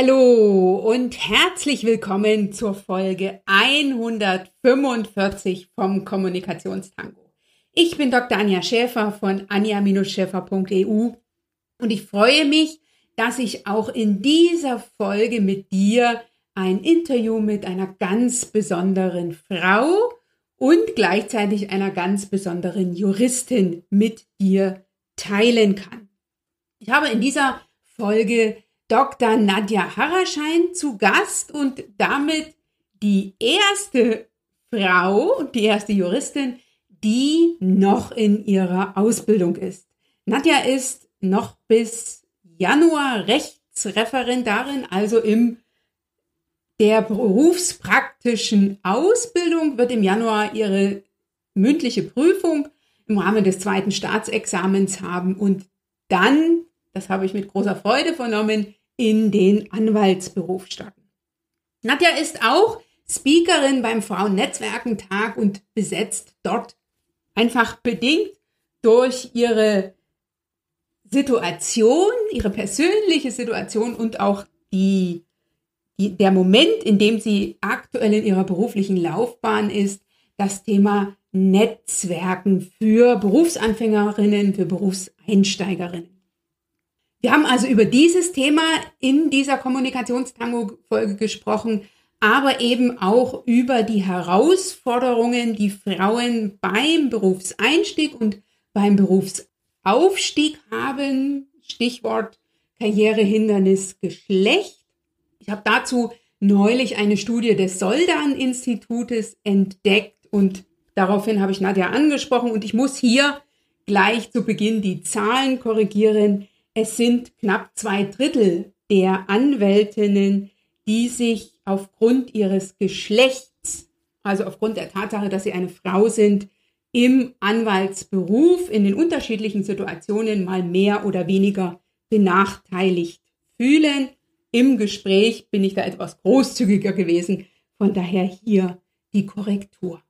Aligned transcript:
Hallo 0.00 0.76
und 0.76 1.28
herzlich 1.28 1.82
willkommen 1.82 2.52
zur 2.52 2.74
Folge 2.74 3.42
145 3.46 5.70
vom 5.74 6.04
Kommunikationstango. 6.04 7.32
Ich 7.72 7.96
bin 7.96 8.12
Dr. 8.12 8.38
Anja 8.38 8.62
Schäfer 8.62 9.10
von 9.10 9.46
anja-schäfer.eu 9.48 11.14
und 11.78 11.90
ich 11.90 12.02
freue 12.02 12.44
mich, 12.44 12.80
dass 13.16 13.40
ich 13.40 13.66
auch 13.66 13.88
in 13.88 14.22
dieser 14.22 14.78
Folge 14.78 15.40
mit 15.40 15.72
dir 15.72 16.22
ein 16.54 16.84
Interview 16.84 17.40
mit 17.40 17.66
einer 17.66 17.88
ganz 17.88 18.44
besonderen 18.44 19.32
Frau 19.32 20.12
und 20.58 20.94
gleichzeitig 20.94 21.70
einer 21.70 21.90
ganz 21.90 22.26
besonderen 22.26 22.94
Juristin 22.94 23.82
mit 23.90 24.28
dir 24.40 24.86
teilen 25.16 25.74
kann. 25.74 26.08
Ich 26.78 26.90
habe 26.90 27.08
in 27.08 27.20
dieser 27.20 27.60
Folge 27.96 28.62
Dr. 28.88 29.36
Nadja 29.36 29.96
Harraschein 29.96 30.74
zu 30.74 30.96
Gast 30.96 31.52
und 31.52 31.84
damit 31.98 32.54
die 33.02 33.34
erste 33.38 34.28
Frau 34.72 35.38
und 35.38 35.54
die 35.54 35.64
erste 35.64 35.92
Juristin, 35.92 36.58
die 37.04 37.56
noch 37.60 38.12
in 38.12 38.44
ihrer 38.44 38.96
Ausbildung 38.96 39.56
ist. 39.56 39.86
Nadja 40.24 40.60
ist 40.60 41.08
noch 41.20 41.56
bis 41.68 42.26
Januar 42.58 43.26
Rechtsreferendarin, 43.28 44.86
also 44.90 45.18
im 45.18 45.58
der 46.80 47.02
berufspraktischen 47.02 48.78
Ausbildung 48.84 49.78
wird 49.78 49.90
im 49.90 50.02
Januar 50.02 50.54
ihre 50.54 51.02
mündliche 51.54 52.04
Prüfung 52.04 52.68
im 53.06 53.18
Rahmen 53.18 53.42
des 53.42 53.58
zweiten 53.58 53.90
Staatsexamens 53.90 55.00
haben 55.00 55.34
und 55.34 55.66
dann, 56.08 56.62
das 56.92 57.08
habe 57.08 57.26
ich 57.26 57.34
mit 57.34 57.48
großer 57.48 57.74
Freude 57.74 58.14
vernommen, 58.14 58.74
in 58.98 59.30
den 59.30 59.72
Anwaltsberuf 59.72 60.66
starten. 60.66 61.08
Nadja 61.82 62.10
ist 62.20 62.42
auch 62.42 62.82
Speakerin 63.10 63.80
beim 63.80 64.02
Frauennetzwerkentag 64.02 65.38
und 65.38 65.62
besetzt 65.74 66.34
dort 66.42 66.76
einfach 67.34 67.76
bedingt 67.76 68.32
durch 68.82 69.30
ihre 69.32 69.94
Situation, 71.04 72.10
ihre 72.32 72.50
persönliche 72.50 73.30
Situation 73.30 73.94
und 73.94 74.20
auch 74.20 74.44
die 74.72 75.24
der 76.00 76.30
Moment, 76.30 76.84
in 76.84 76.98
dem 76.98 77.18
sie 77.18 77.56
aktuell 77.60 78.12
in 78.14 78.24
ihrer 78.24 78.44
beruflichen 78.44 78.96
Laufbahn 78.96 79.68
ist, 79.68 80.02
das 80.36 80.62
Thema 80.62 81.16
Netzwerken 81.32 82.70
für 82.78 83.16
Berufsanfängerinnen, 83.16 84.54
für 84.54 84.64
Berufseinsteigerinnen. 84.64 86.17
Wir 87.20 87.32
haben 87.32 87.46
also 87.46 87.66
über 87.66 87.84
dieses 87.84 88.32
Thema 88.32 88.62
in 89.00 89.30
dieser 89.30 89.58
Kommunikationstango-Folge 89.58 91.16
gesprochen, 91.16 91.82
aber 92.20 92.60
eben 92.60 92.98
auch 92.98 93.46
über 93.46 93.82
die 93.82 94.02
Herausforderungen, 94.02 95.54
die 95.54 95.70
Frauen 95.70 96.58
beim 96.60 97.10
Berufseinstieg 97.10 98.20
und 98.20 98.40
beim 98.72 98.96
Berufsaufstieg 98.96 100.58
haben. 100.70 101.48
Stichwort 101.62 102.38
Karrierehindernis 102.78 104.00
Geschlecht. 104.00 104.78
Ich 105.40 105.48
habe 105.48 105.62
dazu 105.64 106.12
neulich 106.40 106.96
eine 106.96 107.16
Studie 107.16 107.56
des 107.56 107.78
Soldan-Institutes 107.78 109.36
entdeckt 109.42 110.26
und 110.30 110.64
daraufhin 110.94 111.40
habe 111.40 111.52
ich 111.52 111.60
Nadja 111.60 111.90
angesprochen 111.90 112.52
und 112.52 112.64
ich 112.64 112.74
muss 112.74 112.96
hier 112.96 113.40
gleich 113.86 114.30
zu 114.30 114.44
Beginn 114.44 114.82
die 114.82 115.02
Zahlen 115.02 115.58
korrigieren. 115.60 116.46
Es 116.80 116.96
sind 116.96 117.36
knapp 117.38 117.72
zwei 117.74 118.04
Drittel 118.04 118.72
der 118.88 119.28
Anwältinnen, 119.28 120.52
die 120.86 121.08
sich 121.08 121.58
aufgrund 121.64 122.36
ihres 122.36 122.78
Geschlechts, 122.78 123.90
also 124.22 124.44
aufgrund 124.44 124.76
der 124.76 124.88
Tatsache, 124.88 125.28
dass 125.28 125.42
sie 125.42 125.52
eine 125.52 125.70
Frau 125.70 126.08
sind, 126.08 126.46
im 126.92 127.34
Anwaltsberuf 127.40 128.70
in 128.70 128.84
den 128.84 128.94
unterschiedlichen 128.94 129.64
Situationen 129.64 130.44
mal 130.44 130.62
mehr 130.62 131.04
oder 131.04 131.26
weniger 131.26 131.80
benachteiligt 132.10 133.22
fühlen. 133.60 134.10
Im 134.52 134.78
Gespräch 134.78 135.50
bin 135.50 135.64
ich 135.64 135.74
da 135.74 135.84
etwas 135.84 136.22
großzügiger 136.22 136.92
gewesen. 136.92 137.46
Von 137.76 137.92
daher 137.92 138.22
hier 138.22 138.80
die 139.12 139.26
Korrektur. 139.26 140.00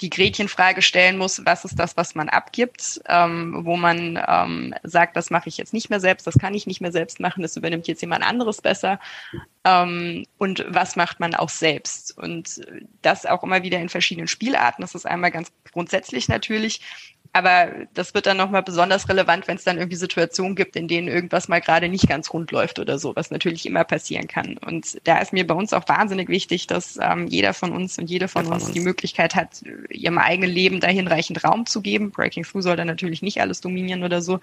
die 0.00 0.10
Gretchenfrage 0.10 0.82
stellen 0.82 1.18
muss, 1.18 1.44
was 1.44 1.64
ist 1.64 1.78
das, 1.78 1.96
was 1.96 2.14
man 2.14 2.28
abgibt, 2.28 3.00
ähm, 3.08 3.64
wo 3.64 3.76
man 3.76 4.22
ähm, 4.26 4.74
sagt, 4.82 5.16
das 5.16 5.30
mache 5.30 5.48
ich 5.48 5.56
jetzt 5.56 5.72
nicht 5.72 5.90
mehr 5.90 6.00
selbst, 6.00 6.26
das 6.26 6.38
kann 6.38 6.54
ich 6.54 6.66
nicht 6.66 6.80
mehr 6.80 6.92
selbst 6.92 7.20
machen, 7.20 7.42
das 7.42 7.56
übernimmt 7.56 7.86
jetzt 7.88 8.00
jemand 8.00 8.24
anderes 8.24 8.60
besser. 8.60 8.98
Ähm, 9.64 10.26
und 10.38 10.64
was 10.68 10.96
macht 10.96 11.20
man 11.20 11.34
auch 11.34 11.48
selbst? 11.48 12.16
Und 12.18 12.60
das 13.02 13.26
auch 13.26 13.42
immer 13.42 13.62
wieder 13.62 13.78
in 13.78 13.88
verschiedenen 13.88 14.28
Spielarten. 14.28 14.82
Das 14.82 14.94
ist 14.94 15.06
einmal 15.06 15.30
ganz 15.30 15.50
grundsätzlich 15.72 16.28
natürlich, 16.28 16.80
aber 17.34 17.72
das 17.94 18.14
wird 18.14 18.26
dann 18.26 18.36
nochmal 18.36 18.62
besonders 18.62 19.08
relevant, 19.08 19.48
wenn 19.48 19.56
es 19.56 19.64
dann 19.64 19.76
irgendwie 19.76 19.96
Situationen 19.96 20.54
gibt, 20.54 20.76
in 20.76 20.86
denen 20.86 21.08
irgendwas 21.08 21.48
mal 21.48 21.60
gerade 21.60 21.88
nicht 21.88 22.08
ganz 22.08 22.32
rund 22.32 22.52
läuft 22.52 22.78
oder 22.78 22.96
so, 22.96 23.16
was 23.16 23.32
natürlich 23.32 23.66
immer 23.66 23.82
passieren 23.82 24.28
kann. 24.28 24.56
Und 24.58 25.00
da 25.02 25.18
ist 25.18 25.32
mir 25.32 25.44
bei 25.44 25.54
uns 25.54 25.72
auch 25.72 25.88
wahnsinnig 25.88 26.28
wichtig, 26.28 26.68
dass 26.68 26.96
ähm, 27.02 27.26
jeder 27.26 27.52
von 27.52 27.72
uns 27.72 27.98
und 27.98 28.08
jede 28.08 28.28
von 28.28 28.46
uns 28.46 28.70
die 28.70 28.78
Möglichkeit 28.78 29.34
hat, 29.34 29.62
ihrem 29.90 30.18
eigenen 30.18 30.48
Leben 30.48 30.78
da 30.78 30.86
hinreichend 30.86 31.42
Raum 31.42 31.66
zu 31.66 31.80
geben. 31.82 32.12
Breaking 32.12 32.44
Through 32.44 32.62
soll 32.62 32.76
da 32.76 32.84
natürlich 32.84 33.20
nicht 33.20 33.40
alles 33.40 33.60
dominieren 33.60 34.04
oder 34.04 34.22
so 34.22 34.38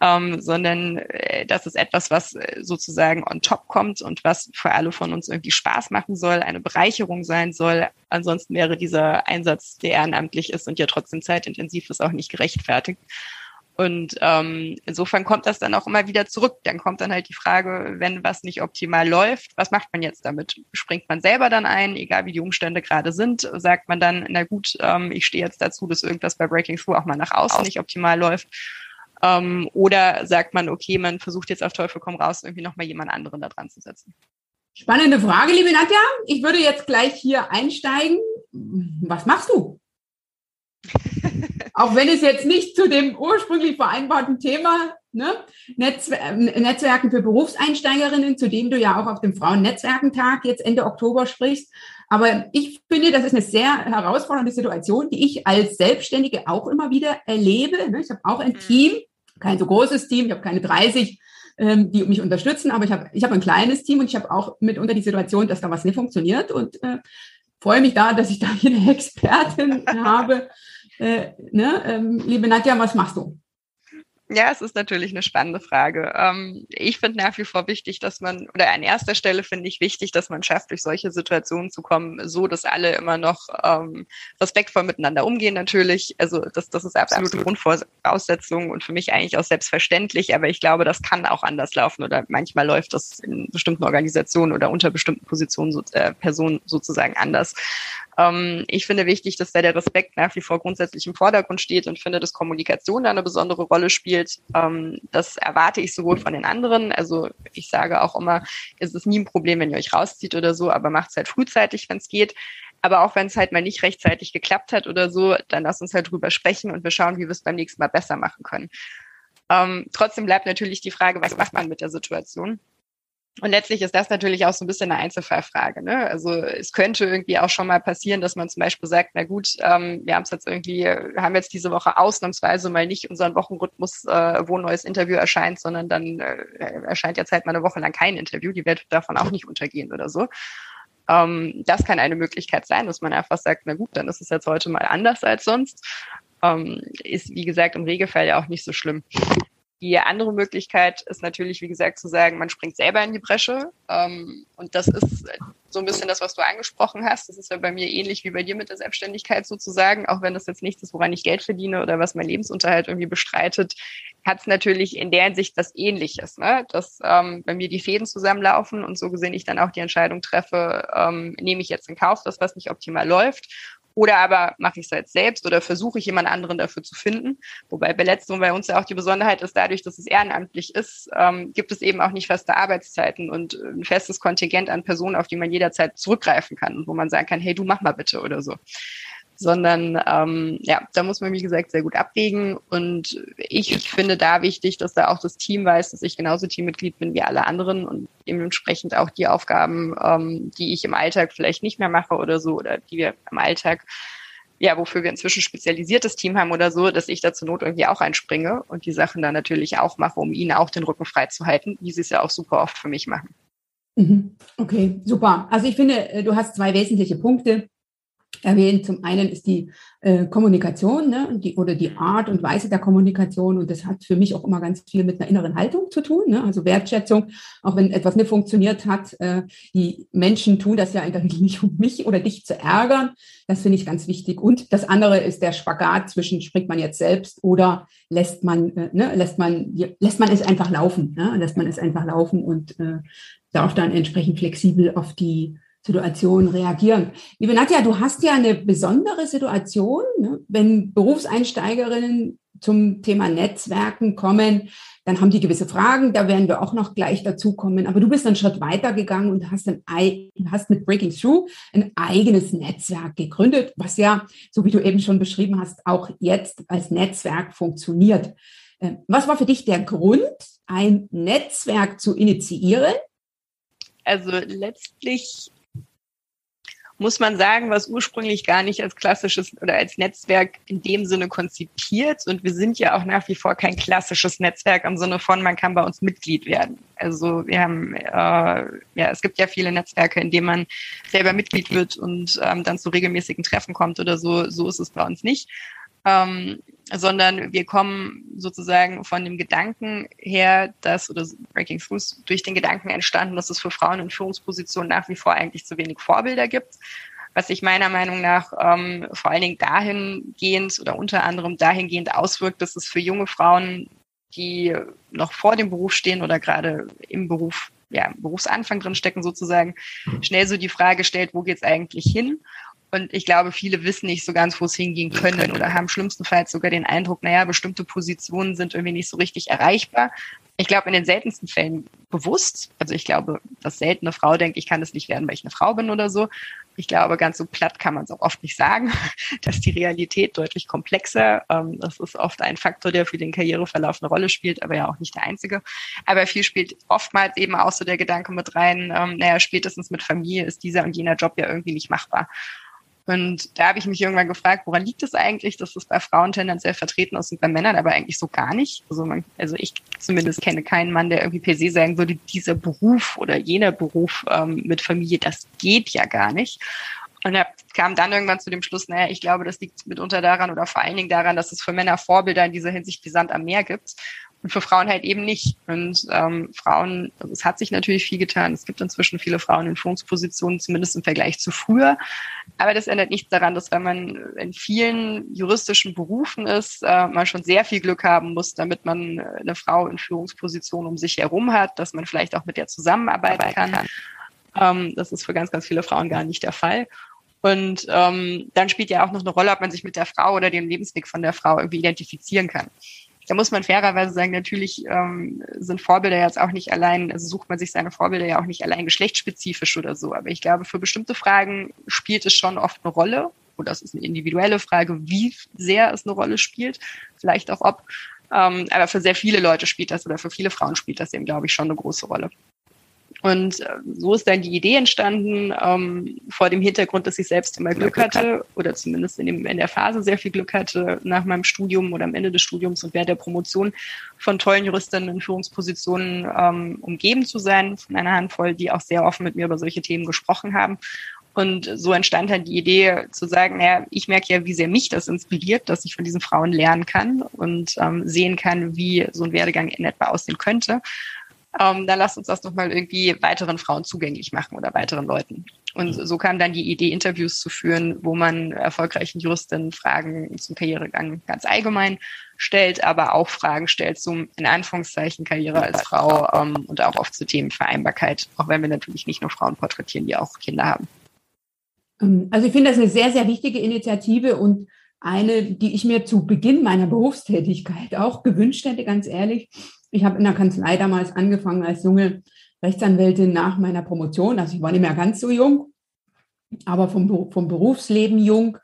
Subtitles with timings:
[0.00, 4.72] ähm, sondern äh, das ist etwas, was äh, sozusagen on top kommt und was für
[4.72, 7.88] alle von uns irgendwie Spaß machen soll, eine Bereicherung sein soll.
[8.08, 13.00] Ansonsten wäre dieser Einsatz, der ehrenamtlich ist und ja trotzdem zeitintensiv ist, auch nicht gerechtfertigt.
[13.76, 16.58] Und ähm, insofern kommt das dann auch immer wieder zurück.
[16.62, 20.24] Dann kommt dann halt die Frage, wenn was nicht optimal läuft, was macht man jetzt
[20.24, 20.60] damit?
[20.72, 23.50] Springt man selber dann ein, egal wie die Umstände gerade sind?
[23.54, 26.96] Sagt man dann, na gut, ähm, ich stehe jetzt dazu, dass irgendwas bei Breaking Through
[26.96, 28.48] auch mal nach außen nicht optimal läuft?
[29.24, 33.10] Ähm, oder sagt man, okay, man versucht jetzt auf Teufel komm raus, irgendwie nochmal jemand
[33.10, 34.14] anderen da dran zu setzen?
[34.74, 35.96] Spannende Frage, liebe Nadja.
[36.26, 38.18] Ich würde jetzt gleich hier einsteigen.
[38.52, 39.80] Was machst du?
[41.74, 45.32] Auch wenn es jetzt nicht zu dem ursprünglich vereinbarten Thema ne,
[45.76, 51.26] Netzwer Netzwerken für Berufseinsteigerinnen, zu dem du ja auch auf dem Frauennetzwerkentag jetzt Ende Oktober
[51.26, 51.72] sprichst.
[52.08, 56.90] Aber ich finde, das ist eine sehr herausfordernde Situation, die ich als Selbstständige auch immer
[56.90, 57.90] wieder erlebe.
[57.90, 58.00] Ne.
[58.00, 58.60] Ich habe auch ein mhm.
[58.60, 58.92] Team,
[59.40, 61.20] kein so großes Team, ich habe keine 30,
[61.58, 64.30] ähm, die mich unterstützen, aber ich habe ich hab ein kleines Team und ich habe
[64.30, 66.98] auch mitunter die Situation, dass da was nicht funktioniert und äh,
[67.60, 70.48] freue mich da, dass ich da hier eine Expertin habe.
[70.98, 71.82] Äh, ne?
[71.86, 73.38] ähm, liebe Nadja, was machst du?
[74.30, 76.10] Ja, es ist natürlich eine spannende Frage.
[76.16, 79.82] Ähm, ich finde nach wie vor wichtig, dass man, oder an erster Stelle finde ich
[79.82, 84.06] wichtig, dass man schafft, durch solche Situationen zu kommen, so dass alle immer noch ähm,
[84.40, 86.14] respektvoll miteinander umgehen natürlich.
[86.16, 87.44] Also das, das ist absolute Absolut.
[87.44, 92.02] Grundvoraussetzung und für mich eigentlich auch selbstverständlich, aber ich glaube, das kann auch anders laufen
[92.02, 97.54] oder manchmal läuft das in bestimmten Organisationen oder unter bestimmten Positionen, äh, Personen sozusagen anders.
[98.16, 101.86] Ähm, ich finde wichtig, dass da der Respekt nach wie vor grundsätzlich im Vordergrund steht
[101.86, 104.38] und finde, dass Kommunikation da eine besondere Rolle spielt.
[104.54, 106.92] Ähm, das erwarte ich sowohl von den anderen.
[106.92, 108.44] Also ich sage auch immer,
[108.78, 111.28] es ist nie ein Problem, wenn ihr euch rauszieht oder so, aber macht es halt
[111.28, 112.34] frühzeitig, wenn es geht.
[112.82, 115.94] Aber auch wenn es halt mal nicht rechtzeitig geklappt hat oder so, dann lass uns
[115.94, 118.68] halt drüber sprechen und wir schauen, wie wir es beim nächsten Mal besser machen können.
[119.48, 122.60] Ähm, trotzdem bleibt natürlich die Frage, was macht man mit der Situation?
[123.40, 125.82] Und letztlich ist das natürlich auch so ein bisschen eine Einzelfallfrage.
[125.82, 126.06] Ne?
[126.08, 129.48] Also es könnte irgendwie auch schon mal passieren, dass man zum Beispiel sagt, na gut,
[129.60, 134.04] ähm, wir haben es jetzt irgendwie, haben jetzt diese Woche ausnahmsweise mal nicht unseren Wochenrhythmus,
[134.04, 136.44] äh, wo ein neues Interview erscheint, sondern dann äh,
[136.86, 138.52] erscheint jetzt halt mal eine Woche lang kein Interview.
[138.52, 140.28] Die wird davon auch nicht untergehen oder so.
[141.08, 144.28] Ähm, das kann eine Möglichkeit sein, dass man einfach sagt, na gut, dann ist es
[144.28, 145.84] jetzt heute mal anders als sonst.
[146.40, 149.02] Ähm, ist, wie gesagt, im Regelfall ja auch nicht so schlimm.
[149.84, 153.70] Die andere Möglichkeit ist natürlich, wie gesagt, zu sagen, man springt selber in die Bresche.
[153.90, 155.28] Ähm, und das ist
[155.68, 157.28] so ein bisschen das, was du angesprochen hast.
[157.28, 160.06] Das ist ja bei mir ähnlich wie bei dir mit der Selbstständigkeit sozusagen.
[160.06, 163.08] Auch wenn das jetzt nichts ist, woran ich Geld verdiene oder was mein Lebensunterhalt irgendwie
[163.08, 163.74] bestreitet,
[164.24, 166.64] hat es natürlich in der Hinsicht was Ähnliches, ne?
[166.70, 170.22] dass ähm, bei mir die Fäden zusammenlaufen und so gesehen ich dann auch die Entscheidung
[170.22, 173.48] treffe, ähm, nehme ich jetzt in Kauf, dass was nicht optimal läuft
[173.94, 177.38] Oder aber mache ich es halt selbst oder versuche ich jemand anderen dafür zu finden.
[177.68, 181.08] Wobei bei letzterem bei uns ja auch die Besonderheit ist, dadurch, dass es ehrenamtlich ist,
[181.16, 185.28] ähm, gibt es eben auch nicht feste Arbeitszeiten und ein festes Kontingent an Personen, auf
[185.28, 188.20] die man jederzeit zurückgreifen kann und wo man sagen kann, hey, du mach mal bitte
[188.20, 188.56] oder so
[189.44, 192.58] sondern ähm, ja, da muss man, wie gesagt, sehr gut abwägen.
[192.70, 196.98] Und ich finde da wichtig, dass da auch das Team weiß, dass ich genauso Teammitglied
[196.98, 201.62] bin wie alle anderen und dementsprechend auch die Aufgaben, ähm, die ich im Alltag vielleicht
[201.62, 203.84] nicht mehr mache oder so, oder die wir im Alltag
[204.58, 207.86] ja, wofür wir inzwischen spezialisiertes Team haben oder so, dass ich da zur Not irgendwie
[207.86, 211.26] auch einspringe und die Sachen dann natürlich auch mache, um ihnen auch den Rücken frei
[211.26, 213.34] zu halten, wie sie es ja auch super oft für mich machen.
[213.96, 214.36] Mhm.
[214.56, 215.48] Okay, super.
[215.50, 217.68] Also ich finde, äh, du hast zwei wesentliche Punkte
[218.44, 218.86] erwähnt.
[218.86, 219.70] Zum einen ist die
[220.00, 224.16] äh, Kommunikation ne, die, oder die Art und Weise der Kommunikation und das hat für
[224.16, 226.44] mich auch immer ganz viel mit einer inneren Haltung zu tun, ne?
[226.44, 227.28] also Wertschätzung,
[227.62, 229.18] auch wenn etwas nicht funktioniert hat.
[229.20, 229.42] Äh,
[229.74, 233.10] die Menschen tun das ja eigentlich nicht, um mich oder dich zu ärgern.
[233.46, 234.40] Das finde ich ganz wichtig.
[234.40, 238.90] Und das andere ist der Spagat zwischen springt man jetzt selbst oder lässt man, äh,
[238.92, 241.36] ne, lässt man, lässt man es einfach laufen, ne?
[241.38, 242.98] lässt man es einfach laufen und äh,
[243.52, 247.12] darf dann entsprechend flexibel auf die Situation reagieren.
[247.38, 250.40] Liebe Nadja, du hast ja eine besondere Situation, ne?
[250.48, 254.70] wenn Berufseinsteigerinnen zum Thema Netzwerken kommen,
[255.04, 257.86] dann haben die gewisse Fragen, da werden wir auch noch gleich dazu kommen.
[257.86, 261.92] Aber du bist einen Schritt weiter gegangen und hast, ein, hast mit Breaking Through ein
[261.94, 266.90] eigenes Netzwerk gegründet, was ja, so wie du eben schon beschrieben hast, auch jetzt als
[266.90, 268.34] Netzwerk funktioniert.
[268.78, 270.24] Äh, was war für dich der Grund,
[270.66, 272.94] ein Netzwerk zu initiieren?
[274.04, 275.50] Also letztlich
[276.98, 281.28] muss man sagen, was ursprünglich gar nicht als klassisches oder als Netzwerk in dem Sinne
[281.28, 282.22] konzipiert.
[282.26, 285.56] Und wir sind ja auch nach wie vor kein klassisches Netzwerk im Sinne von, man
[285.56, 286.78] kann bei uns Mitglied werden.
[286.96, 290.66] Also wir haben, äh, ja, es gibt ja viele Netzwerke, in denen man
[291.08, 294.48] selber Mitglied wird und ähm, dann zu regelmäßigen Treffen kommt oder so.
[294.48, 295.48] So ist es bei uns nicht.
[296.04, 302.54] Ähm, sondern wir kommen sozusagen von dem Gedanken her, dass, oder Breaking Throughs durch den
[302.54, 306.46] Gedanken entstanden, dass es für Frauen in Führungspositionen nach wie vor eigentlich zu wenig Vorbilder
[306.46, 306.74] gibt,
[307.32, 312.60] was sich meiner Meinung nach ähm, vor allen Dingen dahingehend oder unter anderem dahingehend auswirkt,
[312.60, 313.88] dass es für junge Frauen,
[314.36, 314.76] die
[315.10, 319.74] noch vor dem Beruf stehen oder gerade im Beruf, ja, im Berufsanfang drin stecken sozusagen,
[320.20, 322.40] schnell so die Frage stellt, wo geht's eigentlich hin?
[322.94, 326.52] Und ich glaube, viele wissen nicht so ganz, wo es hingehen können oder haben schlimmstenfalls
[326.52, 330.12] sogar den Eindruck, naja, bestimmte Positionen sind irgendwie nicht so richtig erreichbar.
[330.56, 332.70] Ich glaube, in den seltensten Fällen bewusst.
[332.78, 335.42] Also ich glaube, dass selten eine Frau denkt, ich kann das nicht werden, weil ich
[335.42, 336.28] eine Frau bin oder so.
[336.76, 338.92] Ich glaube, ganz so platt kann man es auch oft nicht sagen,
[339.42, 341.42] dass die Realität deutlich komplexer.
[341.48, 344.88] Ähm, das ist oft ein Faktor, der für den Karriereverlauf eine Rolle spielt, aber ja
[344.88, 345.62] auch nicht der einzige.
[346.06, 350.04] Aber viel spielt oftmals eben auch so der Gedanke mit rein, ähm, naja, spätestens mit
[350.04, 352.28] Familie ist dieser und jener Job ja irgendwie nicht machbar.
[353.06, 356.32] Und da habe ich mich irgendwann gefragt, woran liegt es eigentlich, dass es bei Frauen
[356.32, 358.82] tendenziell vertreten ist und bei Männern aber eigentlich so gar nicht.
[358.88, 362.54] Also, man, also ich zumindest kenne keinen Mann, der irgendwie per se sagen würde, dieser
[362.54, 366.60] Beruf oder jener Beruf ähm, mit Familie, das geht ja gar nicht.
[367.24, 370.50] Und er kam dann irgendwann zu dem Schluss, naja, ich glaube, das liegt mitunter daran
[370.50, 373.32] oder vor allen Dingen daran, dass es für Männer Vorbilder in dieser Hinsicht wie Sand
[373.32, 373.94] am Meer gibt
[374.44, 375.56] und für Frauen halt eben nicht.
[375.66, 378.52] Und ähm, Frauen, also es hat sich natürlich viel getan.
[378.52, 381.96] Es gibt inzwischen viele Frauen in Führungspositionen, zumindest im Vergleich zu früher.
[382.58, 387.24] Aber das ändert nichts daran, dass wenn man in vielen juristischen Berufen ist, äh, man
[387.24, 391.50] schon sehr viel Glück haben muss, damit man eine Frau in Führungspositionen um sich herum
[391.50, 393.86] hat, dass man vielleicht auch mit der zusammenarbeiten kann.
[394.60, 396.86] Ähm, das ist für ganz, ganz viele Frauen gar nicht der Fall.
[397.40, 400.34] Und ähm, dann spielt ja auch noch eine Rolle, ob man sich mit der Frau
[400.34, 402.68] oder dem Lebensweg von der Frau irgendwie identifizieren kann
[403.26, 407.48] da muss man fairerweise sagen, natürlich ähm, sind Vorbilder jetzt auch nicht allein, also sucht
[407.48, 410.14] man sich seine Vorbilder ja auch nicht allein geschlechtsspezifisch oder so.
[410.14, 413.30] Aber ich glaube, für bestimmte Fragen spielt es schon oft eine Rolle.
[413.56, 416.80] Und das ist eine individuelle Frage, wie sehr es eine Rolle spielt,
[417.16, 417.82] vielleicht auch ob.
[418.32, 421.24] Ähm, aber für sehr viele Leute spielt das oder für viele Frauen spielt das eben,
[421.24, 422.30] glaube ich, schon eine große Rolle.
[423.24, 427.56] Und äh, so ist dann die Idee entstanden, ähm, vor dem Hintergrund, dass ich selbst
[427.56, 431.24] immer Glück hatte oder zumindest in, dem, in der Phase sehr viel Glück hatte nach
[431.24, 433.72] meinem Studium oder am Ende des Studiums und während der Promotion
[434.18, 439.02] von tollen Juristinnen in Führungspositionen ähm, umgeben zu sein, von einer Handvoll, die auch sehr
[439.02, 440.76] offen mit mir über solche Themen gesprochen haben.
[441.32, 444.90] Und so entstand dann die Idee zu sagen, naja, ich merke ja, wie sehr mich
[444.90, 449.24] das inspiriert, dass ich von diesen Frauen lernen kann und ähm, sehen kann, wie so
[449.24, 450.82] ein Werdegang in etwa aussehen könnte
[451.60, 455.44] ähm, dann lasst uns das doch mal irgendwie weiteren Frauen zugänglich machen oder weiteren Leuten.
[455.74, 460.54] Und so kam dann die Idee, Interviews zu führen, wo man erfolgreichen Juristinnen Fragen zum
[460.54, 461.98] Karrieregang ganz allgemein
[462.36, 467.14] stellt, aber auch Fragen stellt zum, in Anführungszeichen, Karriere als Frau ähm, und auch oft
[467.14, 470.88] zu Themen Vereinbarkeit, auch wenn wir natürlich nicht nur Frauen porträtieren, die auch Kinder haben.
[472.00, 474.68] Ähm, also ich finde das eine sehr, sehr wichtige Initiative und
[475.00, 479.48] eine, die ich mir zu Beginn meiner Berufstätigkeit auch gewünscht hätte, ganz ehrlich.
[479.94, 482.24] Ich habe in der Kanzlei damals angefangen als junge
[482.64, 484.40] Rechtsanwältin nach meiner Promotion.
[484.40, 485.72] Also ich war nicht mehr ganz so jung,
[486.64, 488.58] aber vom, vom Berufsleben jung.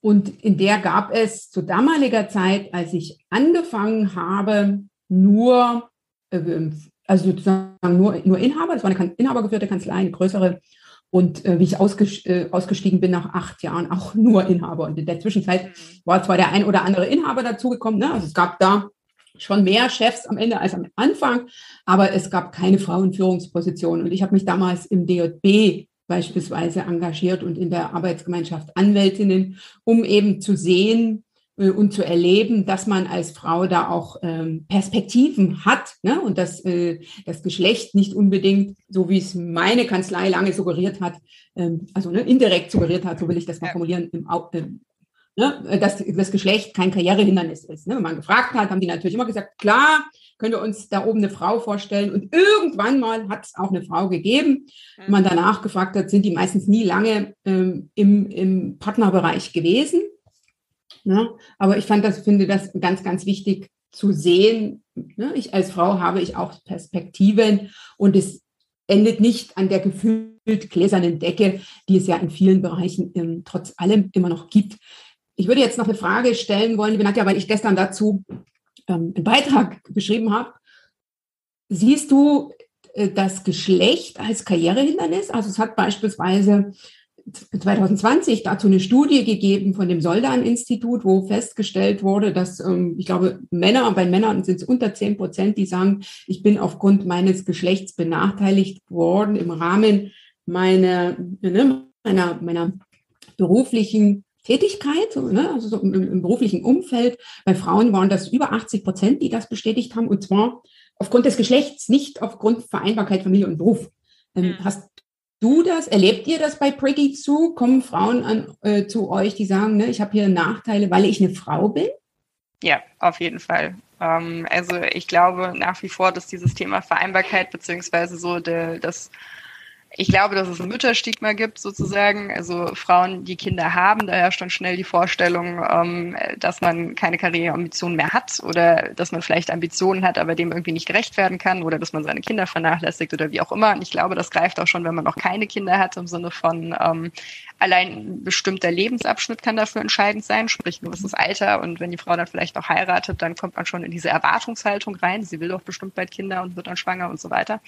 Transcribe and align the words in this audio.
Und 0.00 0.28
in 0.44 0.58
der 0.58 0.78
gab 0.78 1.10
es 1.10 1.50
zu 1.50 1.62
damaliger 1.62 2.28
Zeit, 2.28 2.74
als 2.74 2.92
ich 2.92 3.18
angefangen 3.30 4.14
habe, 4.14 4.80
nur, 5.08 5.88
äh, 6.30 6.70
also 7.06 7.30
sozusagen 7.30 7.96
nur, 7.96 8.20
nur 8.26 8.38
Inhaber, 8.38 8.76
es 8.76 8.84
war 8.84 8.90
eine 8.90 9.14
inhabergeführte 9.16 9.68
Kanzlei, 9.68 9.94
eine 9.94 10.10
größere. 10.10 10.60
Und 11.08 11.46
äh, 11.46 11.58
wie 11.58 11.64
ich 11.64 11.80
äh, 12.26 12.48
ausgestiegen 12.50 13.00
bin 13.00 13.12
nach 13.12 13.32
acht 13.32 13.62
Jahren, 13.62 13.90
auch 13.90 14.14
nur 14.14 14.46
Inhaber. 14.46 14.84
Und 14.84 14.98
in 14.98 15.06
der 15.06 15.18
Zwischenzeit 15.18 15.68
mhm. 15.68 15.72
war 16.04 16.22
zwar 16.22 16.36
der 16.36 16.52
ein 16.52 16.66
oder 16.66 16.84
andere 16.84 17.06
Inhaber 17.06 17.42
dazugekommen, 17.42 18.00
ne? 18.00 18.12
also 18.12 18.26
es 18.26 18.34
gab 18.34 18.58
da 18.58 18.90
schon 19.38 19.64
mehr 19.64 19.88
Chefs 19.90 20.26
am 20.26 20.36
Ende 20.36 20.60
als 20.60 20.74
am 20.74 20.86
Anfang, 20.96 21.48
aber 21.84 22.12
es 22.12 22.30
gab 22.30 22.52
keine 22.52 22.78
Frauenführungsposition. 22.78 24.02
Und 24.02 24.12
ich 24.12 24.22
habe 24.22 24.34
mich 24.34 24.44
damals 24.44 24.86
im 24.86 25.06
DJB 25.06 25.88
beispielsweise 26.06 26.80
engagiert 26.80 27.42
und 27.42 27.58
in 27.58 27.70
der 27.70 27.94
Arbeitsgemeinschaft 27.94 28.76
Anwältinnen, 28.76 29.58
um 29.84 30.04
eben 30.04 30.40
zu 30.40 30.56
sehen 30.56 31.24
äh, 31.58 31.70
und 31.70 31.92
zu 31.92 32.04
erleben, 32.04 32.64
dass 32.64 32.86
man 32.86 33.06
als 33.06 33.32
Frau 33.32 33.66
da 33.66 33.88
auch 33.90 34.16
ähm, 34.22 34.64
Perspektiven 34.68 35.64
hat 35.64 35.96
ne? 36.02 36.20
und 36.20 36.38
dass 36.38 36.64
äh, 36.64 37.00
das 37.26 37.42
Geschlecht 37.42 37.94
nicht 37.94 38.14
unbedingt, 38.14 38.76
so 38.88 39.08
wie 39.08 39.18
es 39.18 39.34
meine 39.34 39.86
Kanzlei 39.86 40.30
lange 40.30 40.52
suggeriert 40.52 41.00
hat, 41.00 41.14
ähm, 41.56 41.86
also 41.94 42.10
ne, 42.10 42.20
indirekt 42.20 42.70
suggeriert 42.70 43.04
hat, 43.04 43.18
so 43.18 43.28
will 43.28 43.36
ich 43.36 43.46
das 43.46 43.60
mal 43.60 43.70
formulieren, 43.70 44.08
im, 44.12 44.26
im 44.52 44.80
ne, 45.38 45.78
dass 45.80 46.02
das 46.04 46.30
Geschlecht 46.32 46.74
kein 46.74 46.90
Karrierehindernis 46.90 47.64
ist. 47.64 47.86
Ne? 47.86 47.96
Wenn 47.96 48.02
man 48.02 48.16
gefragt 48.16 48.54
hat, 48.54 48.70
haben 48.70 48.80
die 48.80 48.88
natürlich 48.88 49.14
immer 49.14 49.24
gesagt, 49.24 49.58
klar, 49.58 50.04
können 50.36 50.52
wir 50.52 50.60
uns 50.60 50.88
da 50.88 51.06
oben 51.06 51.18
eine 51.18 51.30
Frau 51.30 51.60
vorstellen. 51.60 52.12
Und 52.12 52.34
irgendwann 52.34 52.98
mal 52.98 53.28
hat 53.28 53.46
es 53.46 53.54
auch 53.54 53.70
eine 53.70 53.82
Frau 53.82 54.08
gegeben. 54.08 54.66
Wenn 54.96 55.10
man 55.10 55.24
danach 55.24 55.62
gefragt 55.62 55.96
hat, 55.96 56.10
sind 56.10 56.24
die 56.24 56.32
meistens 56.32 56.66
nie 56.66 56.84
lange 56.84 57.34
ähm, 57.44 57.90
im, 57.94 58.26
im 58.30 58.78
Partnerbereich 58.78 59.52
gewesen. 59.52 60.02
Ne? 61.04 61.30
Aber 61.58 61.78
ich 61.78 61.86
fand 61.86 62.04
das, 62.04 62.18
finde 62.18 62.46
das 62.46 62.72
ganz, 62.78 63.04
ganz 63.04 63.24
wichtig 63.24 63.70
zu 63.92 64.12
sehen. 64.12 64.82
Ne? 64.94 65.32
Ich 65.34 65.54
als 65.54 65.70
Frau 65.70 66.00
habe 66.00 66.20
ich 66.20 66.36
auch 66.36 66.64
Perspektiven 66.64 67.70
und 67.96 68.16
es 68.16 68.42
endet 68.88 69.20
nicht 69.20 69.56
an 69.56 69.68
der 69.68 69.80
gefühlt 69.80 70.70
gläsernen 70.70 71.18
Decke, 71.20 71.60
die 71.88 71.98
es 71.98 72.06
ja 72.06 72.16
in 72.16 72.30
vielen 72.30 72.62
Bereichen 72.62 73.12
ähm, 73.14 73.42
trotz 73.44 73.74
allem 73.76 74.10
immer 74.14 74.28
noch 74.28 74.50
gibt. 74.50 74.78
Ich 75.38 75.46
würde 75.46 75.60
jetzt 75.60 75.78
noch 75.78 75.86
eine 75.86 75.96
Frage 75.96 76.34
stellen 76.34 76.76
wollen, 76.76 76.90
liebe 76.90 77.04
Nadja, 77.04 77.24
weil 77.24 77.36
ich 77.36 77.46
gestern 77.46 77.76
dazu 77.76 78.24
ähm, 78.88 79.12
einen 79.14 79.24
Beitrag 79.24 79.84
geschrieben 79.84 80.32
habe. 80.32 80.52
Siehst 81.68 82.10
du 82.10 82.50
äh, 82.94 83.08
das 83.08 83.44
Geschlecht 83.44 84.18
als 84.18 84.44
Karrierehindernis? 84.44 85.30
Also 85.30 85.48
es 85.48 85.60
hat 85.60 85.76
beispielsweise 85.76 86.72
2020 87.32 88.42
dazu 88.42 88.66
eine 88.66 88.80
Studie 88.80 89.24
gegeben 89.24 89.74
von 89.74 89.88
dem 89.88 90.00
Soldan-Institut, 90.00 91.04
wo 91.04 91.28
festgestellt 91.28 92.02
wurde, 92.02 92.32
dass 92.32 92.58
ähm, 92.58 92.96
ich 92.98 93.06
glaube, 93.06 93.38
Männer, 93.50 93.92
bei 93.92 94.06
Männern 94.06 94.42
sind 94.42 94.56
es 94.56 94.64
unter 94.64 94.92
10 94.92 95.18
Prozent, 95.18 95.56
die 95.56 95.66
sagen, 95.66 96.00
ich 96.26 96.42
bin 96.42 96.58
aufgrund 96.58 97.06
meines 97.06 97.44
Geschlechts 97.44 97.92
benachteiligt 97.92 98.82
worden 98.90 99.36
im 99.36 99.52
Rahmen 99.52 100.10
meiner, 100.46 101.16
ne, 101.42 101.84
meiner, 102.02 102.42
meiner 102.42 102.72
beruflichen 103.36 104.24
Tätigkeit, 104.48 105.14
ne, 105.16 105.50
also 105.52 105.68
so 105.68 105.80
im, 105.82 105.92
im, 105.92 106.22
beruflichen 106.22 106.64
Umfeld. 106.64 107.18
Bei 107.44 107.54
Frauen 107.54 107.92
waren 107.92 108.08
das 108.08 108.28
über 108.28 108.50
80 108.52 108.82
Prozent, 108.82 109.22
die 109.22 109.28
das 109.28 109.50
bestätigt 109.50 109.94
haben, 109.94 110.08
und 110.08 110.22
zwar 110.22 110.62
aufgrund 110.96 111.26
des 111.26 111.36
Geschlechts, 111.36 111.90
nicht 111.90 112.22
aufgrund 112.22 112.64
Vereinbarkeit 112.64 113.24
Familie 113.24 113.46
und 113.46 113.58
Beruf. 113.58 113.90
Ähm, 114.34 114.46
mhm. 114.46 114.64
Hast 114.64 114.88
du 115.40 115.62
das? 115.62 115.86
Erlebt 115.86 116.26
ihr 116.26 116.38
das 116.38 116.58
bei 116.58 116.70
Priggy 116.70 117.12
zu? 117.12 117.54
Kommen 117.54 117.82
Frauen 117.82 118.24
an, 118.24 118.54
äh, 118.62 118.86
zu 118.86 119.10
euch, 119.10 119.34
die 119.34 119.44
sagen, 119.44 119.76
ne, 119.76 119.88
ich 119.88 120.00
habe 120.00 120.12
hier 120.12 120.30
Nachteile, 120.30 120.90
weil 120.90 121.04
ich 121.04 121.22
eine 121.22 121.34
Frau 121.34 121.68
bin? 121.68 121.88
Ja, 122.62 122.80
auf 123.00 123.20
jeden 123.20 123.40
Fall. 123.40 123.76
Ähm, 124.00 124.46
also 124.48 124.76
ich 124.76 125.08
glaube 125.08 125.52
nach 125.58 125.82
wie 125.82 125.90
vor, 125.90 126.10
dass 126.10 126.26
dieses 126.26 126.54
Thema 126.54 126.80
Vereinbarkeit 126.80 127.50
beziehungsweise 127.50 128.16
so 128.16 128.40
de, 128.40 128.78
das 128.78 129.10
ich 129.96 130.08
glaube, 130.08 130.34
dass 130.34 130.48
es 130.48 130.60
ein 130.60 130.68
Mütterstigma 130.68 131.32
gibt 131.32 131.58
sozusagen. 131.58 132.30
Also 132.30 132.74
Frauen, 132.74 133.24
die 133.24 133.36
Kinder 133.36 133.74
haben, 133.74 134.06
da 134.06 134.12
herrscht 134.12 134.40
dann 134.40 134.50
schnell 134.50 134.76
die 134.76 134.84
Vorstellung, 134.84 135.64
ähm, 135.68 136.16
dass 136.38 136.60
man 136.60 136.94
keine 136.94 137.16
Karriereambitionen 137.16 137.96
mehr 137.96 138.12
hat 138.12 138.40
oder 138.42 138.90
dass 138.94 139.12
man 139.12 139.22
vielleicht 139.22 139.50
Ambitionen 139.50 140.04
hat, 140.04 140.18
aber 140.18 140.34
dem 140.34 140.52
irgendwie 140.52 140.72
nicht 140.72 140.86
gerecht 140.86 141.16
werden 141.16 141.38
kann 141.38 141.62
oder 141.62 141.78
dass 141.78 141.92
man 141.92 142.04
seine 142.04 142.20
Kinder 142.20 142.46
vernachlässigt 142.46 143.14
oder 143.14 143.30
wie 143.30 143.40
auch 143.40 143.50
immer. 143.50 143.72
Und 143.72 143.82
ich 143.82 143.90
glaube, 143.90 144.14
das 144.14 144.30
greift 144.30 144.60
auch 144.60 144.66
schon, 144.66 144.84
wenn 144.84 144.94
man 144.94 145.04
noch 145.04 145.16
keine 145.16 145.46
Kinder 145.46 145.78
hat, 145.78 145.96
im 145.96 146.06
Sinne 146.06 146.30
von 146.30 146.76
ähm, 146.78 147.10
allein 147.58 147.88
ein 147.88 148.24
bestimmter 148.24 148.70
Lebensabschnitt 148.70 149.42
kann 149.42 149.56
dafür 149.56 149.80
entscheidend 149.80 150.24
sein, 150.24 150.48
sprich 150.48 150.80
ein 150.80 150.86
gewisses 150.86 151.14
Alter. 151.14 151.60
Und 151.60 151.80
wenn 151.80 151.90
die 151.90 151.98
Frau 151.98 152.16
dann 152.16 152.26
vielleicht 152.26 152.54
noch 152.54 152.68
heiratet, 152.68 153.20
dann 153.20 153.34
kommt 153.34 153.56
man 153.56 153.66
schon 153.66 153.82
in 153.82 153.90
diese 153.90 154.08
Erwartungshaltung 154.08 154.94
rein. 154.96 155.24
Sie 155.24 155.40
will 155.40 155.48
doch 155.48 155.62
bestimmt 155.62 155.94
bald 155.94 156.10
Kinder 156.10 156.42
und 156.42 156.56
wird 156.56 156.68
dann 156.68 156.76
schwanger 156.76 157.10
und 157.10 157.20
so 157.20 157.30
weiter. 157.30 157.60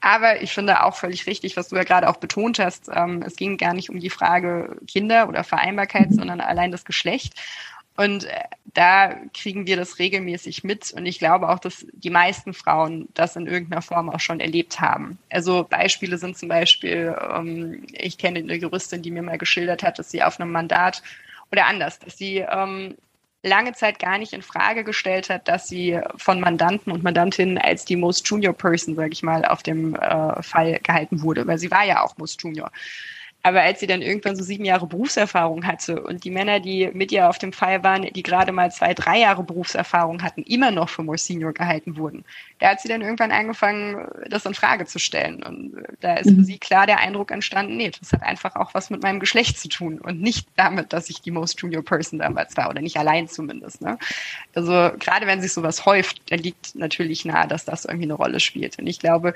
Aber 0.00 0.42
ich 0.42 0.52
finde 0.52 0.84
auch 0.84 0.94
völlig 0.94 1.26
richtig, 1.26 1.56
was 1.56 1.68
du 1.68 1.76
ja 1.76 1.84
gerade 1.84 2.08
auch 2.08 2.18
betont 2.18 2.58
hast. 2.58 2.90
Ähm, 2.92 3.22
es 3.26 3.36
ging 3.36 3.56
gar 3.56 3.72
nicht 3.72 3.90
um 3.90 3.98
die 3.98 4.10
Frage 4.10 4.76
Kinder 4.86 5.28
oder 5.28 5.44
Vereinbarkeit, 5.44 6.12
sondern 6.12 6.40
allein 6.40 6.70
das 6.70 6.84
Geschlecht. 6.84 7.34
Und 8.00 8.24
äh, 8.24 8.44
da 8.64 9.14
kriegen 9.34 9.66
wir 9.66 9.76
das 9.76 9.98
regelmäßig 9.98 10.64
mit. 10.64 10.90
Und 10.92 11.04
ich 11.04 11.18
glaube 11.18 11.50
auch, 11.50 11.58
dass 11.58 11.86
die 11.92 12.08
meisten 12.08 12.54
Frauen 12.54 13.10
das 13.12 13.36
in 13.36 13.46
irgendeiner 13.46 13.82
Form 13.82 14.08
auch 14.08 14.20
schon 14.20 14.40
erlebt 14.40 14.80
haben. 14.80 15.18
Also 15.28 15.66
Beispiele 15.68 16.16
sind 16.16 16.38
zum 16.38 16.48
Beispiel, 16.48 17.14
ähm, 17.30 17.84
ich 17.92 18.16
kenne 18.16 18.38
eine 18.38 18.54
Juristin, 18.54 19.02
die 19.02 19.10
mir 19.10 19.20
mal 19.20 19.36
geschildert 19.36 19.82
hat, 19.82 19.98
dass 19.98 20.10
sie 20.10 20.22
auf 20.22 20.40
einem 20.40 20.50
Mandat 20.50 21.02
oder 21.52 21.66
anders, 21.66 21.98
dass 21.98 22.16
sie 22.16 22.38
ähm, 22.38 22.94
lange 23.42 23.74
Zeit 23.74 23.98
gar 23.98 24.16
nicht 24.16 24.32
in 24.32 24.40
Frage 24.40 24.82
gestellt 24.82 25.28
hat, 25.28 25.46
dass 25.46 25.68
sie 25.68 26.00
von 26.16 26.40
Mandanten 26.40 26.92
und 26.92 27.02
Mandantinnen 27.02 27.58
als 27.58 27.84
die 27.84 27.96
Most 27.96 28.26
Junior 28.26 28.54
Person, 28.54 28.94
sage 28.94 29.12
ich 29.12 29.22
mal, 29.22 29.44
auf 29.44 29.62
dem 29.62 29.94
äh, 29.94 30.42
Fall 30.42 30.78
gehalten 30.82 31.20
wurde, 31.20 31.46
weil 31.46 31.58
sie 31.58 31.70
war 31.70 31.84
ja 31.84 32.02
auch 32.02 32.16
Most 32.16 32.42
Junior. 32.42 32.72
Aber 33.42 33.62
als 33.62 33.80
sie 33.80 33.86
dann 33.86 34.02
irgendwann 34.02 34.36
so 34.36 34.42
sieben 34.42 34.64
Jahre 34.64 34.86
Berufserfahrung 34.86 35.66
hatte 35.66 36.02
und 36.02 36.24
die 36.24 36.30
Männer, 36.30 36.60
die 36.60 36.90
mit 36.92 37.10
ihr 37.10 37.28
auf 37.28 37.38
dem 37.38 37.52
Fall 37.52 37.82
waren, 37.82 38.02
die 38.02 38.22
gerade 38.22 38.52
mal 38.52 38.70
zwei, 38.70 38.92
drei 38.92 39.20
Jahre 39.20 39.42
Berufserfahrung 39.42 40.22
hatten, 40.22 40.42
immer 40.42 40.70
noch 40.70 40.90
für 40.90 41.02
More 41.02 41.16
Senior 41.16 41.54
gehalten 41.54 41.96
wurden, 41.96 42.24
da 42.58 42.68
hat 42.68 42.80
sie 42.80 42.88
dann 42.88 43.00
irgendwann 43.00 43.32
angefangen, 43.32 44.06
das 44.28 44.44
in 44.44 44.52
Frage 44.52 44.84
zu 44.84 44.98
stellen. 44.98 45.42
Und 45.42 45.72
da 46.00 46.14
ist 46.14 46.28
für 46.28 46.36
mhm. 46.36 46.44
sie 46.44 46.58
klar 46.58 46.86
der 46.86 47.00
Eindruck 47.00 47.30
entstanden, 47.30 47.78
nee, 47.78 47.90
das 47.98 48.12
hat 48.12 48.22
einfach 48.22 48.56
auch 48.56 48.74
was 48.74 48.90
mit 48.90 49.02
meinem 49.02 49.20
Geschlecht 49.20 49.58
zu 49.58 49.68
tun 49.68 49.98
und 49.98 50.20
nicht 50.20 50.46
damit, 50.56 50.92
dass 50.92 51.08
ich 51.08 51.22
die 51.22 51.30
Most 51.30 51.60
Junior 51.60 51.82
Person 51.82 52.18
damals 52.18 52.56
war 52.58 52.68
oder 52.68 52.82
nicht 52.82 52.98
allein 52.98 53.28
zumindest. 53.28 53.80
Ne? 53.80 53.98
Also 54.54 54.90
gerade 54.98 55.26
wenn 55.26 55.40
sich 55.40 55.54
sowas 55.54 55.86
häuft, 55.86 56.20
dann 56.30 56.40
liegt 56.40 56.74
natürlich 56.74 57.24
nahe, 57.24 57.48
dass 57.48 57.64
das 57.64 57.86
irgendwie 57.86 58.04
eine 58.04 58.14
Rolle 58.14 58.40
spielt. 58.40 58.78
Und 58.78 58.86
ich 58.86 58.98
glaube, 58.98 59.32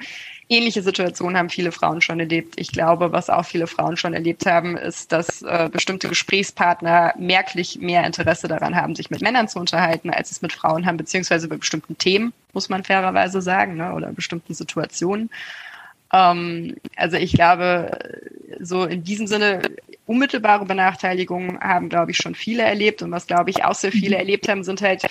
ähnliche 0.48 0.82
Situationen 0.82 1.38
haben 1.38 1.48
viele 1.48 1.72
Frauen 1.72 2.02
schon 2.02 2.20
erlebt. 2.20 2.54
Ich 2.60 2.70
glaube, 2.70 3.12
was 3.12 3.30
auch 3.30 3.46
viele 3.46 3.66
Frauen 3.66 3.93
schon 3.96 4.14
erlebt 4.14 4.46
haben, 4.46 4.76
ist, 4.76 5.12
dass 5.12 5.42
äh, 5.42 5.68
bestimmte 5.72 6.08
Gesprächspartner 6.08 7.14
merklich 7.18 7.78
mehr 7.80 8.04
Interesse 8.04 8.48
daran 8.48 8.74
haben, 8.74 8.94
sich 8.94 9.10
mit 9.10 9.22
Männern 9.22 9.48
zu 9.48 9.58
unterhalten, 9.58 10.10
als 10.10 10.30
es 10.30 10.42
mit 10.42 10.52
Frauen 10.52 10.86
haben, 10.86 10.96
beziehungsweise 10.96 11.48
bei 11.48 11.56
bestimmten 11.56 11.98
Themen, 11.98 12.32
muss 12.52 12.68
man 12.68 12.84
fairerweise 12.84 13.42
sagen, 13.42 13.76
ne, 13.76 13.92
oder 13.92 14.12
bestimmten 14.12 14.54
Situationen. 14.54 15.30
Ähm, 16.12 16.76
also 16.96 17.16
ich 17.16 17.32
glaube, 17.32 17.98
so 18.60 18.84
in 18.84 19.04
diesem 19.04 19.26
Sinne, 19.26 19.62
unmittelbare 20.06 20.64
Benachteiligungen 20.64 21.60
haben, 21.60 21.88
glaube 21.88 22.10
ich, 22.10 22.18
schon 22.18 22.34
viele 22.34 22.62
erlebt. 22.62 23.02
Und 23.02 23.10
was, 23.10 23.26
glaube 23.26 23.50
ich, 23.50 23.64
auch 23.64 23.74
sehr 23.74 23.92
viele 23.92 24.16
erlebt 24.16 24.48
haben, 24.48 24.64
sind 24.64 24.82
halt 24.82 25.02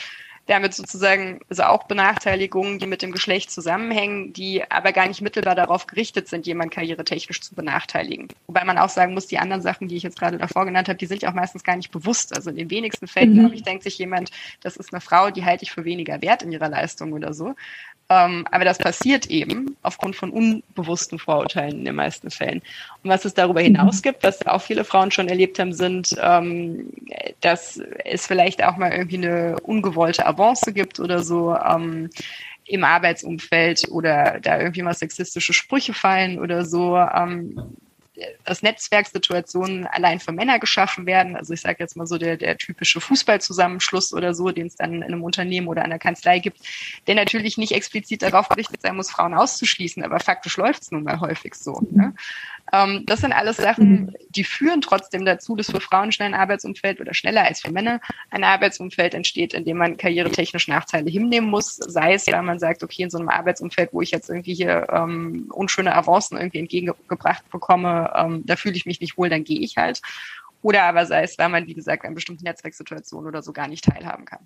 damit 0.45 0.73
sozusagen 0.73 1.39
also 1.49 1.63
auch 1.63 1.83
Benachteiligungen, 1.83 2.77
die 2.77 2.87
mit 2.87 3.01
dem 3.01 3.13
Geschlecht 3.13 3.49
zusammenhängen, 3.49 4.33
die 4.33 4.69
aber 4.69 4.91
gar 4.91 5.07
nicht 5.07 5.21
mittelbar 5.21 5.55
darauf 5.55 5.87
gerichtet 5.87 6.27
sind, 6.27 6.45
jemand 6.45 6.71
karrieretechnisch 6.71 7.41
zu 7.41 7.55
benachteiligen. 7.55 8.27
Wobei 8.47 8.65
man 8.65 8.77
auch 8.77 8.89
sagen 8.89 9.13
muss, 9.13 9.27
die 9.27 9.39
anderen 9.39 9.61
Sachen, 9.61 9.87
die 9.87 9.95
ich 9.95 10.03
jetzt 10.03 10.19
gerade 10.19 10.37
davor 10.37 10.65
genannt 10.65 10.89
habe, 10.89 10.97
die 10.97 11.05
sind 11.05 11.21
ja 11.21 11.29
auch 11.29 11.33
meistens 11.33 11.63
gar 11.63 11.77
nicht 11.77 11.91
bewusst. 11.91 12.35
Also 12.35 12.49
in 12.49 12.57
den 12.57 12.69
wenigsten 12.69 13.07
Fällen, 13.07 13.33
mhm. 13.33 13.39
glaube 13.39 13.55
ich, 13.55 13.63
denkt 13.63 13.83
sich 13.83 13.97
jemand, 13.97 14.31
das 14.61 14.75
ist 14.75 14.93
eine 14.93 14.99
Frau, 14.99 15.29
die 15.29 15.45
halte 15.45 15.63
ich 15.63 15.71
für 15.71 15.85
weniger 15.85 16.21
wert 16.21 16.43
in 16.43 16.51
ihrer 16.51 16.69
Leistung 16.69 17.13
oder 17.13 17.33
so. 17.33 17.55
Ähm, 18.13 18.45
aber 18.51 18.65
das 18.65 18.77
passiert 18.77 19.27
eben 19.27 19.75
aufgrund 19.81 20.15
von 20.15 20.29
unbewussten 20.29 21.17
Vorurteilen 21.17 21.79
in 21.79 21.85
den 21.85 21.95
meisten 21.95 22.29
Fällen. 22.29 22.61
Und 23.03 23.09
was 23.09 23.25
es 23.25 23.33
darüber 23.33 23.61
hinaus 23.61 24.01
gibt, 24.01 24.23
was 24.23 24.45
auch 24.45 24.61
viele 24.61 24.83
Frauen 24.83 25.11
schon 25.11 25.29
erlebt 25.29 25.57
haben, 25.59 25.73
sind, 25.73 26.15
ähm, 26.21 26.91
dass 27.41 27.81
es 28.05 28.27
vielleicht 28.27 28.63
auch 28.63 28.77
mal 28.77 28.91
irgendwie 28.91 29.17
eine 29.17 29.59
ungewollte 29.61 30.25
Avance 30.25 30.73
gibt 30.73 30.99
oder 30.99 31.23
so. 31.23 31.55
Ähm, 31.55 32.09
im 32.65 32.85
Arbeitsumfeld 32.85 33.89
oder 33.91 34.39
da 34.41 34.57
irgendwie 34.57 34.83
mal 34.83 34.93
sexistische 34.93 35.51
Sprüche 35.51 35.93
fallen 35.93 36.39
oder 36.39 36.63
so. 36.63 36.97
Ähm, 36.97 37.75
dass 38.43 38.61
Netzwerksituationen 38.61 39.87
allein 39.87 40.19
für 40.19 40.31
Männer 40.31 40.59
geschaffen 40.59 41.05
werden. 41.05 41.35
Also 41.35 41.53
ich 41.53 41.61
sage 41.61 41.77
jetzt 41.79 41.95
mal 41.95 42.07
so 42.07 42.17
der, 42.17 42.37
der 42.37 42.57
typische 42.57 43.01
Fußballzusammenschluss 43.01 44.13
oder 44.13 44.33
so, 44.33 44.51
den 44.51 44.67
es 44.67 44.75
dann 44.75 44.93
in 44.93 45.03
einem 45.03 45.23
Unternehmen 45.23 45.67
oder 45.67 45.83
einer 45.83 45.99
Kanzlei 45.99 46.39
gibt, 46.39 46.59
der 47.07 47.15
natürlich 47.15 47.57
nicht 47.57 47.73
explizit 47.73 48.21
darauf 48.21 48.49
gerichtet 48.49 48.81
sein 48.81 48.95
muss, 48.95 49.11
Frauen 49.11 49.33
auszuschließen, 49.33 50.03
aber 50.03 50.19
faktisch 50.19 50.57
läuft 50.57 50.83
es 50.83 50.91
nun 50.91 51.03
mal 51.03 51.19
häufig 51.19 51.55
so. 51.55 51.81
Ne? 51.91 52.13
Ähm, 52.73 53.03
das 53.05 53.21
sind 53.21 53.33
alles 53.33 53.57
Sachen, 53.57 53.91
mhm. 53.91 54.15
die 54.29 54.43
führen 54.43 54.81
trotzdem 54.81 55.25
dazu, 55.25 55.55
dass 55.55 55.69
für 55.69 55.79
Frauen 55.79 56.11
schnell 56.11 56.33
ein 56.33 56.39
Arbeitsumfeld 56.39 56.99
oder 56.99 57.13
schneller 57.13 57.43
als 57.43 57.61
für 57.61 57.71
Männer 57.71 58.01
ein 58.31 58.43
Arbeitsumfeld 58.43 59.13
entsteht, 59.13 59.53
in 59.53 59.63
dem 59.63 59.77
man 59.77 59.95
karrieretechnisch 59.95 60.67
Nachteile 60.67 61.09
hinnehmen 61.09 61.49
muss. 61.49 61.75
Sei 61.75 62.15
es, 62.15 62.25
weil 62.25 62.41
man 62.41 62.57
sagt, 62.57 62.83
okay, 62.83 63.03
in 63.03 63.11
so 63.11 63.19
einem 63.19 63.29
Arbeitsumfeld, 63.29 63.93
wo 63.93 64.01
ich 64.01 64.09
jetzt 64.09 64.29
irgendwie 64.29 64.55
hier 64.55 64.87
ähm, 64.91 65.51
unschöne 65.53 65.95
Avancen 65.95 66.37
irgendwie 66.37 66.59
entgegengebracht 66.59 67.47
bekomme, 67.51 68.11
ähm, 68.15 68.43
da 68.43 68.55
fühle 68.55 68.75
ich 68.75 68.87
mich 68.87 68.99
nicht 68.99 69.19
wohl, 69.19 69.29
dann 69.29 69.43
gehe 69.43 69.59
ich 69.59 69.77
halt. 69.77 70.01
Oder 70.63 70.83
aber 70.83 71.05
sei 71.05 71.23
es, 71.23 71.37
weil 71.37 71.49
man, 71.49 71.67
wie 71.67 71.75
gesagt, 71.75 72.05
an 72.05 72.15
bestimmten 72.15 72.45
Netzwerksituationen 72.45 73.27
oder 73.27 73.43
so 73.43 73.53
gar 73.53 73.67
nicht 73.67 73.85
teilhaben 73.85 74.25
kann. 74.25 74.39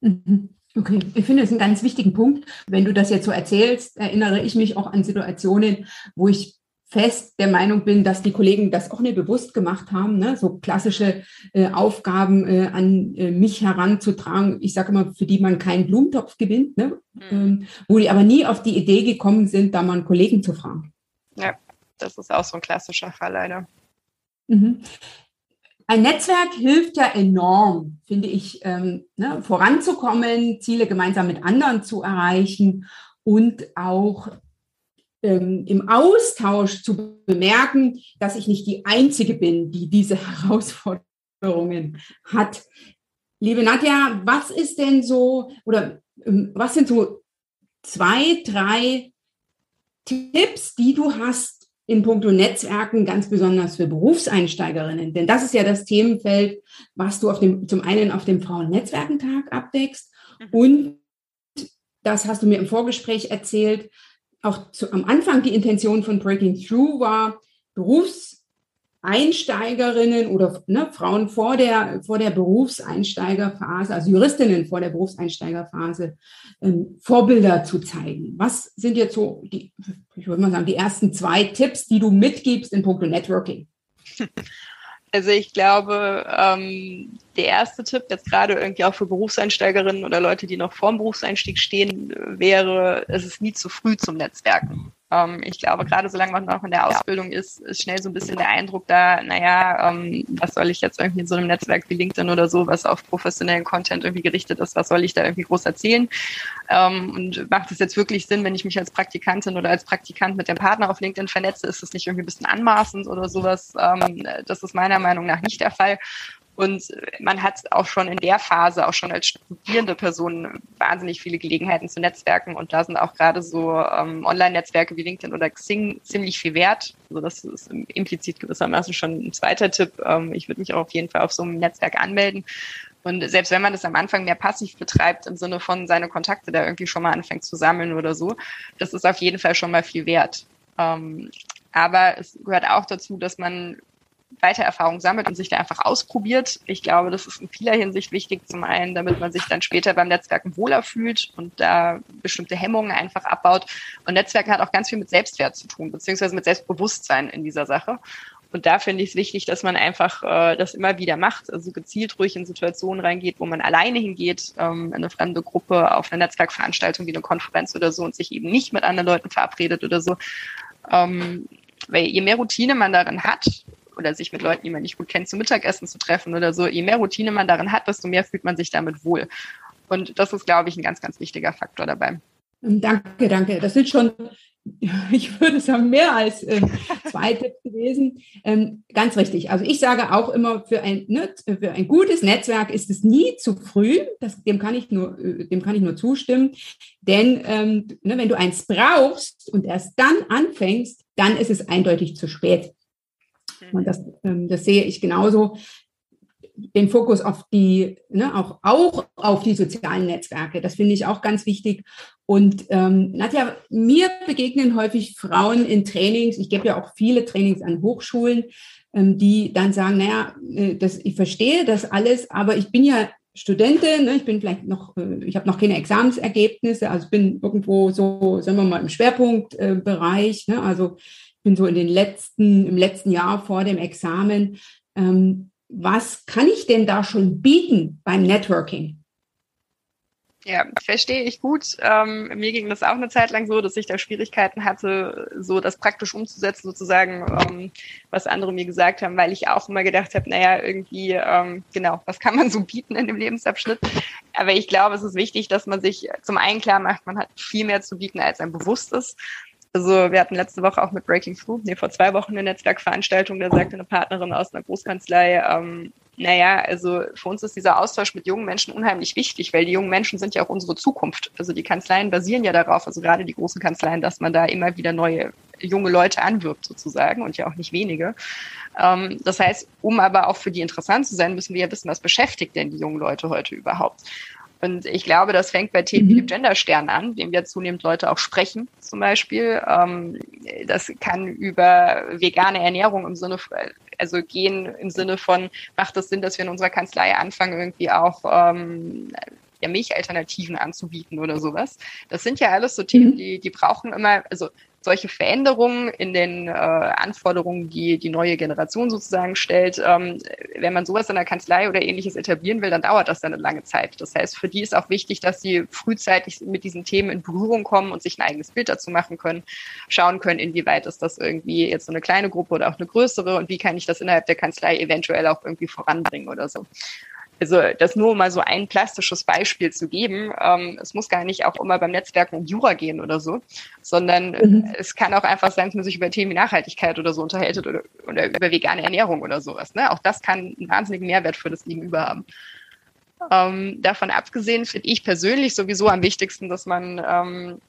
Mhm. 0.00 0.50
Okay, 0.76 1.00
ich 1.14 1.24
finde 1.24 1.42
es 1.42 1.50
einen 1.50 1.58
ganz 1.58 1.82
wichtigen 1.82 2.12
Punkt. 2.12 2.48
Wenn 2.66 2.84
du 2.84 2.94
das 2.94 3.10
jetzt 3.10 3.24
so 3.24 3.30
erzählst, 3.30 3.96
erinnere 3.96 4.40
ich 4.40 4.54
mich 4.54 4.76
auch 4.76 4.92
an 4.92 5.02
Situationen, 5.02 5.86
wo 6.14 6.28
ich 6.28 6.57
fest 6.90 7.38
der 7.38 7.48
Meinung 7.48 7.84
bin, 7.84 8.02
dass 8.02 8.22
die 8.22 8.32
Kollegen 8.32 8.70
das 8.70 8.90
auch 8.90 9.00
nicht 9.00 9.14
bewusst 9.14 9.52
gemacht 9.52 9.92
haben, 9.92 10.18
ne? 10.18 10.38
so 10.38 10.56
klassische 10.58 11.22
äh, 11.52 11.70
Aufgaben 11.70 12.48
äh, 12.48 12.70
an 12.72 13.14
äh, 13.14 13.30
mich 13.30 13.60
heranzutragen, 13.60 14.58
ich 14.60 14.72
sage 14.72 14.88
immer, 14.90 15.12
für 15.14 15.26
die 15.26 15.38
man 15.38 15.58
keinen 15.58 15.86
Blumentopf 15.86 16.38
gewinnt, 16.38 16.78
ne? 16.78 16.98
Mhm. 17.12 17.22
Ähm, 17.30 17.66
wo 17.88 17.98
die 17.98 18.08
aber 18.08 18.22
nie 18.22 18.46
auf 18.46 18.62
die 18.62 18.76
Idee 18.76 19.04
gekommen 19.04 19.48
sind, 19.48 19.74
da 19.74 19.82
mal 19.82 19.94
einen 19.94 20.06
Kollegen 20.06 20.42
zu 20.42 20.54
fragen. 20.54 20.92
Ja, 21.36 21.56
das 21.98 22.16
ist 22.16 22.32
auch 22.32 22.44
so 22.44 22.56
ein 22.56 22.62
klassischer 22.62 23.12
Fall 23.12 23.32
leider. 23.32 23.68
Mhm. 24.46 24.80
Ein 25.86 26.02
Netzwerk 26.02 26.54
hilft 26.54 26.96
ja 26.96 27.08
enorm, 27.14 27.98
finde 28.06 28.28
ich, 28.28 28.60
ähm, 28.62 29.04
ne, 29.16 29.42
voranzukommen, 29.42 30.60
Ziele 30.60 30.86
gemeinsam 30.86 31.26
mit 31.26 31.44
anderen 31.44 31.82
zu 31.82 32.02
erreichen 32.02 32.86
und 33.24 33.66
auch 33.76 34.28
ähm, 35.22 35.64
im 35.66 35.88
Austausch 35.88 36.82
zu 36.82 37.20
bemerken, 37.26 38.00
dass 38.18 38.36
ich 38.36 38.46
nicht 38.46 38.66
die 38.66 38.84
Einzige 38.84 39.34
bin, 39.34 39.70
die 39.70 39.88
diese 39.88 40.16
Herausforderungen 40.42 42.00
hat. 42.24 42.64
Liebe 43.40 43.62
Nadja, 43.62 44.20
was 44.24 44.50
ist 44.50 44.78
denn 44.78 45.02
so 45.02 45.50
oder 45.64 46.00
ähm, 46.24 46.52
was 46.54 46.74
sind 46.74 46.88
so 46.88 47.22
zwei, 47.82 48.42
drei 48.44 49.12
Tipps, 50.04 50.74
die 50.74 50.94
du 50.94 51.14
hast 51.14 51.68
in 51.86 52.02
puncto 52.02 52.30
Netzwerken, 52.30 53.06
ganz 53.06 53.30
besonders 53.30 53.76
für 53.76 53.86
Berufseinsteigerinnen? 53.86 55.14
Denn 55.14 55.26
das 55.26 55.44
ist 55.44 55.54
ja 55.54 55.62
das 55.62 55.84
Themenfeld, 55.84 56.62
was 56.94 57.20
du 57.20 57.30
auf 57.30 57.40
dem, 57.40 57.68
zum 57.68 57.80
einen 57.80 58.10
auf 58.10 58.24
dem 58.24 58.42
Frauennetzwerkentag 58.42 59.52
abdeckst 59.52 60.12
mhm. 60.38 60.48
und 60.50 60.98
das 62.02 62.26
hast 62.26 62.42
du 62.42 62.46
mir 62.46 62.58
im 62.58 62.66
Vorgespräch 62.66 63.30
erzählt, 63.30 63.90
auch 64.42 64.72
zu, 64.72 64.92
am 64.92 65.04
Anfang 65.04 65.42
die 65.42 65.54
Intention 65.54 66.02
von 66.02 66.18
Breaking 66.18 66.60
Through 66.60 67.00
war, 67.00 67.40
Berufseinsteigerinnen 67.74 70.26
oder 70.28 70.62
ne, 70.66 70.88
Frauen 70.92 71.28
vor 71.28 71.56
der, 71.56 72.02
vor 72.04 72.18
der 72.18 72.30
Berufseinsteigerphase, 72.30 73.94
also 73.94 74.10
Juristinnen 74.10 74.66
vor 74.66 74.80
der 74.80 74.90
Berufseinsteigerphase, 74.90 76.16
ähm, 76.60 76.98
Vorbilder 77.00 77.64
zu 77.64 77.80
zeigen. 77.80 78.34
Was 78.36 78.72
sind 78.76 78.96
jetzt 78.96 79.14
so 79.14 79.42
die, 79.44 79.72
ich 80.16 80.26
würde 80.26 80.42
mal 80.42 80.50
sagen, 80.50 80.66
die 80.66 80.76
ersten 80.76 81.12
zwei 81.12 81.44
Tipps, 81.44 81.86
die 81.86 81.98
du 81.98 82.10
mitgibst 82.10 82.72
in 82.72 82.82
puncto 82.82 83.06
Networking? 83.06 83.68
Also 85.12 85.30
ich 85.30 85.52
glaube, 85.52 86.26
ähm, 86.36 87.18
der 87.36 87.46
erste 87.46 87.84
Tipp, 87.84 88.04
jetzt 88.10 88.30
gerade 88.30 88.54
irgendwie 88.54 88.84
auch 88.84 88.94
für 88.94 89.06
Berufseinsteigerinnen 89.06 90.04
oder 90.04 90.20
Leute, 90.20 90.46
die 90.46 90.56
noch 90.56 90.72
vorm 90.72 90.98
Berufseinstieg 90.98 91.58
stehen, 91.58 92.14
wäre, 92.38 93.06
es 93.08 93.24
ist 93.24 93.40
nie 93.40 93.52
zu 93.52 93.68
früh 93.68 93.96
zum 93.96 94.16
Netzwerken. 94.16 94.92
Ähm, 95.10 95.40
ich 95.44 95.58
glaube, 95.58 95.84
gerade 95.84 96.08
solange 96.08 96.32
man 96.32 96.44
noch 96.44 96.62
in 96.64 96.70
der 96.70 96.86
Ausbildung 96.86 97.32
ist, 97.32 97.60
ist 97.60 97.82
schnell 97.82 98.00
so 98.02 98.10
ein 98.10 98.12
bisschen 98.12 98.36
der 98.36 98.48
Eindruck 98.48 98.86
da, 98.86 99.22
naja, 99.22 99.90
ähm, 99.90 100.24
was 100.28 100.54
soll 100.54 100.68
ich 100.68 100.80
jetzt 100.80 101.00
irgendwie 101.00 101.20
in 101.20 101.26
so 101.26 101.34
einem 101.34 101.46
Netzwerk 101.46 101.84
wie 101.88 101.94
LinkedIn 101.94 102.28
oder 102.28 102.48
so, 102.48 102.66
was 102.66 102.84
auf 102.84 103.06
professionellen 103.08 103.64
Content 103.64 104.04
irgendwie 104.04 104.22
gerichtet 104.22 104.58
ist, 104.58 104.76
was 104.76 104.88
soll 104.88 105.04
ich 105.04 105.14
da 105.14 105.24
irgendwie 105.24 105.44
groß 105.44 105.64
erzählen? 105.64 106.08
Ähm, 106.68 107.10
und 107.14 107.50
macht 107.50 107.70
es 107.70 107.78
jetzt 107.78 107.96
wirklich 107.96 108.26
Sinn, 108.26 108.44
wenn 108.44 108.54
ich 108.54 108.64
mich 108.64 108.78
als 108.78 108.90
Praktikantin 108.90 109.56
oder 109.56 109.70
als 109.70 109.84
Praktikant 109.84 110.36
mit 110.36 110.48
dem 110.48 110.56
Partner 110.56 110.90
auf 110.90 111.00
LinkedIn 111.00 111.28
vernetze, 111.28 111.66
ist 111.66 111.82
das 111.82 111.92
nicht 111.92 112.06
irgendwie 112.06 112.22
ein 112.22 112.26
bisschen 112.26 112.46
anmaßend 112.46 113.06
oder 113.06 113.28
sowas? 113.28 113.72
Ähm, 113.78 114.26
das 114.46 114.62
ist 114.62 114.74
meiner 114.74 114.98
Meinung 114.98 115.24
nach 115.24 115.40
nicht 115.40 115.60
der 115.60 115.70
Fall. 115.70 115.98
Und 116.58 116.88
man 117.20 117.40
hat 117.40 117.70
auch 117.70 117.86
schon 117.86 118.08
in 118.08 118.16
der 118.16 118.40
Phase, 118.40 118.88
auch 118.88 118.92
schon 118.92 119.12
als 119.12 119.28
studierende 119.28 119.94
Person, 119.94 120.60
wahnsinnig 120.78 121.20
viele 121.20 121.38
Gelegenheiten 121.38 121.88
zu 121.88 122.00
Netzwerken. 122.00 122.56
Und 122.56 122.72
da 122.72 122.82
sind 122.82 122.96
auch 122.96 123.14
gerade 123.14 123.42
so 123.42 123.78
ähm, 123.78 124.26
Online-Netzwerke 124.26 124.96
wie 124.96 125.04
LinkedIn 125.04 125.32
oder 125.32 125.50
Xing 125.50 126.00
ziemlich 126.02 126.36
viel 126.36 126.54
wert. 126.54 126.94
Also 127.10 127.20
das 127.20 127.44
ist 127.44 127.70
implizit 127.70 128.40
gewissermaßen 128.40 128.92
schon 128.92 129.28
ein 129.28 129.32
zweiter 129.32 129.70
Tipp. 129.70 129.92
Ähm, 130.04 130.34
ich 130.34 130.48
würde 130.48 130.60
mich 130.60 130.74
auch 130.74 130.80
auf 130.80 130.90
jeden 130.94 131.08
Fall 131.08 131.20
auf 131.20 131.32
so 131.32 131.44
einem 131.44 131.58
Netzwerk 131.58 131.94
anmelden. 131.94 132.44
Und 133.04 133.22
selbst 133.30 133.52
wenn 133.52 133.62
man 133.62 133.72
das 133.72 133.84
am 133.84 133.94
Anfang 133.94 134.24
mehr 134.24 134.34
passiv 134.34 134.76
betreibt, 134.76 135.28
im 135.28 135.36
Sinne 135.36 135.60
von 135.60 135.86
seine 135.86 136.08
Kontakte 136.08 136.50
da 136.50 136.64
irgendwie 136.64 136.88
schon 136.88 137.04
mal 137.04 137.12
anfängt 137.12 137.44
zu 137.44 137.54
sammeln 137.54 137.92
oder 137.92 138.16
so, 138.16 138.34
das 138.80 138.94
ist 138.94 139.06
auf 139.06 139.18
jeden 139.18 139.38
Fall 139.38 139.54
schon 139.54 139.70
mal 139.70 139.84
viel 139.84 140.06
wert. 140.06 140.44
Ähm, 140.76 141.30
aber 141.70 142.18
es 142.18 142.36
gehört 142.44 142.68
auch 142.68 142.84
dazu, 142.84 143.16
dass 143.16 143.38
man 143.38 143.76
weiter 144.40 144.62
Erfahrung 144.62 145.00
sammelt 145.00 145.26
und 145.26 145.34
sich 145.34 145.48
da 145.48 145.56
einfach 145.56 145.84
ausprobiert. 145.84 146.60
Ich 146.66 146.82
glaube, 146.82 147.10
das 147.10 147.26
ist 147.26 147.40
in 147.40 147.48
vieler 147.48 147.74
Hinsicht 147.74 148.12
wichtig. 148.12 148.46
Zum 148.46 148.62
einen, 148.62 148.94
damit 148.94 149.18
man 149.20 149.32
sich 149.32 149.44
dann 149.46 149.62
später 149.62 149.94
beim 149.94 150.08
Netzwerken 150.08 150.56
wohler 150.56 150.82
fühlt 150.82 151.30
und 151.36 151.58
da 151.58 152.00
bestimmte 152.22 152.54
Hemmungen 152.54 152.92
einfach 152.92 153.24
abbaut. 153.24 153.66
Und 154.06 154.14
Netzwerken 154.14 154.52
hat 154.52 154.60
auch 154.60 154.72
ganz 154.72 154.90
viel 154.90 154.98
mit 154.98 155.10
Selbstwert 155.10 155.56
zu 155.56 155.66
tun, 155.66 155.90
beziehungsweise 155.90 156.34
mit 156.34 156.44
Selbstbewusstsein 156.44 157.28
in 157.30 157.42
dieser 157.42 157.66
Sache. 157.66 157.98
Und 158.50 158.64
da 158.64 158.78
finde 158.78 159.02
ich 159.02 159.10
es 159.10 159.16
wichtig, 159.16 159.44
dass 159.44 159.62
man 159.62 159.76
einfach 159.76 160.22
äh, 160.22 160.56
das 160.56 160.72
immer 160.72 160.98
wieder 160.98 161.16
macht, 161.16 161.52
also 161.52 161.70
gezielt 161.70 162.18
ruhig 162.18 162.34
in 162.34 162.46
Situationen 162.46 163.04
reingeht, 163.04 163.36
wo 163.38 163.46
man 163.46 163.60
alleine 163.60 163.98
hingeht, 163.98 164.54
ähm, 164.56 164.86
in 164.88 164.94
eine 164.94 165.10
fremde 165.10 165.42
Gruppe, 165.42 165.94
auf 165.94 166.10
eine 166.10 166.24
Netzwerkveranstaltung 166.24 167.06
wie 167.06 167.14
eine 167.14 167.20
Konferenz 167.20 167.74
oder 167.76 167.92
so 167.92 168.04
und 168.04 168.14
sich 168.14 168.32
eben 168.32 168.50
nicht 168.50 168.72
mit 168.72 168.84
anderen 168.84 169.06
Leuten 169.06 169.30
verabredet 169.30 169.84
oder 169.84 170.00
so. 170.00 170.16
Ähm, 170.90 171.46
weil 171.88 172.06
je 172.06 172.22
mehr 172.22 172.36
Routine 172.36 172.74
man 172.74 172.92
darin 172.92 173.22
hat, 173.22 173.46
oder 173.98 174.14
sich 174.14 174.32
mit 174.32 174.42
Leuten, 174.42 174.62
die 174.62 174.70
man 174.70 174.82
nicht 174.82 174.96
gut 174.96 175.08
kennt, 175.08 175.28
zum 175.28 175.38
Mittagessen 175.38 175.86
zu 175.86 175.98
treffen 175.98 176.34
oder 176.34 176.52
so, 176.52 176.66
je 176.66 176.82
mehr 176.82 176.96
Routine 176.96 177.32
man 177.32 177.48
darin 177.48 177.72
hat, 177.72 177.88
desto 177.88 178.08
mehr 178.08 178.24
fühlt 178.24 178.44
man 178.44 178.56
sich 178.56 178.70
damit 178.70 179.04
wohl. 179.04 179.28
Und 179.88 180.18
das 180.18 180.32
ist, 180.32 180.46
glaube 180.46 180.68
ich, 180.68 180.76
ein 180.76 180.82
ganz, 180.82 181.00
ganz 181.00 181.18
wichtiger 181.20 181.52
Faktor 181.52 181.86
dabei. 181.86 182.20
Danke, 182.60 183.28
danke. 183.28 183.58
Das 183.60 183.74
sind 183.74 183.88
schon, 183.88 184.12
ich 185.12 185.40
würde 185.40 185.60
sagen, 185.60 185.90
mehr 185.90 186.14
als 186.14 186.42
äh, 186.42 186.60
zwei 187.10 187.34
Tipps 187.34 187.62
gewesen. 187.62 188.22
Ähm, 188.44 188.82
ganz 188.92 189.16
richtig. 189.16 189.50
Also 189.50 189.64
ich 189.64 189.78
sage 189.78 190.12
auch 190.12 190.28
immer, 190.30 190.64
für 190.64 190.82
ein, 190.82 191.04
ne, 191.08 191.30
für 191.44 191.72
ein 191.72 191.88
gutes 191.88 192.22
Netzwerk 192.22 192.70
ist 192.70 192.90
es 192.90 193.04
nie 193.04 193.36
zu 193.36 193.56
früh. 193.56 194.00
Das, 194.20 194.42
dem, 194.42 194.58
kann 194.58 194.74
ich 194.74 194.90
nur, 194.90 195.18
äh, 195.18 195.46
dem 195.46 195.62
kann 195.62 195.74
ich 195.74 195.82
nur 195.82 195.96
zustimmen. 195.96 196.52
Denn 197.00 197.42
ähm, 197.46 197.88
ne, 198.02 198.18
wenn 198.18 198.28
du 198.28 198.36
eins 198.36 198.66
brauchst 198.66 199.50
und 199.52 199.64
erst 199.64 199.98
dann 199.98 200.16
anfängst, 200.28 201.04
dann 201.16 201.36
ist 201.36 201.50
es 201.50 201.68
eindeutig 201.68 202.16
zu 202.16 202.28
spät. 202.28 202.72
Und 203.72 203.86
das, 203.86 204.02
ähm, 204.24 204.48
das 204.48 204.64
sehe 204.64 204.84
ich 204.84 205.00
genauso. 205.00 205.56
Den 206.74 206.88
Fokus 206.88 207.20
auf 207.20 207.44
die, 207.52 207.98
ne, 208.08 208.34
auch, 208.34 208.58
auch 208.62 209.06
auf 209.14 209.42
die 209.44 209.54
sozialen 209.54 210.06
Netzwerke, 210.06 210.60
das 210.60 210.74
finde 210.74 210.92
ich 210.92 211.06
auch 211.06 211.22
ganz 211.22 211.46
wichtig. 211.46 211.84
Und 212.26 212.66
ähm, 212.70 213.12
Nadja, 213.12 213.56
mir 213.70 214.10
begegnen 214.26 214.76
häufig 214.76 215.16
Frauen 215.16 215.64
in 215.64 215.84
Trainings, 215.84 216.36
ich 216.36 216.50
gebe 216.50 216.66
ja 216.66 216.82
auch 216.82 216.92
viele 216.96 217.24
Trainings 217.24 217.62
an 217.62 217.80
Hochschulen, 217.80 218.44
ähm, 218.92 219.18
die 219.18 219.52
dann 219.52 219.72
sagen, 219.72 219.98
naja, 219.98 220.34
äh, 220.54 220.74
das, 220.74 220.98
ich 220.98 221.14
verstehe 221.14 221.64
das 221.64 221.90
alles, 221.90 222.30
aber 222.30 222.56
ich 222.56 222.72
bin 222.72 222.84
ja 222.84 223.08
Studentin, 223.38 224.04
ne, 224.04 224.16
ich 224.16 224.24
bin 224.24 224.40
vielleicht 224.40 224.64
noch, 224.64 224.96
äh, 224.96 225.24
ich 225.24 225.36
habe 225.36 225.46
noch 225.46 225.58
keine 225.58 225.76
Examensergebnisse, 225.76 226.90
also 226.90 227.08
bin 227.08 227.38
irgendwo 227.40 227.90
so, 227.90 228.40
sagen 228.40 228.56
wir 228.56 228.64
mal, 228.64 228.80
im 228.80 228.88
Schwerpunktbereich, 228.88 230.48
ne, 230.48 230.60
also 230.60 230.96
bin 231.42 231.56
so 231.56 231.66
in 231.66 231.74
den 231.74 231.88
letzten, 231.88 232.66
im 232.66 232.76
letzten 232.76 233.10
Jahr 233.10 233.44
vor 233.44 233.64
dem 233.64 233.78
Examen. 233.78 234.58
Ähm, 234.96 235.50
was 235.68 236.24
kann 236.26 236.46
ich 236.46 236.66
denn 236.66 236.86
da 236.86 237.04
schon 237.04 237.42
bieten 237.42 238.00
beim 238.04 238.22
Networking? 238.22 238.98
Ja, 240.44 240.64
verstehe 240.82 241.24
ich 241.24 241.42
gut. 241.42 241.76
Ähm, 241.80 242.28
mir 242.28 242.52
ging 242.52 242.70
das 242.70 242.82
auch 242.82 242.94
eine 242.94 243.10
Zeit 243.10 243.30
lang 243.30 243.46
so, 243.46 243.60
dass 243.60 243.76
ich 243.76 243.84
da 243.84 243.98
Schwierigkeiten 243.98 244.64
hatte, 244.64 245.30
so 245.38 245.60
das 245.60 245.76
praktisch 245.76 246.14
umzusetzen, 246.14 246.68
sozusagen, 246.68 247.26
ähm, 247.28 247.70
was 248.10 248.26
andere 248.26 248.52
mir 248.52 248.64
gesagt 248.64 249.02
haben, 249.02 249.16
weil 249.18 249.30
ich 249.30 249.48
auch 249.48 249.68
immer 249.68 249.82
gedacht 249.82 250.14
habe, 250.14 250.30
naja, 250.30 250.62
irgendwie, 250.62 251.10
ähm, 251.10 251.64
genau, 251.74 252.00
was 252.06 252.18
kann 252.18 252.36
man 252.36 252.50
so 252.50 252.60
bieten 252.60 252.96
in 252.96 253.06
dem 253.08 253.16
Lebensabschnitt? 253.16 253.78
Aber 254.32 254.52
ich 254.52 254.68
glaube, 254.68 254.94
es 254.94 255.02
ist 255.02 255.16
wichtig, 255.16 255.48
dass 255.48 255.66
man 255.66 255.82
sich 255.82 256.08
zum 256.22 256.38
einen 256.38 256.62
klar 256.62 256.80
macht, 256.80 257.04
man 257.04 257.18
hat 257.18 257.28
viel 257.36 257.66
mehr 257.66 257.82
zu 257.82 257.98
bieten, 257.98 258.20
als 258.20 258.40
einem 258.40 258.52
bewusst 258.52 258.94
ist. 258.94 259.18
Also 259.72 260.10
wir 260.10 260.20
hatten 260.20 260.34
letzte 260.34 260.62
Woche 260.62 260.82
auch 260.82 260.92
mit 260.92 261.06
Breaking 261.06 261.36
Through, 261.36 261.60
nee, 261.64 261.76
vor 261.76 261.90
zwei 261.90 262.12
Wochen 262.14 262.32
eine 262.32 262.42
Netzwerkveranstaltung, 262.42 263.38
da 263.38 263.50
sagte 263.50 263.74
eine 263.74 263.84
Partnerin 263.84 264.32
aus 264.32 264.52
einer 264.54 264.62
Großkanzlei, 264.62 265.42
ähm, 265.46 265.92
naja, 266.18 266.62
also 266.62 267.04
für 267.14 267.28
uns 267.28 267.42
ist 267.44 267.54
dieser 267.54 267.80
Austausch 267.80 268.14
mit 268.14 268.26
jungen 268.26 268.44
Menschen 268.44 268.74
unheimlich 268.74 269.14
wichtig, 269.14 269.52
weil 269.52 269.64
die 269.64 269.72
jungen 269.72 269.88
Menschen 269.88 270.18
sind 270.18 270.34
ja 270.34 270.44
auch 270.44 270.48
unsere 270.48 270.74
Zukunft. 270.74 271.30
Also 271.38 271.52
die 271.52 271.62
Kanzleien 271.62 272.10
basieren 272.10 272.42
ja 272.42 272.52
darauf, 272.52 272.86
also 272.88 273.00
gerade 273.00 273.24
die 273.24 273.34
großen 273.34 273.62
Kanzleien, 273.62 274.00
dass 274.00 274.18
man 274.18 274.32
da 274.32 274.44
immer 274.44 274.76
wieder 274.76 274.92
neue 274.92 275.32
junge 275.60 275.90
Leute 275.90 276.22
anwirbt 276.22 276.64
sozusagen 276.64 277.22
und 277.22 277.36
ja 277.36 277.46
auch 277.46 277.54
nicht 277.54 277.72
wenige. 277.72 278.14
Ähm, 278.78 279.18
das 279.24 279.38
heißt, 279.38 279.68
um 279.80 280.00
aber 280.00 280.28
auch 280.28 280.36
für 280.36 280.50
die 280.50 280.60
interessant 280.60 281.06
zu 281.06 281.14
sein, 281.14 281.34
müssen 281.34 281.54
wir 281.54 281.62
ja 281.62 281.70
wissen, 281.70 281.88
was 281.88 282.00
beschäftigt 282.00 282.56
denn 282.56 282.70
die 282.70 282.78
jungen 282.78 282.98
Leute 282.98 283.28
heute 283.28 283.54
überhaupt. 283.54 284.00
Und 284.60 284.86
ich 284.86 285.04
glaube, 285.04 285.32
das 285.32 285.50
fängt 285.50 285.72
bei 285.72 285.82
Themen 285.82 286.08
wie 286.08 286.14
dem 286.14 286.24
mhm. 286.24 286.26
Genderstern 286.26 286.88
an, 286.88 287.14
dem 287.14 287.32
ja 287.32 287.44
zunehmend 287.44 287.82
Leute 287.82 288.10
auch 288.10 288.18
sprechen, 288.18 288.68
zum 288.80 289.00
Beispiel. 289.00 289.62
Ähm, 289.66 290.18
das 290.66 290.92
kann 291.00 291.28
über 291.28 292.04
vegane 292.10 292.62
Ernährung 292.62 293.06
im 293.06 293.14
Sinne, 293.14 293.38
also 293.98 294.22
gehen 294.22 294.66
im 294.66 294.90
Sinne 294.90 295.16
von, 295.16 295.50
macht 295.76 295.96
es 295.96 296.08
Sinn, 296.08 296.22
dass 296.22 296.38
wir 296.38 296.44
in 296.44 296.50
unserer 296.50 296.70
Kanzlei 296.70 297.14
anfangen, 297.14 297.58
irgendwie 297.58 297.90
auch 297.90 298.22
ähm, 298.24 299.12
ja, 299.60 299.68
Milchalternativen 299.68 300.56
anzubieten 300.56 301.18
oder 301.18 301.38
sowas. 301.38 301.78
Das 302.08 302.22
sind 302.22 302.40
ja 302.40 302.50
alles 302.50 302.76
so 302.76 302.82
Themen, 302.82 303.12
mhm. 303.12 303.16
die, 303.16 303.38
die 303.38 303.50
brauchen 303.50 303.92
immer, 303.92 304.24
also 304.30 304.48
solche 304.80 305.08
Veränderungen 305.08 305.88
in 305.88 306.12
den 306.12 306.48
äh, 306.48 306.52
Anforderungen, 306.52 307.68
die 307.68 307.98
die 307.98 308.10
neue 308.10 308.36
Generation 308.36 308.90
sozusagen 308.90 309.34
stellt, 309.34 309.82
ähm, 309.84 310.18
wenn 310.56 310.72
man 310.72 310.86
sowas 310.86 311.08
in 311.08 311.16
der 311.16 311.24
Kanzlei 311.24 311.68
oder 311.68 311.82
ähnliches 311.82 312.16
etablieren 312.16 312.62
will, 312.62 312.70
dann 312.70 312.82
dauert 312.82 313.08
das 313.08 313.20
dann 313.20 313.32
eine 313.32 313.42
lange 313.42 313.64
Zeit. 313.64 314.00
Das 314.00 314.14
heißt, 314.14 314.38
für 314.38 314.48
die 314.48 314.62
ist 314.62 314.74
auch 314.74 314.88
wichtig, 314.88 315.20
dass 315.20 315.40
sie 315.40 315.64
frühzeitig 315.70 316.40
mit 316.42 316.64
diesen 316.64 316.84
Themen 316.84 317.10
in 317.10 317.22
Berührung 317.22 317.64
kommen 317.64 317.92
und 317.92 318.02
sich 318.02 318.18
ein 318.18 318.26
eigenes 318.28 318.52
Bild 318.52 318.68
dazu 318.68 318.90
machen 318.90 319.18
können, 319.18 319.42
schauen 319.88 320.20
können, 320.20 320.38
inwieweit 320.38 320.86
ist 320.86 321.02
das 321.02 321.18
irgendwie 321.18 321.68
jetzt 321.68 321.86
so 321.86 321.92
eine 321.92 322.00
kleine 322.00 322.30
Gruppe 322.30 322.54
oder 322.54 322.68
auch 322.68 322.78
eine 322.78 322.86
größere 322.86 323.36
und 323.36 323.48
wie 323.48 323.58
kann 323.58 323.76
ich 323.76 323.86
das 323.86 324.00
innerhalb 324.00 324.26
der 324.26 324.36
Kanzlei 324.36 324.78
eventuell 324.78 325.26
auch 325.26 325.44
irgendwie 325.44 325.68
voranbringen 325.68 326.28
oder 326.28 326.48
so. 326.48 326.66
Also 327.40 327.60
das 327.78 327.94
nur 327.94 328.14
mal 328.14 328.30
so 328.30 328.40
ein 328.40 328.66
plastisches 328.66 329.24
Beispiel 329.24 329.72
zu 329.72 329.88
geben. 329.88 330.32
Ähm, 330.40 330.78
es 330.82 330.94
muss 330.94 331.08
gar 331.08 331.24
nicht 331.24 331.44
auch 331.44 331.56
immer 331.60 331.78
beim 331.78 331.92
Netzwerken 331.92 332.36
um 332.36 332.46
Jura 332.46 332.74
gehen 332.74 333.00
oder 333.00 333.20
so, 333.20 333.40
sondern 333.80 334.32
mhm. 334.32 334.74
es 334.76 334.94
kann 334.94 335.14
auch 335.14 335.22
einfach 335.22 335.52
sein, 335.52 335.66
dass 335.68 335.74
man 335.74 335.84
sich 335.84 335.96
über 335.96 336.10
Themen 336.10 336.30
wie 336.30 336.34
Nachhaltigkeit 336.34 336.98
oder 336.98 337.12
so 337.12 337.22
unterhält 337.22 337.58
oder, 337.58 337.82
oder 338.06 338.26
über 338.26 338.50
vegane 338.50 338.82
Ernährung 338.82 339.22
oder 339.22 339.40
sowas. 339.40 339.74
Ne? 339.74 339.90
Auch 339.90 340.00
das 340.00 340.20
kann 340.20 340.56
einen 340.58 340.68
wahnsinnigen 340.68 341.06
Mehrwert 341.06 341.36
für 341.36 341.50
das 341.50 341.64
Gegenüber 341.64 342.06
haben. 342.06 342.24
Ähm, 343.30 343.82
davon 343.82 344.10
abgesehen 344.10 344.64
finde 344.64 344.88
ich 344.88 345.04
persönlich 345.04 345.54
sowieso 345.54 345.88
am 345.88 346.02
wichtigsten, 346.02 346.48
dass 346.48 346.66
man 346.66 347.02
ähm, 347.06 347.60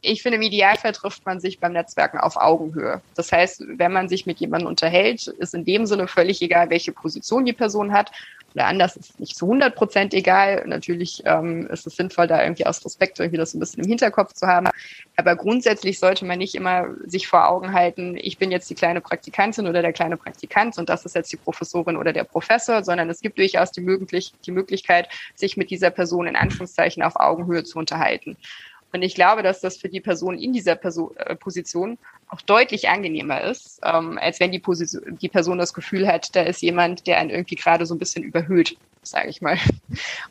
ich 0.00 0.22
finde, 0.22 0.36
im 0.36 0.42
Idealfall 0.42 0.92
trifft 0.92 1.26
man 1.26 1.40
sich 1.40 1.58
beim 1.58 1.72
Netzwerken 1.72 2.18
auf 2.18 2.36
Augenhöhe. 2.36 3.00
Das 3.16 3.32
heißt, 3.32 3.64
wenn 3.66 3.92
man 3.92 4.08
sich 4.08 4.26
mit 4.26 4.38
jemandem 4.38 4.68
unterhält, 4.68 5.26
ist 5.26 5.54
in 5.54 5.64
dem 5.64 5.86
Sinne 5.86 6.06
völlig 6.06 6.40
egal, 6.40 6.70
welche 6.70 6.92
Position 6.92 7.44
die 7.44 7.52
Person 7.52 7.92
hat, 7.92 8.12
oder 8.54 8.66
anders 8.66 8.96
ist 8.96 9.20
nicht 9.20 9.36
zu 9.36 9.46
100 9.46 9.74
Prozent 9.74 10.14
egal. 10.14 10.64
Natürlich 10.66 11.22
ähm, 11.24 11.66
ist 11.68 11.86
es 11.86 11.96
sinnvoll, 11.96 12.26
da 12.26 12.42
irgendwie 12.42 12.66
aus 12.66 12.84
Respekt 12.84 13.18
irgendwie 13.20 13.36
das 13.36 13.54
ein 13.54 13.60
bisschen 13.60 13.84
im 13.84 13.88
Hinterkopf 13.88 14.32
zu 14.32 14.46
haben. 14.46 14.68
Aber 15.16 15.36
grundsätzlich 15.36 15.98
sollte 15.98 16.24
man 16.24 16.38
nicht 16.38 16.54
immer 16.54 16.88
sich 17.04 17.28
vor 17.28 17.48
Augen 17.48 17.72
halten, 17.72 18.16
ich 18.16 18.38
bin 18.38 18.50
jetzt 18.50 18.70
die 18.70 18.74
kleine 18.74 19.00
Praktikantin 19.00 19.66
oder 19.66 19.82
der 19.82 19.92
kleine 19.92 20.16
Praktikant 20.16 20.78
und 20.78 20.88
das 20.88 21.04
ist 21.04 21.14
jetzt 21.14 21.32
die 21.32 21.36
Professorin 21.36 21.96
oder 21.96 22.12
der 22.12 22.24
Professor, 22.24 22.82
sondern 22.82 23.10
es 23.10 23.20
gibt 23.20 23.38
durchaus 23.38 23.72
die, 23.72 23.80
möglich 23.80 24.32
die 24.46 24.52
Möglichkeit, 24.52 25.08
sich 25.34 25.56
mit 25.56 25.70
dieser 25.70 25.90
Person 25.90 26.26
in 26.26 26.36
Anführungszeichen 26.36 27.02
auf 27.02 27.16
Augenhöhe 27.16 27.64
zu 27.64 27.78
unterhalten. 27.78 28.36
Und 28.92 29.02
ich 29.02 29.14
glaube, 29.14 29.42
dass 29.42 29.60
das 29.60 29.76
für 29.76 29.88
die 29.88 30.00
Person 30.00 30.38
in 30.38 30.52
dieser 30.52 30.74
Person, 30.74 31.14
äh, 31.16 31.36
Position 31.36 31.98
auch 32.28 32.40
deutlich 32.40 32.88
angenehmer 32.88 33.42
ist, 33.42 33.80
ähm, 33.84 34.18
als 34.18 34.40
wenn 34.40 34.52
die, 34.52 34.58
Position, 34.58 35.18
die 35.18 35.28
Person 35.28 35.58
das 35.58 35.74
Gefühl 35.74 36.06
hat, 36.06 36.34
da 36.34 36.42
ist 36.42 36.62
jemand, 36.62 37.06
der 37.06 37.18
einen 37.18 37.30
irgendwie 37.30 37.56
gerade 37.56 37.86
so 37.86 37.94
ein 37.94 37.98
bisschen 37.98 38.22
überhöht 38.22 38.76
sage 39.02 39.28
ich 39.28 39.40
mal. 39.40 39.58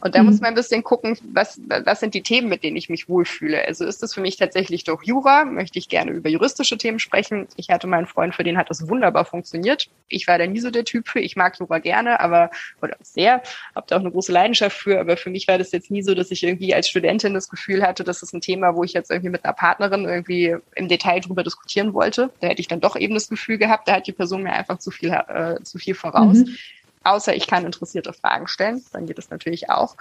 Und 0.01 0.15
da 0.15 0.19
mhm. 0.19 0.29
muss 0.29 0.39
man 0.39 0.49
ein 0.49 0.55
bisschen 0.55 0.83
gucken, 0.83 1.17
was, 1.33 1.59
was 1.67 1.99
sind 1.99 2.13
die 2.13 2.21
Themen, 2.21 2.49
mit 2.49 2.63
denen 2.63 2.77
ich 2.77 2.89
mich 2.89 3.09
wohlfühle. 3.09 3.65
Also 3.65 3.85
ist 3.85 4.03
es 4.03 4.13
für 4.13 4.21
mich 4.21 4.37
tatsächlich 4.37 4.83
doch 4.83 5.03
Jura? 5.03 5.45
Möchte 5.45 5.79
ich 5.79 5.89
gerne 5.89 6.11
über 6.11 6.29
juristische 6.29 6.77
Themen 6.77 6.99
sprechen? 6.99 7.47
Ich 7.55 7.69
hatte 7.69 7.87
meinen 7.87 8.05
Freund, 8.05 8.35
für 8.35 8.43
den 8.43 8.57
hat 8.57 8.69
das 8.69 8.87
wunderbar 8.87 9.25
funktioniert. 9.25 9.89
Ich 10.07 10.27
war 10.27 10.37
da 10.37 10.47
nie 10.47 10.59
so 10.59 10.71
der 10.71 10.85
Typ 10.85 11.07
für. 11.07 11.19
Ich 11.19 11.35
mag 11.35 11.59
Jura 11.59 11.79
gerne, 11.79 12.19
aber 12.19 12.51
oder 12.81 12.95
sehr, 13.01 13.41
habe 13.75 13.87
da 13.87 13.97
auch 13.97 14.01
eine 14.01 14.11
große 14.11 14.31
Leidenschaft 14.31 14.77
für. 14.77 14.99
Aber 14.99 15.17
für 15.17 15.29
mich 15.29 15.47
war 15.47 15.57
das 15.57 15.71
jetzt 15.71 15.91
nie 15.91 16.01
so, 16.01 16.13
dass 16.13 16.31
ich 16.31 16.43
irgendwie 16.43 16.73
als 16.73 16.89
Studentin 16.89 17.33
das 17.33 17.49
Gefühl 17.49 17.83
hatte, 17.83 18.03
das 18.03 18.23
ist 18.23 18.33
ein 18.33 18.41
Thema, 18.41 18.75
wo 18.75 18.83
ich 18.83 18.93
jetzt 18.93 19.11
irgendwie 19.11 19.31
mit 19.31 19.43
einer 19.43 19.53
Partnerin 19.53 20.05
irgendwie 20.05 20.55
im 20.75 20.87
Detail 20.87 21.19
drüber 21.19 21.43
diskutieren 21.43 21.93
wollte. 21.93 22.29
Da 22.39 22.47
hätte 22.47 22.61
ich 22.61 22.67
dann 22.67 22.79
doch 22.79 22.95
eben 22.95 23.13
das 23.13 23.29
Gefühl 23.29 23.57
gehabt, 23.57 23.87
da 23.87 23.95
hat 23.95 24.07
die 24.07 24.13
Person 24.13 24.43
mir 24.43 24.53
einfach 24.53 24.79
zu 24.79 24.91
viel, 24.91 25.09
äh, 25.11 25.61
zu 25.63 25.77
viel 25.77 25.95
voraus. 25.95 26.37
Mhm 26.37 26.57
außer 27.07 27.35
ich 27.35 27.47
kann 27.47 27.65
interessierte 27.65 28.13
Fragen 28.13 28.47
stellen, 28.47 28.83
dann 28.91 29.05
geht 29.05 29.17
das 29.17 29.29
natürlich 29.29 29.69
auch. 29.69 29.95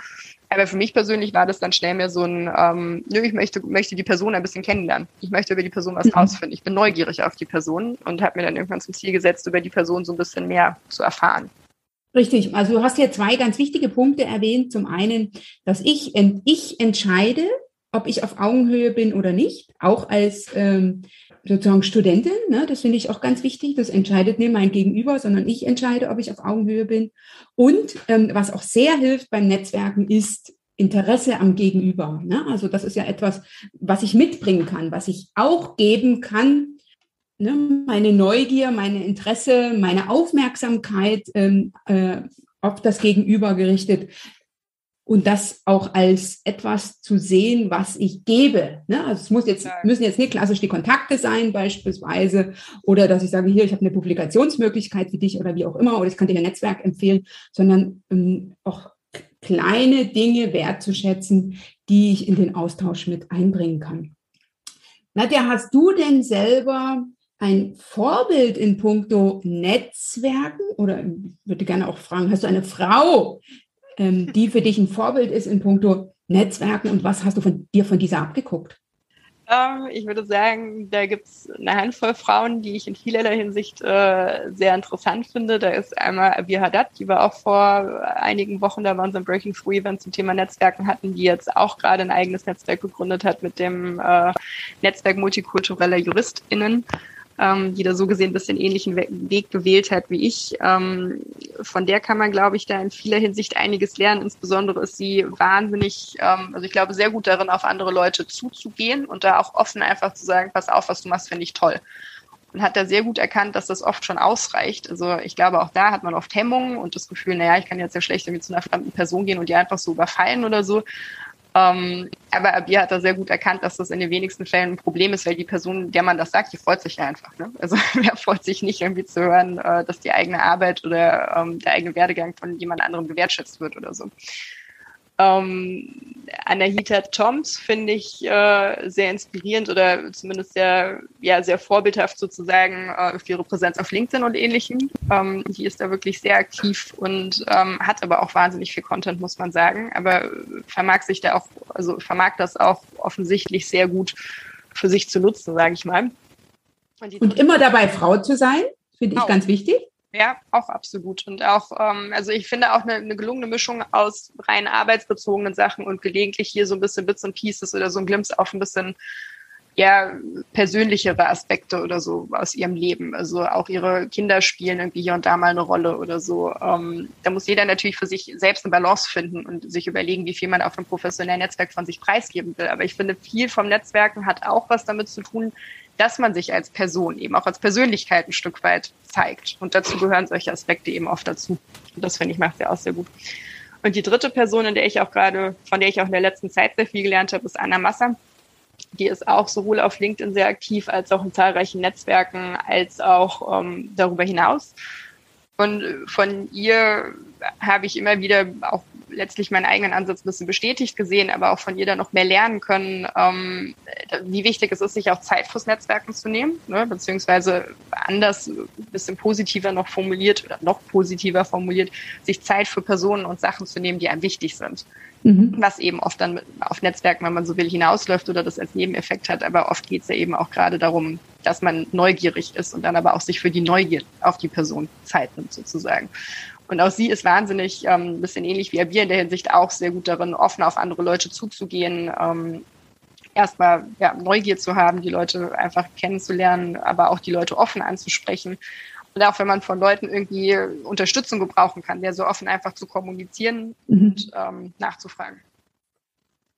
Aber 0.48 0.66
für 0.66 0.76
mich 0.76 0.92
persönlich 0.92 1.34
war 1.34 1.46
das 1.46 1.58
dann 1.58 1.72
schnell 1.72 1.94
mehr 1.94 2.10
so 2.10 2.22
ein, 2.22 2.50
ähm, 2.54 3.04
nö, 3.08 3.20
ich 3.20 3.32
möchte, 3.32 3.64
möchte 3.66 3.96
die 3.96 4.02
Person 4.02 4.34
ein 4.34 4.42
bisschen 4.42 4.62
kennenlernen. 4.62 5.08
Ich 5.20 5.30
möchte 5.30 5.52
über 5.52 5.62
die 5.62 5.70
Person 5.70 5.96
was 5.96 6.06
mhm. 6.06 6.12
rausfinden. 6.12 6.52
Ich 6.52 6.62
bin 6.62 6.74
neugierig 6.74 7.22
auf 7.22 7.36
die 7.36 7.44
Person 7.44 7.96
und 8.04 8.22
habe 8.22 8.38
mir 8.38 8.46
dann 8.46 8.56
irgendwann 8.56 8.80
zum 8.80 8.94
Ziel 8.94 9.12
gesetzt, 9.12 9.46
über 9.46 9.60
die 9.60 9.70
Person 9.70 10.04
so 10.04 10.12
ein 10.12 10.18
bisschen 10.18 10.46
mehr 10.46 10.76
zu 10.88 11.02
erfahren. 11.02 11.50
Richtig, 12.14 12.54
also 12.54 12.74
du 12.74 12.82
hast 12.82 12.96
ja 12.96 13.10
zwei 13.10 13.36
ganz 13.36 13.58
wichtige 13.58 13.90
Punkte 13.90 14.24
erwähnt. 14.24 14.72
Zum 14.72 14.86
einen, 14.86 15.32
dass 15.64 15.80
ich, 15.82 16.14
ich 16.44 16.80
entscheide, 16.80 17.42
ob 17.96 18.06
ich 18.06 18.22
auf 18.22 18.38
Augenhöhe 18.38 18.90
bin 18.90 19.14
oder 19.14 19.32
nicht, 19.32 19.70
auch 19.78 20.08
als 20.08 20.46
ähm, 20.54 21.02
sozusagen 21.44 21.82
Studentin. 21.82 22.32
Ne? 22.48 22.66
Das 22.68 22.80
finde 22.82 22.96
ich 22.96 23.10
auch 23.10 23.20
ganz 23.20 23.42
wichtig. 23.42 23.76
Das 23.76 23.88
entscheidet 23.88 24.38
nicht 24.38 24.52
mein 24.52 24.72
Gegenüber, 24.72 25.18
sondern 25.18 25.48
ich 25.48 25.66
entscheide, 25.66 26.08
ob 26.10 26.18
ich 26.18 26.30
auf 26.30 26.44
Augenhöhe 26.44 26.84
bin. 26.84 27.10
Und 27.54 27.96
ähm, 28.08 28.30
was 28.32 28.52
auch 28.52 28.62
sehr 28.62 28.96
hilft 28.96 29.30
beim 29.30 29.48
Netzwerken 29.48 30.08
ist 30.08 30.54
Interesse 30.76 31.40
am 31.40 31.54
Gegenüber. 31.54 32.20
Ne? 32.24 32.44
Also 32.48 32.68
das 32.68 32.84
ist 32.84 32.96
ja 32.96 33.04
etwas, 33.04 33.42
was 33.72 34.02
ich 34.02 34.14
mitbringen 34.14 34.66
kann, 34.66 34.92
was 34.92 35.08
ich 35.08 35.28
auch 35.34 35.76
geben 35.76 36.20
kann. 36.20 36.76
Ne? 37.38 37.84
Meine 37.86 38.12
Neugier, 38.12 38.70
meine 38.70 39.04
Interesse, 39.04 39.74
meine 39.78 40.10
Aufmerksamkeit 40.10 41.22
ähm, 41.34 41.72
äh, 41.86 42.22
auf 42.60 42.82
das 42.82 42.98
Gegenüber 42.98 43.54
gerichtet 43.54 44.10
und 45.06 45.24
das 45.28 45.62
auch 45.66 45.94
als 45.94 46.40
etwas 46.42 47.00
zu 47.00 47.16
sehen, 47.16 47.70
was 47.70 47.94
ich 47.94 48.24
gebe. 48.24 48.82
Ne? 48.88 49.04
Also 49.04 49.22
es 49.22 49.30
muss 49.30 49.46
jetzt, 49.46 49.68
müssen 49.84 50.02
jetzt 50.02 50.18
nicht 50.18 50.32
klassisch 50.32 50.58
die 50.58 50.66
Kontakte 50.66 51.16
sein 51.16 51.52
beispielsweise 51.52 52.54
oder 52.82 53.06
dass 53.06 53.22
ich 53.22 53.30
sage, 53.30 53.48
hier, 53.48 53.64
ich 53.64 53.72
habe 53.72 53.82
eine 53.82 53.92
Publikationsmöglichkeit 53.92 55.10
für 55.10 55.18
dich 55.18 55.38
oder 55.38 55.54
wie 55.54 55.64
auch 55.64 55.76
immer 55.76 55.96
oder 55.98 56.08
ich 56.08 56.16
kann 56.16 56.26
dir 56.26 56.36
ein 56.36 56.42
Netzwerk 56.42 56.84
empfehlen, 56.84 57.24
sondern 57.52 58.02
ähm, 58.10 58.56
auch 58.64 58.90
kleine 59.40 60.06
Dinge 60.06 60.52
wertzuschätzen, 60.52 61.56
die 61.88 62.12
ich 62.12 62.26
in 62.26 62.34
den 62.34 62.56
Austausch 62.56 63.06
mit 63.06 63.30
einbringen 63.30 63.78
kann. 63.78 64.16
Nadja, 65.14 65.46
hast 65.46 65.72
du 65.72 65.92
denn 65.92 66.24
selber 66.24 67.04
ein 67.38 67.74
Vorbild 67.76 68.58
in 68.58 68.76
puncto 68.76 69.40
Netzwerken 69.44 70.64
oder 70.78 70.98
ich 70.98 71.12
würde 71.44 71.64
gerne 71.64 71.86
auch 71.86 71.98
fragen, 71.98 72.30
hast 72.30 72.42
du 72.42 72.48
eine 72.48 72.64
Frau, 72.64 73.40
ähm, 73.98 74.32
die 74.32 74.48
für 74.48 74.62
dich 74.62 74.78
ein 74.78 74.88
Vorbild 74.88 75.30
ist 75.30 75.46
in 75.46 75.60
puncto 75.60 76.12
Netzwerken 76.28 76.90
und 76.90 77.04
was 77.04 77.24
hast 77.24 77.36
du 77.36 77.40
von 77.40 77.68
dir 77.74 77.84
von 77.84 77.98
dieser 77.98 78.18
abgeguckt? 78.18 78.80
Ähm, 79.48 79.88
ich 79.92 80.06
würde 80.06 80.24
sagen, 80.26 80.90
da 80.90 81.06
gibt 81.06 81.26
es 81.26 81.48
eine 81.50 81.72
Handvoll 81.72 82.14
Frauen, 82.14 82.62
die 82.62 82.74
ich 82.74 82.88
in 82.88 82.96
vielerlei 82.96 83.36
Hinsicht 83.36 83.80
äh, 83.80 84.50
sehr 84.52 84.74
interessant 84.74 85.28
finde. 85.28 85.60
Da 85.60 85.70
ist 85.70 85.96
einmal 85.96 86.34
Abir 86.34 86.60
Haddad, 86.60 86.88
die 86.98 87.06
wir 87.06 87.22
auch 87.22 87.34
vor 87.34 87.56
einigen 88.16 88.60
Wochen 88.60 88.82
da 88.82 88.92
bei 88.94 89.04
unserem 89.04 89.24
Breaking 89.24 89.54
Through 89.54 89.74
Event 89.74 90.02
zum 90.02 90.10
Thema 90.10 90.34
Netzwerken 90.34 90.88
hatten, 90.88 91.14
die 91.14 91.22
jetzt 91.22 91.56
auch 91.56 91.78
gerade 91.78 92.02
ein 92.02 92.10
eigenes 92.10 92.46
Netzwerk 92.46 92.80
gegründet 92.80 93.24
hat 93.24 93.44
mit 93.44 93.60
dem 93.60 94.00
äh, 94.00 94.32
Netzwerk 94.82 95.16
multikultureller 95.16 95.98
JuristInnen 95.98 96.84
ähm, 97.38 97.74
die 97.74 97.82
da 97.82 97.94
so 97.94 98.06
gesehen 98.06 98.30
ein 98.30 98.32
bisschen 98.32 98.58
ähnlichen 98.58 98.96
Weg 98.96 99.50
gewählt 99.50 99.90
hat 99.90 100.04
wie 100.08 100.26
ich. 100.26 100.56
Ähm, 100.60 101.22
von 101.62 101.86
der 101.86 102.00
kann 102.00 102.18
man, 102.18 102.32
glaube 102.32 102.56
ich, 102.56 102.66
da 102.66 102.80
in 102.80 102.90
vieler 102.90 103.18
Hinsicht 103.18 103.56
einiges 103.56 103.98
lernen. 103.98 104.22
Insbesondere 104.22 104.82
ist 104.82 104.96
sie 104.96 105.26
wahnsinnig, 105.28 106.14
ähm, 106.18 106.50
also 106.54 106.64
ich 106.64 106.72
glaube, 106.72 106.94
sehr 106.94 107.10
gut 107.10 107.26
darin, 107.26 107.50
auf 107.50 107.64
andere 107.64 107.92
Leute 107.92 108.26
zuzugehen 108.26 109.04
und 109.06 109.24
da 109.24 109.38
auch 109.38 109.54
offen 109.54 109.82
einfach 109.82 110.14
zu 110.14 110.24
sagen, 110.24 110.50
pass 110.52 110.68
auf, 110.68 110.88
was 110.88 111.02
du 111.02 111.08
machst, 111.08 111.28
finde 111.28 111.44
ich 111.44 111.52
toll 111.52 111.80
und 112.56 112.62
hat 112.62 112.74
da 112.74 112.86
sehr 112.86 113.02
gut 113.02 113.18
erkannt, 113.18 113.54
dass 113.54 113.66
das 113.66 113.82
oft 113.82 114.04
schon 114.06 114.16
ausreicht. 114.16 114.90
Also 114.90 115.18
ich 115.18 115.36
glaube, 115.36 115.60
auch 115.60 115.70
da 115.70 115.90
hat 115.90 116.02
man 116.02 116.14
oft 116.14 116.34
Hemmungen 116.34 116.78
und 116.78 116.94
das 116.94 117.06
Gefühl, 117.06 117.36
naja, 117.36 117.58
ich 117.58 117.66
kann 117.66 117.78
jetzt 117.78 117.94
ja 117.94 118.00
schlecht 118.00 118.26
irgendwie 118.26 118.40
zu 118.40 118.54
einer 118.54 118.62
fremden 118.62 118.92
Person 118.92 119.26
gehen 119.26 119.38
und 119.38 119.50
die 119.50 119.54
einfach 119.54 119.76
so 119.76 119.92
überfallen 119.92 120.42
oder 120.42 120.64
so. 120.64 120.82
Ähm, 121.56 122.10
aber 122.30 122.54
Abir 122.54 122.82
hat 122.82 122.90
da 122.90 123.00
sehr 123.00 123.14
gut 123.14 123.30
erkannt, 123.30 123.62
dass 123.62 123.78
das 123.78 123.88
in 123.88 123.98
den 123.98 124.10
wenigsten 124.10 124.44
Fällen 124.44 124.72
ein 124.72 124.76
Problem 124.76 125.14
ist, 125.14 125.24
weil 125.24 125.36
die 125.36 125.44
Person, 125.44 125.90
der 125.90 126.02
man 126.02 126.18
das 126.18 126.30
sagt, 126.30 126.52
die 126.52 126.58
freut 126.58 126.82
sich 126.82 126.96
ja 126.96 127.06
einfach. 127.06 127.36
Ne? 127.38 127.50
Also 127.58 127.76
wer 127.94 128.14
freut 128.16 128.44
sich 128.44 128.62
nicht 128.62 128.82
irgendwie 128.82 129.06
zu 129.06 129.22
hören, 129.22 129.56
äh, 129.56 129.82
dass 129.84 129.98
die 129.98 130.12
eigene 130.12 130.42
Arbeit 130.42 130.84
oder 130.84 131.34
ähm, 131.34 131.58
der 131.60 131.72
eigene 131.72 131.94
Werdegang 131.94 132.34
von 132.38 132.58
jemand 132.58 132.82
anderem 132.82 133.08
gewertschätzt 133.08 133.58
wird 133.58 133.74
oder 133.76 133.94
so. 133.94 134.10
Ähm, 135.18 136.16
Anahita 136.44 137.00
Toms 137.02 137.56
finde 137.56 137.92
ich 137.92 138.24
äh, 138.24 138.88
sehr 138.88 139.10
inspirierend 139.10 139.68
oder 139.68 140.12
zumindest 140.12 140.52
sehr, 140.54 141.00
ja, 141.20 141.42
sehr 141.42 141.58
vorbildhaft 141.58 142.18
sozusagen 142.18 142.88
äh, 142.90 143.18
für 143.18 143.32
ihre 143.32 143.44
Präsenz 143.44 143.78
auf 143.78 143.90
LinkedIn 143.90 144.24
und 144.24 144.34
ähnlichem. 144.34 144.90
Ähm, 145.10 145.44
die 145.48 145.64
ist 145.64 145.80
da 145.80 145.90
wirklich 145.90 146.20
sehr 146.20 146.36
aktiv 146.36 146.92
und 146.96 147.44
ähm, 147.48 147.78
hat 147.80 148.02
aber 148.02 148.22
auch 148.22 148.34
wahnsinnig 148.34 148.72
viel 148.72 148.82
Content, 148.82 149.20
muss 149.20 149.38
man 149.38 149.52
sagen. 149.52 149.90
Aber 149.94 150.30
vermag 150.66 151.02
sich 151.02 151.20
da 151.20 151.34
auch, 151.34 151.46
also 151.68 151.98
vermag 152.00 152.36
das 152.38 152.56
auch 152.56 152.82
offensichtlich 152.98 153.68
sehr 153.68 153.88
gut 153.88 154.14
für 154.74 154.88
sich 154.88 155.08
zu 155.08 155.20
nutzen, 155.20 155.54
sage 155.54 155.74
ich 155.74 155.84
mal. 155.84 156.10
Und, 157.00 157.20
und 157.20 157.38
immer 157.38 157.58
dabei 157.58 157.88
Frau 157.88 158.18
zu 158.18 158.36
sein, 158.36 158.62
finde 158.98 159.16
ich 159.16 159.22
auch. 159.22 159.26
ganz 159.26 159.46
wichtig. 159.46 159.76
Ja, 160.18 160.38
auch 160.50 160.70
absolut. 160.70 161.26
Und 161.26 161.42
auch, 161.42 161.70
ähm, 161.78 162.12
also 162.14 162.30
ich 162.32 162.48
finde 162.48 162.72
auch 162.72 162.82
eine, 162.82 162.94
eine 162.94 163.16
gelungene 163.16 163.46
Mischung 163.46 163.84
aus 163.92 164.32
rein 164.48 164.66
arbeitsbezogenen 164.66 165.52
Sachen 165.52 165.84
und 165.84 166.00
gelegentlich 166.00 166.48
hier 166.48 166.66
so 166.66 166.74
ein 166.74 166.80
bisschen 166.80 167.04
Bits 167.04 167.22
and 167.22 167.34
Pieces 167.34 167.74
oder 167.74 167.90
so 167.90 167.98
ein 167.98 168.06
Glimpse 168.06 168.38
auf 168.38 168.54
ein 168.54 168.58
bisschen 168.58 168.96
ja, 169.78 170.10
persönlichere 170.54 171.28
Aspekte 171.28 171.82
oder 171.82 172.00
so 172.00 172.28
aus 172.32 172.54
ihrem 172.54 172.74
Leben. 172.74 173.14
Also 173.14 173.46
auch 173.46 173.68
ihre 173.68 174.08
Kinder 174.08 174.40
spielen 174.40 174.78
irgendwie 174.78 175.02
hier 175.02 175.12
und 175.12 175.26
da 175.26 175.36
mal 175.36 175.48
eine 175.48 175.60
Rolle 175.60 175.98
oder 175.98 176.18
so. 176.18 176.54
Ähm, 176.62 177.10
da 177.22 177.30
muss 177.30 177.46
jeder 177.46 177.66
natürlich 177.66 177.98
für 177.98 178.06
sich 178.06 178.32
selbst 178.38 178.64
eine 178.64 178.70
Balance 178.70 179.08
finden 179.08 179.44
und 179.44 179.70
sich 179.70 179.86
überlegen, 179.86 180.24
wie 180.24 180.32
viel 180.32 180.48
man 180.48 180.62
auf 180.62 180.78
einem 180.78 180.86
professionellen 180.86 181.40
Netzwerk 181.40 181.74
von 181.74 181.84
sich 181.84 182.00
preisgeben 182.00 182.56
will. 182.56 182.68
Aber 182.68 182.84
ich 182.84 182.94
finde, 182.94 183.14
viel 183.14 183.50
vom 183.50 183.68
Netzwerken 183.68 184.24
hat 184.24 184.46
auch 184.46 184.70
was 184.70 184.86
damit 184.86 185.10
zu 185.10 185.20
tun, 185.20 185.52
dass 185.98 186.18
man 186.18 186.32
sich 186.32 186.54
als 186.54 186.70
Person, 186.70 187.18
eben 187.18 187.34
auch 187.34 187.46
als 187.46 187.58
Persönlichkeit 187.58 188.28
ein 188.28 188.32
Stück 188.32 188.62
weit 188.62 188.92
zeigt. 189.02 189.58
Und 189.60 189.74
dazu 189.74 189.98
gehören 189.98 190.26
solche 190.26 190.52
Aspekte 190.52 190.90
eben 190.90 191.06
oft 191.06 191.28
dazu. 191.28 191.58
Und 191.94 192.02
das 192.02 192.16
finde 192.16 192.32
ich 192.32 192.38
macht 192.38 192.58
sie 192.58 192.66
auch 192.66 192.78
sehr 192.78 192.94
gut. 192.94 193.06
Und 193.82 193.94
die 193.94 194.02
dritte 194.02 194.30
Person, 194.30 194.64
in 194.64 194.74
der 194.74 194.86
ich 194.86 195.00
auch 195.00 195.10
gerade, 195.10 195.54
von 195.68 195.80
der 195.80 195.90
ich 195.90 196.00
auch 196.00 196.06
in 196.06 196.12
der 196.12 196.20
letzten 196.22 196.50
Zeit 196.50 196.72
sehr 196.76 196.86
viel 196.86 197.02
gelernt 197.02 197.34
habe, 197.34 197.44
ist 197.44 197.60
Anna 197.60 197.78
Masser. 197.78 198.16
Die 198.98 199.06
ist 199.06 199.26
auch 199.28 199.48
sowohl 199.48 199.80
auf 199.80 199.98
LinkedIn 199.98 200.34
sehr 200.34 200.48
aktiv, 200.48 200.88
als 200.88 201.12
auch 201.12 201.24
in 201.24 201.32
zahlreichen 201.32 201.80
Netzwerken, 201.80 202.56
als 202.66 203.00
auch 203.00 203.60
ähm, 203.60 203.90
darüber 203.94 204.24
hinaus. 204.24 204.74
Und 205.56 206.04
von 206.06 206.48
ihr 206.52 207.14
habe 207.60 207.86
ich 207.86 207.96
immer 207.96 208.20
wieder 208.20 208.46
auch 208.60 208.82
letztlich 209.08 209.50
meinen 209.50 209.64
eigenen 209.64 209.92
Ansatz 209.92 210.22
ein 210.22 210.26
bisschen 210.26 210.46
bestätigt 210.46 210.96
gesehen, 210.96 211.30
aber 211.30 211.52
auch 211.52 211.58
von 211.58 211.78
ihr 211.78 211.86
dann 211.86 211.98
noch 211.98 212.12
mehr 212.12 212.24
lernen 212.24 212.60
können, 212.60 213.06
ähm, 213.16 213.74
wie 214.24 214.44
wichtig 214.44 214.72
es 214.72 214.80
ist, 214.80 214.94
sich 214.94 215.10
auch 215.10 215.20
Zeit 215.20 215.46
fürs 215.46 215.66
Netzwerken 215.66 216.12
zu 216.12 216.28
nehmen, 216.28 216.58
ne? 216.66 216.86
beziehungsweise 216.86 217.66
anders, 217.90 218.48
ein 218.48 218.68
bisschen 218.76 219.16
positiver 219.16 219.72
noch 219.72 219.88
formuliert 219.88 220.44
oder 220.44 220.58
noch 220.60 220.84
positiver 220.86 221.44
formuliert, 221.44 221.90
sich 222.22 222.42
Zeit 222.42 222.68
für 222.68 222.82
Personen 222.82 223.24
und 223.24 223.40
Sachen 223.40 223.66
zu 223.66 223.80
nehmen, 223.80 223.98
die 223.98 224.08
einem 224.08 224.22
wichtig 224.22 224.56
sind. 224.56 224.84
Mhm. 225.22 225.54
Was 225.58 225.78
eben 225.78 226.00
oft 226.00 226.20
dann 226.20 226.40
auf 226.60 226.82
Netzwerken, 226.82 227.24
wenn 227.24 227.32
man 227.32 227.46
so 227.46 227.56
will, 227.56 227.68
hinausläuft 227.68 228.28
oder 228.28 228.42
das 228.42 228.58
als 228.58 228.74
Nebeneffekt 228.74 229.28
hat. 229.28 229.42
Aber 229.42 229.70
oft 229.70 229.86
geht 229.88 230.02
es 230.02 230.08
ja 230.08 230.14
eben 230.14 230.34
auch 230.34 230.50
gerade 230.50 230.78
darum, 230.78 231.20
dass 231.46 231.62
man 231.62 231.86
neugierig 231.92 232.56
ist 232.56 232.74
und 232.74 232.82
dann 232.82 232.96
aber 232.96 233.14
auch 233.14 233.20
sich 233.20 233.38
für 233.38 233.52
die 233.52 233.60
Neugier 233.60 234.02
auf 234.20 234.36
die 234.36 234.48
Person 234.48 234.88
Zeit 235.04 235.30
nimmt, 235.36 235.52
sozusagen. 235.52 236.08
Und 236.68 236.80
auch 236.80 236.90
sie 236.90 237.08
ist 237.08 237.24
wahnsinnig, 237.24 237.84
ähm, 237.86 238.16
ein 238.16 238.20
bisschen 238.20 238.44
ähnlich 238.44 238.72
wie 238.72 238.78
wir 238.78 239.02
in 239.02 239.08
der 239.08 239.18
Hinsicht 239.18 239.52
auch 239.52 239.70
sehr 239.70 239.92
gut 239.92 240.08
darin, 240.08 240.34
offen 240.34 240.64
auf 240.64 240.76
andere 240.76 241.02
Leute 241.02 241.30
zuzugehen, 241.30 242.12
ähm, 242.20 242.64
erstmal 243.34 243.84
ja, 244.00 244.14
Neugier 244.14 244.56
zu 244.56 244.74
haben, 244.74 245.02
die 245.02 245.10
Leute 245.10 245.56
einfach 245.56 245.86
kennenzulernen, 245.96 246.76
aber 246.76 247.10
auch 247.10 247.20
die 247.20 247.30
Leute 247.30 247.56
offen 247.56 247.80
anzusprechen. 247.80 248.58
Und 249.14 249.22
auch 249.22 249.38
wenn 249.38 249.46
man 249.46 249.62
von 249.62 249.78
Leuten 249.78 250.08
irgendwie 250.08 250.56
Unterstützung 250.82 251.38
gebrauchen 251.38 251.82
kann, 251.82 252.02
der 252.02 252.12
so 252.12 252.26
offen 252.26 252.48
einfach 252.48 252.72
zu 252.72 252.86
kommunizieren 252.86 253.76
mhm. 253.86 253.98
und 254.00 254.30
ähm, 254.34 254.74
nachzufragen. 254.78 255.40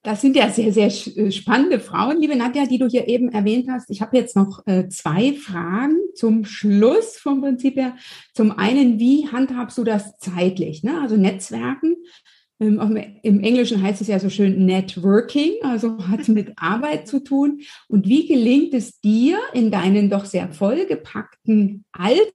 Das 0.03 0.21
sind 0.21 0.37
ja 0.37 0.49
sehr, 0.51 0.73
sehr 0.73 0.87
äh, 0.87 1.33
spannende 1.33 1.81
Frauen, 1.81 2.21
liebe 2.21 2.37
Nadja, 2.37 2.67
die 2.67 2.79
du 2.79 2.87
hier 2.87 3.09
eben 3.09 3.31
erwähnt 3.31 3.69
hast. 3.69 3.91
Ich 3.91 4.01
habe 4.01 4.17
jetzt 4.17 4.37
noch 4.37 4.65
äh, 4.67 4.89
zwei 4.89 5.33
Fragen 5.33 5.97
zum 6.15 6.45
Schluss 6.45 7.17
vom 7.17 7.41
Prinzip 7.41 7.77
her. 7.77 7.97
Zum 8.33 8.53
einen, 8.53 9.01
wie 9.01 9.29
handhabst 9.29 9.77
du 9.77 9.85
das 9.85 10.17
zeitlich? 10.19 10.85
Ne? 10.85 11.01
Also 11.01 11.17
Netzwerken. 11.17 11.97
Ähm, 12.61 12.97
Im 13.23 13.41
Englischen 13.41 13.83
heißt 13.83 14.01
es 14.01 14.09
ja 14.09 14.19
so 14.19 14.31
schön 14.31 14.65
Networking, 14.67 15.55
also 15.63 15.99
hat 16.09 16.29
mit 16.29 16.53
Arbeit 16.57 17.09
zu 17.09 17.21
tun. 17.21 17.61
Und 17.89 18.07
wie 18.07 18.27
gelingt 18.27 18.75
es 18.75 19.01
dir 19.01 19.39
in 19.53 19.71
deinen 19.71 20.11
doch 20.11 20.25
sehr 20.25 20.49
vollgepackten 20.53 21.85
Alltag, 21.93 22.33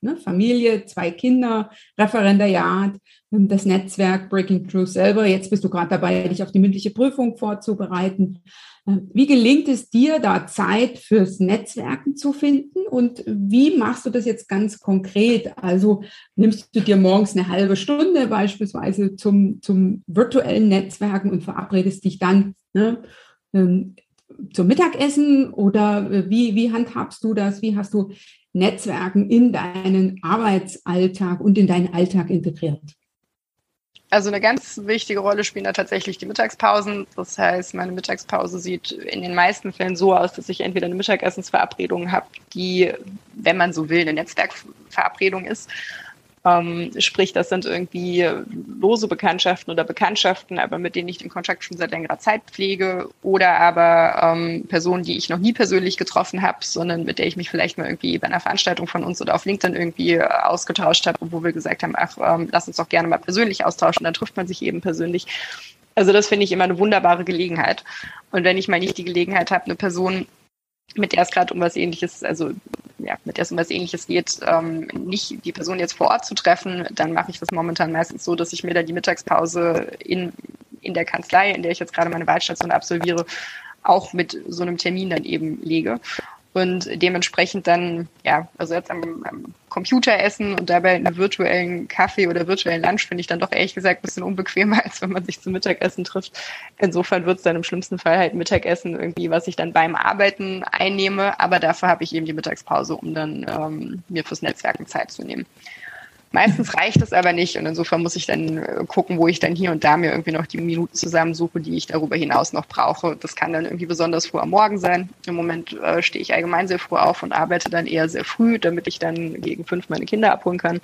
ne? 0.00 0.16
Familie, 0.16 0.86
zwei 0.86 1.10
Kinder, 1.10 1.70
Referendariat, 1.98 2.96
ähm, 3.32 3.48
das 3.48 3.64
Netzwerk 3.64 4.30
Breaking 4.30 4.66
Through 4.66 4.86
selber. 4.86 5.26
Jetzt 5.26 5.50
bist 5.50 5.64
du 5.64 5.70
gerade 5.70 5.90
dabei, 5.90 6.26
dich 6.28 6.42
auf 6.42 6.52
die 6.52 6.58
mündliche 6.58 6.90
Prüfung 6.90 7.36
vorzubereiten. 7.36 8.42
Ähm, 8.86 9.10
wie 9.12 9.26
gelingt 9.26 9.68
es 9.68 9.90
dir, 9.90 10.18
da 10.20 10.46
Zeit 10.46 10.98
fürs 10.98 11.40
Netzwerken 11.40 12.16
zu 12.16 12.32
finden? 12.32 12.86
Und 12.88 13.24
wie 13.26 13.76
machst 13.76 14.06
du 14.06 14.10
das 14.10 14.24
jetzt 14.24 14.48
ganz 14.48 14.78
konkret? 14.78 15.52
Also 15.56 16.02
nimmst 16.36 16.74
du 16.74 16.80
dir 16.80 16.96
morgens 16.96 17.36
eine 17.36 17.48
halbe 17.48 17.76
Stunde 17.76 18.26
beispielsweise 18.28 19.16
zum, 19.16 19.60
zum 19.60 20.02
virtuellen 20.06 20.68
Netzwerken 20.68 21.30
und 21.30 21.42
verabredest 21.42 22.04
dich 22.04 22.18
dann 22.18 22.54
ne, 22.74 23.02
ähm, 23.52 23.96
zum 24.52 24.68
Mittagessen? 24.68 25.50
Oder 25.52 26.10
äh, 26.10 26.30
wie, 26.30 26.54
wie 26.54 26.72
handhabst 26.72 27.24
du 27.24 27.34
das? 27.34 27.62
Wie 27.62 27.76
hast 27.76 27.92
du 27.92 28.12
Netzwerken 28.56 29.30
in 29.30 29.52
deinen 29.52 30.18
Arbeitsalltag 30.22 31.40
und 31.40 31.58
in 31.58 31.66
deinen 31.66 31.92
Alltag 31.92 32.30
integriert? 32.30 32.80
Also 34.08 34.28
eine 34.28 34.40
ganz 34.40 34.80
wichtige 34.84 35.20
Rolle 35.20 35.42
spielen 35.42 35.64
da 35.64 35.72
tatsächlich 35.72 36.16
die 36.16 36.26
Mittagspausen. 36.26 37.06
Das 37.16 37.36
heißt, 37.36 37.74
meine 37.74 37.92
Mittagspause 37.92 38.58
sieht 38.60 38.92
in 38.92 39.22
den 39.22 39.34
meisten 39.34 39.72
Fällen 39.72 39.96
so 39.96 40.14
aus, 40.14 40.32
dass 40.32 40.48
ich 40.48 40.60
entweder 40.60 40.86
eine 40.86 40.94
Mittagessensverabredung 40.94 42.12
habe, 42.12 42.26
die, 42.54 42.92
wenn 43.34 43.56
man 43.56 43.72
so 43.72 43.88
will, 43.88 44.00
eine 44.02 44.12
Netzwerkverabredung 44.12 45.44
ist 45.44 45.68
ähm, 46.46 46.92
sprich, 46.98 47.32
das 47.32 47.48
sind 47.48 47.64
irgendwie 47.64 48.24
lose 48.80 49.08
Bekanntschaften 49.08 49.72
oder 49.72 49.82
Bekanntschaften, 49.82 50.60
aber 50.60 50.78
mit 50.78 50.94
denen 50.94 51.08
ich 51.08 51.18
den 51.18 51.28
Kontakt 51.28 51.64
schon 51.64 51.76
seit 51.76 51.90
längerer 51.90 52.20
Zeit 52.20 52.42
pflege. 52.46 53.08
Oder 53.22 53.58
aber 53.58 54.20
ähm, 54.22 54.64
Personen, 54.68 55.02
die 55.02 55.16
ich 55.16 55.28
noch 55.28 55.38
nie 55.38 55.52
persönlich 55.52 55.96
getroffen 55.96 56.42
habe, 56.42 56.58
sondern 56.60 57.04
mit 57.04 57.18
der 57.18 57.26
ich 57.26 57.36
mich 57.36 57.50
vielleicht 57.50 57.78
mal 57.78 57.86
irgendwie 57.86 58.16
bei 58.18 58.28
einer 58.28 58.38
Veranstaltung 58.38 58.86
von 58.86 59.02
uns 59.02 59.20
oder 59.20 59.34
auf 59.34 59.44
LinkedIn 59.44 59.74
irgendwie 59.74 60.12
äh, 60.14 60.22
ausgetauscht 60.24 61.06
habe, 61.08 61.18
wo 61.20 61.42
wir 61.42 61.52
gesagt 61.52 61.82
haben, 61.82 61.94
ach, 61.96 62.16
ähm, 62.22 62.48
lass 62.52 62.68
uns 62.68 62.76
doch 62.76 62.88
gerne 62.88 63.08
mal 63.08 63.18
persönlich 63.18 63.64
austauschen, 63.64 64.04
dann 64.04 64.14
trifft 64.14 64.36
man 64.36 64.46
sich 64.46 64.62
eben 64.62 64.80
persönlich. 64.80 65.26
Also 65.96 66.12
das 66.12 66.28
finde 66.28 66.44
ich 66.44 66.52
immer 66.52 66.64
eine 66.64 66.78
wunderbare 66.78 67.24
Gelegenheit. 67.24 67.82
Und 68.30 68.44
wenn 68.44 68.58
ich 68.58 68.68
mal 68.68 68.78
nicht 68.78 68.98
die 68.98 69.04
Gelegenheit 69.04 69.50
habe, 69.50 69.64
eine 69.64 69.74
Person 69.74 70.26
mit 70.94 71.12
der 71.12 71.22
es 71.22 71.30
gerade 71.30 71.52
um 71.52 71.60
was 71.60 71.76
ähnliches, 71.76 72.22
also 72.22 72.52
ja, 72.98 73.16
mit 73.24 73.36
der 73.36 73.42
es 73.42 73.52
um 73.52 73.58
was 73.58 73.70
ähnliches 73.70 74.06
geht, 74.06 74.38
ähm, 74.46 74.88
nicht 74.94 75.44
die 75.44 75.52
Person 75.52 75.78
jetzt 75.78 75.94
vor 75.94 76.08
Ort 76.08 76.24
zu 76.24 76.34
treffen, 76.34 76.86
dann 76.92 77.12
mache 77.12 77.30
ich 77.30 77.38
das 77.38 77.50
momentan 77.50 77.92
meistens 77.92 78.24
so, 78.24 78.34
dass 78.34 78.52
ich 78.52 78.64
mir 78.64 78.74
da 78.74 78.82
die 78.82 78.92
Mittagspause 78.92 79.88
in, 79.98 80.32
in 80.80 80.94
der 80.94 81.04
Kanzlei, 81.04 81.52
in 81.52 81.62
der 81.62 81.72
ich 81.72 81.78
jetzt 81.78 81.92
gerade 81.92 82.10
meine 82.10 82.26
Wahlstation 82.26 82.70
absolviere, 82.70 83.26
auch 83.82 84.12
mit 84.12 84.36
so 84.48 84.62
einem 84.62 84.78
Termin 84.78 85.10
dann 85.10 85.24
eben 85.24 85.62
lege 85.62 86.00
und 86.56 86.88
dementsprechend 87.02 87.66
dann, 87.66 88.08
ja, 88.24 88.48
also 88.56 88.72
jetzt 88.72 88.90
am, 88.90 89.02
am 89.28 89.54
Computer 89.68 90.18
essen 90.18 90.58
und 90.58 90.70
dabei 90.70 90.94
einen 90.94 91.18
virtuellen 91.18 91.86
Kaffee 91.86 92.28
oder 92.28 92.46
virtuellen 92.46 92.82
Lunch 92.82 93.06
finde 93.06 93.20
ich 93.20 93.26
dann 93.26 93.40
doch 93.40 93.52
ehrlich 93.52 93.74
gesagt 93.74 94.00
ein 94.00 94.06
bisschen 94.06 94.22
unbequemer, 94.22 94.82
als 94.84 95.02
wenn 95.02 95.10
man 95.10 95.22
sich 95.22 95.38
zum 95.38 95.52
Mittagessen 95.52 96.04
trifft. 96.04 96.32
Insofern 96.78 97.26
wird 97.26 97.36
es 97.36 97.44
dann 97.44 97.56
im 97.56 97.62
schlimmsten 97.62 97.98
Fall 97.98 98.16
halt 98.16 98.32
Mittagessen 98.32 98.98
irgendwie, 98.98 99.28
was 99.28 99.48
ich 99.48 99.56
dann 99.56 99.74
beim 99.74 99.94
Arbeiten 99.94 100.64
einnehme, 100.64 101.38
aber 101.38 101.58
dafür 101.58 101.90
habe 101.90 102.04
ich 102.04 102.14
eben 102.14 102.24
die 102.24 102.32
Mittagspause, 102.32 102.96
um 102.96 103.12
dann 103.12 103.44
ähm, 103.46 104.02
mir 104.08 104.24
fürs 104.24 104.40
Netzwerken 104.40 104.86
Zeit 104.86 105.10
zu 105.10 105.24
nehmen. 105.26 105.44
Meistens 106.36 106.76
reicht 106.76 107.00
es 107.00 107.14
aber 107.14 107.32
nicht 107.32 107.56
und 107.56 107.64
insofern 107.64 108.02
muss 108.02 108.14
ich 108.14 108.26
dann 108.26 108.58
äh, 108.58 108.84
gucken, 108.86 109.16
wo 109.16 109.26
ich 109.26 109.38
dann 109.38 109.56
hier 109.56 109.72
und 109.72 109.84
da 109.84 109.96
mir 109.96 110.10
irgendwie 110.10 110.32
noch 110.32 110.44
die 110.44 110.58
Minuten 110.58 110.92
zusammensuche, 110.92 111.60
die 111.60 111.78
ich 111.78 111.86
darüber 111.86 112.14
hinaus 112.14 112.52
noch 112.52 112.66
brauche. 112.66 113.16
Das 113.16 113.34
kann 113.34 113.54
dann 113.54 113.64
irgendwie 113.64 113.86
besonders 113.86 114.26
früh 114.26 114.38
am 114.40 114.50
Morgen 114.50 114.76
sein. 114.76 115.08
Im 115.26 115.34
Moment 115.34 115.72
äh, 115.80 116.02
stehe 116.02 116.20
ich 116.20 116.34
allgemein 116.34 116.68
sehr 116.68 116.78
früh 116.78 116.96
auf 116.96 117.22
und 117.22 117.32
arbeite 117.32 117.70
dann 117.70 117.86
eher 117.86 118.10
sehr 118.10 118.22
früh, 118.22 118.58
damit 118.58 118.86
ich 118.86 118.98
dann 118.98 119.40
gegen 119.40 119.64
fünf 119.64 119.88
meine 119.88 120.04
Kinder 120.04 120.30
abholen 120.30 120.58
kann. 120.58 120.82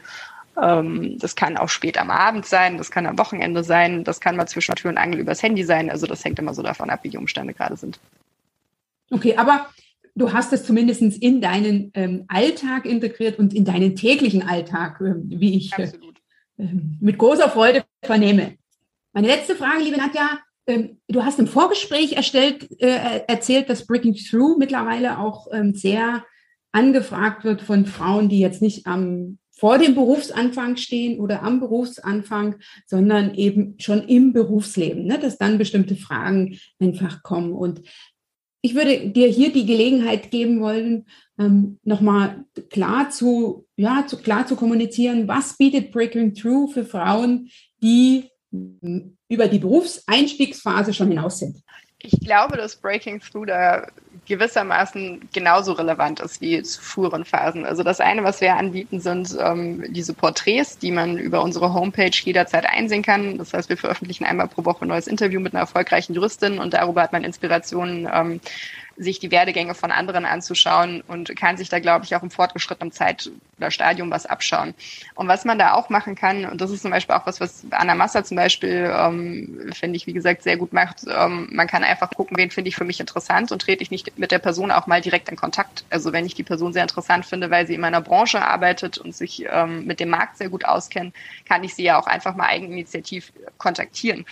Ähm, 0.59 1.19
das 1.19 1.37
kann 1.37 1.59
auch 1.59 1.69
spät 1.69 1.99
am 1.99 2.11
Abend 2.11 2.47
sein, 2.47 2.79
das 2.79 2.91
kann 2.91 3.05
am 3.05 3.19
Wochenende 3.19 3.63
sein, 3.63 4.05
das 4.05 4.23
kann 4.23 4.37
mal 4.37 4.47
zwischen 4.47 4.75
Tür 4.75 4.91
und 4.91 4.97
Angel 4.97 5.21
übers 5.21 5.43
Handy 5.43 5.65
sein. 5.65 5.91
Also 5.91 6.07
das 6.07 6.25
hängt 6.25 6.39
immer 6.39 6.55
so 6.55 6.63
davon 6.63 6.89
ab, 6.89 7.01
wie 7.03 7.11
die 7.11 7.19
Umstände 7.19 7.53
gerade 7.53 7.77
sind. 7.77 8.01
Okay, 9.11 9.37
aber 9.37 9.67
du 10.15 10.33
hast 10.33 10.53
es 10.53 10.65
zumindest 10.65 11.03
in 11.03 11.41
deinen 11.41 11.91
ähm, 11.95 12.25
Alltag 12.29 12.87
integriert 12.87 13.39
und 13.39 13.55
in 13.55 13.65
deinen 13.65 13.97
täglichen 13.97 14.43
Alltag, 14.43 15.01
äh, 15.01 15.15
wie 15.25 15.57
ich 15.57 15.77
äh, 15.79 15.91
ähm, 16.59 16.99
mit 17.01 17.19
großer 17.19 17.49
Freude 17.51 17.85
vernehme. 18.03 18.55
Meine 19.13 19.29
letzte 19.29 19.57
Frage, 19.57 19.83
liebe 19.83 19.97
Nadja, 19.97 20.39
ähm, 20.67 20.99
du 21.09 21.25
hast 21.25 21.39
im 21.39 21.47
Vorgespräch 21.47 22.13
erstellt, 22.13 22.69
äh, 22.81 23.23
erzählt, 23.27 23.69
dass 23.69 23.87
Breaking 23.87 24.15
Through 24.15 24.59
mittlerweile 24.59 25.19
auch 25.19 25.49
ähm, 25.53 25.75
sehr 25.75 26.25
angefragt 26.73 27.45
wird 27.45 27.63
von 27.63 27.85
Frauen, 27.85 28.29
die 28.29 28.41
jetzt 28.41 28.63
nicht 28.63 28.87
am 28.87 29.39
vor 29.63 29.79
dem 29.79 29.95
Berufsanfang 29.95 30.77
stehen 30.77 31.21
oder 31.21 31.45
am 31.45 31.61
Berufsanfang, 31.61 32.57
sondern 32.85 33.35
eben 33.35 33.77
schon 33.79 34.03
im 34.09 34.33
Berufsleben, 34.33 35.05
ne, 35.05 35.21
dass 35.21 35.39
dann 35.39 35.57
bestimmte 35.57 35.95
Fragen 35.95 36.59
einfach 36.81 37.23
kommen. 37.23 37.53
Und 37.53 37.83
ich 38.63 38.75
würde 38.77 39.11
dir 39.11 39.27
hier 39.29 39.53
die 39.53 39.67
Gelegenheit 39.67 40.31
geben 40.31 40.61
wollen, 40.61 41.07
ähm, 41.39 41.79
nochmal 41.83 42.45
klar 42.71 43.11
zu, 43.11 43.67
ja, 43.77 44.07
zu, 44.07 44.17
klar 44.19 44.47
zu 44.47 44.55
kommunizieren, 44.55 45.27
was 45.27 45.57
bietet 45.57 45.91
Breaking 45.91 46.35
Through 46.35 46.73
für 46.73 46.85
Frauen, 46.85 47.51
die 47.83 48.31
über 49.29 49.49
die 49.49 49.59
Berufseinstiegsphase 49.59 50.93
schon 50.93 51.09
hinaus 51.09 51.39
sind. 51.39 51.63
Ich 52.03 52.19
glaube, 52.21 52.57
dass 52.57 52.77
Breaking 52.77 53.21
Through 53.21 53.47
da 53.47 53.87
gewissermaßen 54.27 55.29
genauso 55.33 55.73
relevant 55.73 56.21
ist 56.21 56.41
wie 56.41 56.63
zu 56.63 56.81
früheren 56.81 57.25
Phasen. 57.25 57.65
Also 57.65 57.83
das 57.83 58.01
eine, 58.01 58.25
was 58.25 58.41
wir 58.41 58.57
anbieten, 58.57 59.01
sind 59.01 59.37
ähm, 59.41 59.85
diese 59.93 60.15
Porträts, 60.15 60.79
die 60.79 60.91
man 60.91 61.17
über 61.19 61.43
unsere 61.43 61.75
Homepage 61.75 62.11
jederzeit 62.13 62.67
einsehen 62.67 63.03
kann. 63.03 63.39
Das 63.39 63.53
heißt, 63.53 63.69
wir 63.69 63.77
veröffentlichen 63.77 64.25
einmal 64.25 64.49
pro 64.49 64.65
Woche 64.65 64.85
ein 64.85 64.89
neues 64.89 65.07
Interview 65.07 65.41
mit 65.41 65.55
einer 65.55 65.61
erfolgreichen 65.61 66.15
Juristin 66.15 66.59
und 66.59 66.75
darüber 66.75 67.03
hat 67.03 67.13
man 67.13 67.25
Inspirationen 67.25 68.09
ähm, 68.13 68.41
sich 68.97 69.19
die 69.19 69.31
Werdegänge 69.31 69.75
von 69.75 69.91
anderen 69.91 70.25
anzuschauen 70.25 71.03
und 71.07 71.35
kann 71.37 71.57
sich 71.57 71.69
da, 71.69 71.79
glaube 71.79 72.05
ich, 72.05 72.15
auch 72.15 72.23
im 72.23 72.31
fortgeschrittenen 72.31 72.93
Zeit 72.93 73.31
oder 73.59 73.71
Stadium 73.71 74.11
was 74.11 74.27
abschauen. 74.27 74.75
Und 75.15 75.29
was 75.29 75.45
man 75.45 75.59
da 75.59 75.75
auch 75.75 75.89
machen 75.89 76.15
kann, 76.15 76.45
und 76.45 76.61
das 76.61 76.71
ist 76.71 76.83
zum 76.83 76.91
Beispiel 76.91 77.15
auch 77.15 77.27
was, 77.27 77.41
was 77.41 77.65
Anna 77.71 77.95
Massa 77.95 78.25
zum 78.25 78.37
Beispiel, 78.37 78.93
ähm, 78.95 79.71
finde 79.73 79.97
ich, 79.97 80.07
wie 80.07 80.13
gesagt, 80.13 80.43
sehr 80.43 80.57
gut 80.57 80.73
macht, 80.73 81.05
ähm, 81.09 81.49
man 81.53 81.67
kann 81.67 81.85
einfach 81.85 82.11
gucken, 82.11 82.37
wen 82.37 82.51
finde 82.51 82.69
ich 82.69 82.77
für 82.77 82.85
mich 82.85 83.01
interessant 83.01 83.53
und 83.53 83.63
trete 83.63 83.83
ich 83.83 83.91
nicht 83.91 84.19
mit 84.19 84.31
der 84.31 84.39
Person 84.39 84.71
auch 84.71 84.87
mal 84.87 85.01
direkt 85.01 85.29
in 85.29 85.37
Kontakt. 85.37 85.85
Also 85.91 86.13
wenn 86.13 86.27
ich 86.27 86.35
die 86.35 86.43
Person 86.43 86.73
sehr 86.73 86.83
interessant 86.83 87.27
finde, 87.27 87.51
weil 87.51 87.67
sie 87.67 87.75
in 87.75 87.81
meiner 87.81 88.01
Branche 88.01 88.43
arbeitet 88.43 88.99
und 88.99 89.15
sich 89.15 89.45
ähm, 89.51 89.87
mit 89.87 90.01
dem 90.01 90.11
Markt 90.11 90.39
sehr 90.39 90.49
gut 90.49 90.65
auskennt, 90.65 91.15
kann 91.49 91.65
ich 91.65 91.75
sie 91.75 91.85
ja 91.85 91.99
auch 91.99 92.07
einfach 92.07 92.35
mal 92.35 92.47
eigeninitiativ 92.47 93.33
kontaktieren. 93.59 94.27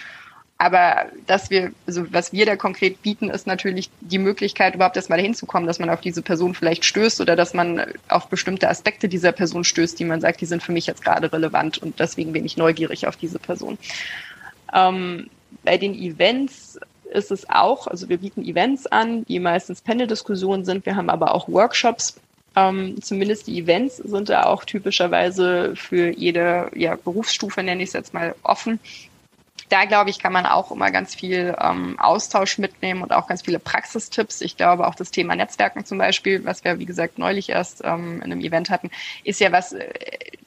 Aber 0.60 1.06
dass 1.26 1.48
wir, 1.48 1.72
also 1.86 2.04
was 2.12 2.34
wir 2.34 2.44
da 2.44 2.54
konkret 2.54 3.00
bieten, 3.00 3.30
ist 3.30 3.46
natürlich 3.46 3.88
die 4.02 4.18
Möglichkeit, 4.18 4.74
überhaupt 4.74 4.94
erstmal 4.94 5.18
hinzukommen, 5.18 5.66
dass 5.66 5.78
man 5.78 5.88
auf 5.88 6.02
diese 6.02 6.20
Person 6.20 6.54
vielleicht 6.54 6.84
stößt 6.84 7.22
oder 7.22 7.34
dass 7.34 7.54
man 7.54 7.82
auf 8.08 8.28
bestimmte 8.28 8.68
Aspekte 8.68 9.08
dieser 9.08 9.32
Person 9.32 9.64
stößt, 9.64 9.98
die 9.98 10.04
man 10.04 10.20
sagt, 10.20 10.42
die 10.42 10.44
sind 10.44 10.62
für 10.62 10.72
mich 10.72 10.86
jetzt 10.86 11.02
gerade 11.02 11.32
relevant 11.32 11.78
und 11.78 11.98
deswegen 11.98 12.34
bin 12.34 12.44
ich 12.44 12.58
neugierig 12.58 13.06
auf 13.06 13.16
diese 13.16 13.38
Person. 13.38 13.78
Ähm, 14.74 15.30
bei 15.64 15.78
den 15.78 15.94
Events 15.94 16.78
ist 17.10 17.30
es 17.30 17.48
auch, 17.48 17.86
also 17.86 18.10
wir 18.10 18.18
bieten 18.18 18.44
Events 18.44 18.86
an, 18.86 19.24
die 19.24 19.40
meistens 19.40 19.80
Panel-Diskussionen 19.80 20.66
sind. 20.66 20.84
Wir 20.84 20.94
haben 20.94 21.08
aber 21.08 21.34
auch 21.34 21.48
Workshops. 21.48 22.20
Ähm, 22.54 23.00
zumindest 23.00 23.46
die 23.46 23.60
Events 23.60 23.96
sind 23.96 24.28
da 24.28 24.42
auch 24.42 24.66
typischerweise 24.66 25.74
für 25.74 26.10
jede 26.10 26.70
ja, 26.74 26.96
Berufsstufe, 26.96 27.62
nenne 27.62 27.82
ich 27.82 27.88
es 27.88 27.92
jetzt 27.94 28.12
mal, 28.12 28.34
offen 28.42 28.78
da 29.70 29.84
glaube 29.84 30.10
ich, 30.10 30.18
kann 30.18 30.32
man 30.32 30.46
auch 30.46 30.70
immer 30.70 30.90
ganz 30.90 31.14
viel 31.14 31.56
ähm, 31.60 31.98
Austausch 31.98 32.58
mitnehmen 32.58 33.02
und 33.02 33.12
auch 33.12 33.26
ganz 33.26 33.42
viele 33.42 33.58
Praxistipps. 33.58 34.40
Ich 34.40 34.56
glaube, 34.56 34.86
auch 34.86 34.94
das 34.94 35.10
Thema 35.10 35.36
Netzwerken 35.36 35.84
zum 35.84 35.96
Beispiel, 35.96 36.44
was 36.44 36.64
wir, 36.64 36.78
wie 36.78 36.86
gesagt, 36.86 37.18
neulich 37.18 37.48
erst 37.48 37.82
ähm, 37.84 38.16
in 38.16 38.24
einem 38.24 38.40
Event 38.40 38.68
hatten, 38.68 38.90
ist 39.24 39.40
ja 39.40 39.52
was, 39.52 39.72
äh, 39.72 39.88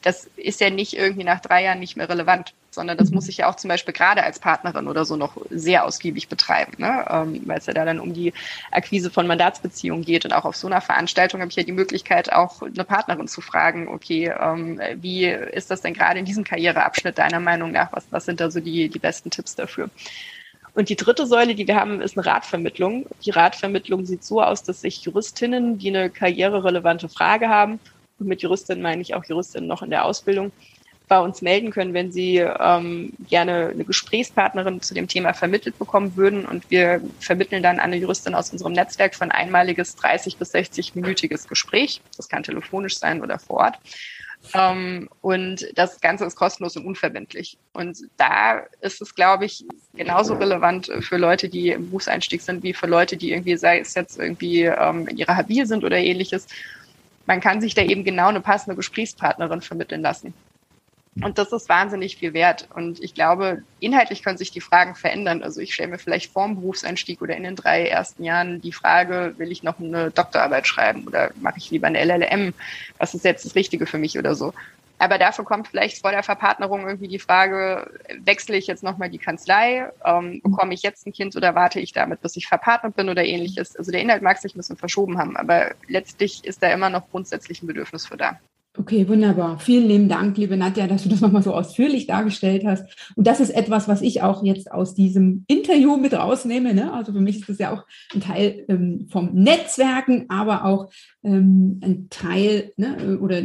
das 0.02 0.30
ist 0.36 0.60
ja 0.60 0.70
nicht 0.70 0.96
irgendwie 0.96 1.24
nach 1.24 1.40
drei 1.40 1.64
Jahren 1.64 1.80
nicht 1.80 1.96
mehr 1.96 2.10
relevant 2.10 2.54
sondern 2.74 2.98
das 2.98 3.12
muss 3.12 3.30
ich 3.30 3.38
ja 3.38 3.50
auch 3.50 3.56
zum 3.56 3.68
Beispiel 3.68 3.94
gerade 3.94 4.24
als 4.24 4.40
Partnerin 4.40 4.88
oder 4.88 5.06
so 5.06 5.16
noch 5.16 5.38
sehr 5.50 5.86
ausgiebig 5.86 6.28
betreiben, 6.28 6.74
ne? 6.78 7.06
ähm, 7.10 7.42
weil 7.46 7.58
es 7.58 7.66
ja 7.66 7.74
da 7.74 7.86
dann 7.86 8.00
um 8.00 8.14
die 8.14 8.34
Akquise 8.72 9.12
von 9.12 9.28
Mandatsbeziehungen 9.28 10.04
geht. 10.04 10.26
Und 10.26 10.34
auch 10.34 10.46
auf 10.46 10.56
so 10.56 10.68
einer 10.68 10.82
Veranstaltung 10.82 11.42
habe 11.42 11.50
ich 11.50 11.56
ja 11.56 11.64
die 11.64 11.72
Möglichkeit, 11.72 12.32
auch 12.32 12.62
eine 12.62 12.84
Partnerin 12.84 13.28
zu 13.28 13.42
fragen, 13.42 13.88
okay, 13.88 14.34
ähm, 14.40 14.80
wie 14.96 15.26
ist 15.26 15.72
das 15.72 15.82
denn 15.82 15.94
gerade 15.94 16.20
in 16.20 16.26
diesem 16.26 16.44
Karriereabschnitt 16.44 17.18
deiner 17.18 17.40
Meinung 17.40 17.72
nach? 17.72 17.92
Was, 17.94 18.06
was 18.10 18.26
sind 18.26 18.40
da 18.40 18.50
so 18.50 18.60
die, 18.60 18.90
die 18.90 19.00
besten 19.00 19.30
Tipps 19.30 19.56
dafür? 19.56 19.90
Und 20.76 20.90
die 20.90 20.96
dritte 20.96 21.28
Säule, 21.28 21.54
die 21.54 21.68
wir 21.68 21.76
haben, 21.76 22.02
ist 22.02 22.18
eine 22.18 22.26
Ratvermittlung. 22.26 23.06
Die 23.24 23.30
Ratvermittlung 23.30 24.06
sieht 24.06 24.24
so 24.24 24.42
aus, 24.42 24.64
dass 24.64 24.82
sich 24.82 25.04
Juristinnen, 25.04 25.78
die 25.78 25.90
eine 25.90 26.10
karriererelevante 26.10 27.10
Frage 27.10 27.50
haben, 27.50 27.80
und 28.20 28.28
mit 28.28 28.42
Juristinnen 28.42 28.82
meine 28.82 29.02
ich 29.02 29.16
auch 29.16 29.26
Juristinnen 29.26 29.68
noch 29.68 29.82
in 29.82 29.90
der 29.90 30.06
Ausbildung, 30.06 30.52
bei 31.08 31.20
uns 31.20 31.42
melden 31.42 31.72
können, 31.72 31.94
wenn 31.94 32.12
sie 32.12 32.38
ähm, 32.38 33.14
gerne 33.30 33.70
eine 33.74 33.84
Gesprächspartnerin 33.84 34.82
zu 34.82 34.94
dem 34.94 35.08
Thema 35.08 35.34
vermittelt 35.34 35.78
bekommen 35.78 36.16
würden. 36.16 36.46
Und 36.46 36.70
wir 36.72 37.02
vermitteln 37.20 37.62
dann 37.62 37.80
eine 37.80 37.98
Juristin 37.98 38.36
aus 38.36 38.52
unserem 38.52 38.74
Netzwerk 38.74 39.16
für 39.16 39.24
ein 39.24 39.32
einmaliges 39.32 39.96
30 39.96 40.38
bis 40.38 40.54
60-minütiges 40.54 41.48
Gespräch. 41.48 42.02
Das 42.18 42.30
kann 42.30 42.44
telefonisch 42.44 42.98
sein 42.98 43.22
oder 43.22 43.38
vor 43.38 43.58
Ort. 43.58 43.80
Ähm, 44.54 45.10
und 45.22 45.68
das 45.76 46.02
Ganze 46.02 46.26
ist 46.26 46.36
kostenlos 46.36 46.76
und 46.76 46.86
unverbindlich. 46.86 47.58
Und 47.74 47.98
da 48.18 48.64
ist 48.82 49.02
es, 49.02 49.16
glaube 49.16 49.46
ich, 49.46 49.66
genauso 49.96 50.34
relevant 50.34 50.92
für 51.02 51.18
Leute, 51.18 51.48
die 51.50 51.70
im 51.70 51.86
Berufseinstieg 51.86 52.42
sind, 52.42 52.64
wie 52.64 52.74
für 52.74 52.88
Leute, 52.88 53.16
die 53.18 53.32
irgendwie, 53.32 53.56
sei 53.56 53.80
es 53.80 53.94
jetzt 53.94 54.20
irgendwie 54.20 54.64
ähm, 54.64 55.08
in 55.08 55.18
ihrer 55.18 55.38
Habil 55.38 55.66
sind 55.66 55.84
oder 55.84 55.98
ähnliches. 55.98 56.48
Man 57.26 57.40
kann 57.40 57.62
sich 57.62 57.74
da 57.74 57.82
eben 57.82 58.04
genau 58.04 58.28
eine 58.28 58.42
passende 58.42 58.76
Gesprächspartnerin 58.76 59.62
vermitteln 59.62 60.02
lassen. 60.02 60.34
Und 61.22 61.38
das 61.38 61.52
ist 61.52 61.70
wahnsinnig 61.70 62.18
viel 62.18 62.34
wert. 62.34 62.68
Und 62.74 63.00
ich 63.02 63.14
glaube, 63.14 63.64
inhaltlich 63.80 64.24
können 64.24 64.38
sich 64.38 64.52
die 64.52 64.62
Fragen 64.62 64.96
verändern. 64.96 65.44
Also 65.44 65.62
ich 65.62 65.74
stelle 65.74 65.92
mir 65.92 66.00
vielleicht 66.00 66.32
vorm 66.32 66.56
Berufseinstieg 66.56 67.22
oder 67.22 67.36
in 67.36 67.44
den 67.44 67.56
drei 67.56 67.88
ersten 67.88 68.24
Jahren 68.24 68.62
die 68.62 68.72
Frage, 68.72 69.36
will 69.38 69.52
ich 69.52 69.62
noch 69.62 69.80
eine 69.80 70.10
Doktorarbeit 70.10 70.66
schreiben 70.66 71.06
oder 71.06 71.32
mache 71.40 71.58
ich 71.58 71.70
lieber 71.70 71.88
eine 71.88 72.04
LLM? 72.04 72.54
Was 72.98 73.14
ist 73.14 73.26
jetzt 73.26 73.46
das 73.46 73.56
Richtige 73.56 73.86
für 73.86 74.00
mich 74.00 74.18
oder 74.18 74.34
so? 74.34 74.54
Aber 74.98 75.18
dafür 75.18 75.44
kommt 75.44 75.68
vielleicht 75.68 76.02
vor 76.02 76.12
der 76.12 76.24
Verpartnerung 76.24 76.88
irgendwie 76.88 77.10
die 77.10 77.20
Frage, 77.20 77.92
wechsle 78.24 78.56
ich 78.56 78.68
jetzt 78.68 78.84
nochmal 78.84 79.10
die 79.10 79.18
Kanzlei? 79.18 79.90
Ähm, 80.06 80.40
bekomme 80.42 80.74
ich 80.74 80.82
jetzt 80.82 81.06
ein 81.06 81.14
Kind 81.14 81.36
oder 81.36 81.56
warte 81.56 81.80
ich 81.80 81.92
damit, 81.92 82.22
bis 82.22 82.38
ich 82.38 82.48
verpartnert 82.48 82.96
bin 82.96 83.10
oder 83.10 83.24
ähnliches? 83.24 83.76
Also 83.76 83.92
der 83.92 84.02
Inhalt 84.02 84.22
mag 84.22 84.38
sich 84.38 84.56
ein 84.56 84.60
bisschen 84.60 84.78
verschoben 84.78 85.18
haben, 85.18 85.36
aber 85.36 85.72
letztlich 85.88 86.44
ist 86.46 86.64
da 86.64 86.72
immer 86.72 86.90
noch 86.90 87.10
grundsätzlich 87.10 87.62
ein 87.62 87.68
Bedürfnis 87.68 88.08
für 88.08 88.18
da. 88.18 88.40
Okay, 88.76 89.08
wunderbar. 89.08 89.60
Vielen 89.60 89.88
lieben 89.88 90.10
Dank, 90.10 90.36
liebe 90.36 90.58
Nadja, 90.58 90.88
dass 90.88 91.04
du 91.04 91.10
das 91.10 91.22
nochmal 91.22 91.44
so 91.44 91.54
ausführlich 91.54 92.08
dargestellt 92.08 92.66
hast. 92.66 92.84
Und 93.16 93.28
das 93.28 93.40
ist 93.40 93.52
etwas, 93.52 93.88
was 93.88 94.02
ich 94.02 94.24
auch 94.24 94.44
jetzt 94.44 94.72
aus 94.72 94.96
diesem 94.96 95.46
Interview 95.48 95.96
mit 95.98 96.14
rausnehme. 96.16 96.74
Ne? 96.74 96.92
Also 96.92 97.14
für 97.14 97.22
mich 97.22 97.40
ist 97.42 97.50
das 97.50 97.60
ja 97.60 97.72
auch 97.72 97.84
ein 98.16 98.22
Teil 98.22 98.66
ähm, 98.70 99.08
vom 99.12 99.32
Netzwerken, 99.36 100.26
aber 100.30 100.66
auch 100.66 100.90
ähm, 101.24 101.80
ein 101.84 102.08
Teil 102.10 102.74
ne, 102.76 103.20
oder 103.20 103.44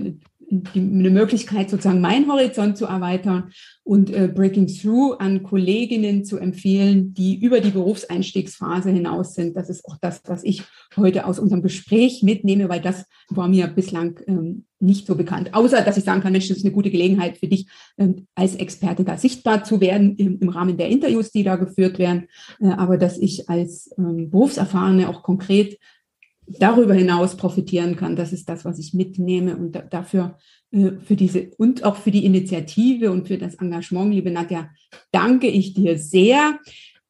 die, 0.50 0.80
eine 0.80 1.10
Möglichkeit, 1.10 1.70
sozusagen 1.70 2.00
meinen 2.00 2.30
Horizont 2.30 2.76
zu 2.76 2.86
erweitern 2.86 3.50
und 3.84 4.10
äh, 4.10 4.28
Breaking 4.28 4.66
Through 4.66 5.14
an 5.18 5.42
Kolleginnen 5.42 6.24
zu 6.24 6.38
empfehlen, 6.38 7.14
die 7.14 7.38
über 7.38 7.60
die 7.60 7.70
Berufseinstiegsphase 7.70 8.90
hinaus 8.90 9.34
sind. 9.34 9.56
Das 9.56 9.68
ist 9.68 9.84
auch 9.84 9.96
das, 10.00 10.22
was 10.26 10.44
ich 10.44 10.62
heute 10.96 11.26
aus 11.26 11.38
unserem 11.38 11.62
Gespräch 11.62 12.22
mitnehme, 12.22 12.68
weil 12.68 12.80
das 12.80 13.04
war 13.28 13.48
mir 13.48 13.66
bislang 13.66 14.20
ähm, 14.26 14.64
nicht 14.80 15.06
so 15.06 15.16
bekannt. 15.16 15.54
Außer, 15.54 15.82
dass 15.82 15.96
ich 15.96 16.04
sagen 16.04 16.22
kann, 16.22 16.32
Mensch, 16.32 16.48
das 16.48 16.58
ist 16.58 16.64
eine 16.64 16.74
gute 16.74 16.90
Gelegenheit 16.90 17.38
für 17.38 17.48
dich, 17.48 17.68
ähm, 17.98 18.26
als 18.34 18.54
Experte 18.54 19.04
da 19.04 19.18
sichtbar 19.18 19.64
zu 19.64 19.80
werden 19.80 20.16
im, 20.16 20.38
im, 20.40 20.48
Rahmen 20.48 20.76
der 20.76 20.88
Interviews, 20.88 21.30
die 21.30 21.42
da 21.42 21.56
geführt 21.56 21.98
werden. 21.98 22.28
Äh, 22.60 22.68
aber 22.68 22.96
dass 22.96 23.18
ich 23.18 23.48
als 23.48 23.90
ähm, 23.98 24.30
Berufserfahrene 24.30 25.08
auch 25.08 25.22
konkret 25.22 25.78
darüber 26.58 26.94
hinaus 26.94 27.36
profitieren 27.36 27.96
kann. 27.96 28.16
Das 28.16 28.32
ist 28.32 28.48
das, 28.48 28.64
was 28.64 28.78
ich 28.78 28.94
mitnehme 28.94 29.56
und 29.56 29.72
da, 29.72 29.82
dafür 29.82 30.38
äh, 30.70 30.92
für 31.04 31.16
diese 31.16 31.50
und 31.58 31.84
auch 31.84 31.96
für 31.96 32.10
die 32.10 32.24
Initiative 32.24 33.10
und 33.10 33.28
für 33.28 33.38
das 33.38 33.54
Engagement, 33.54 34.12
liebe 34.12 34.30
Nadja, 34.30 34.70
danke 35.12 35.48
ich 35.48 35.74
dir 35.74 35.98
sehr. 35.98 36.58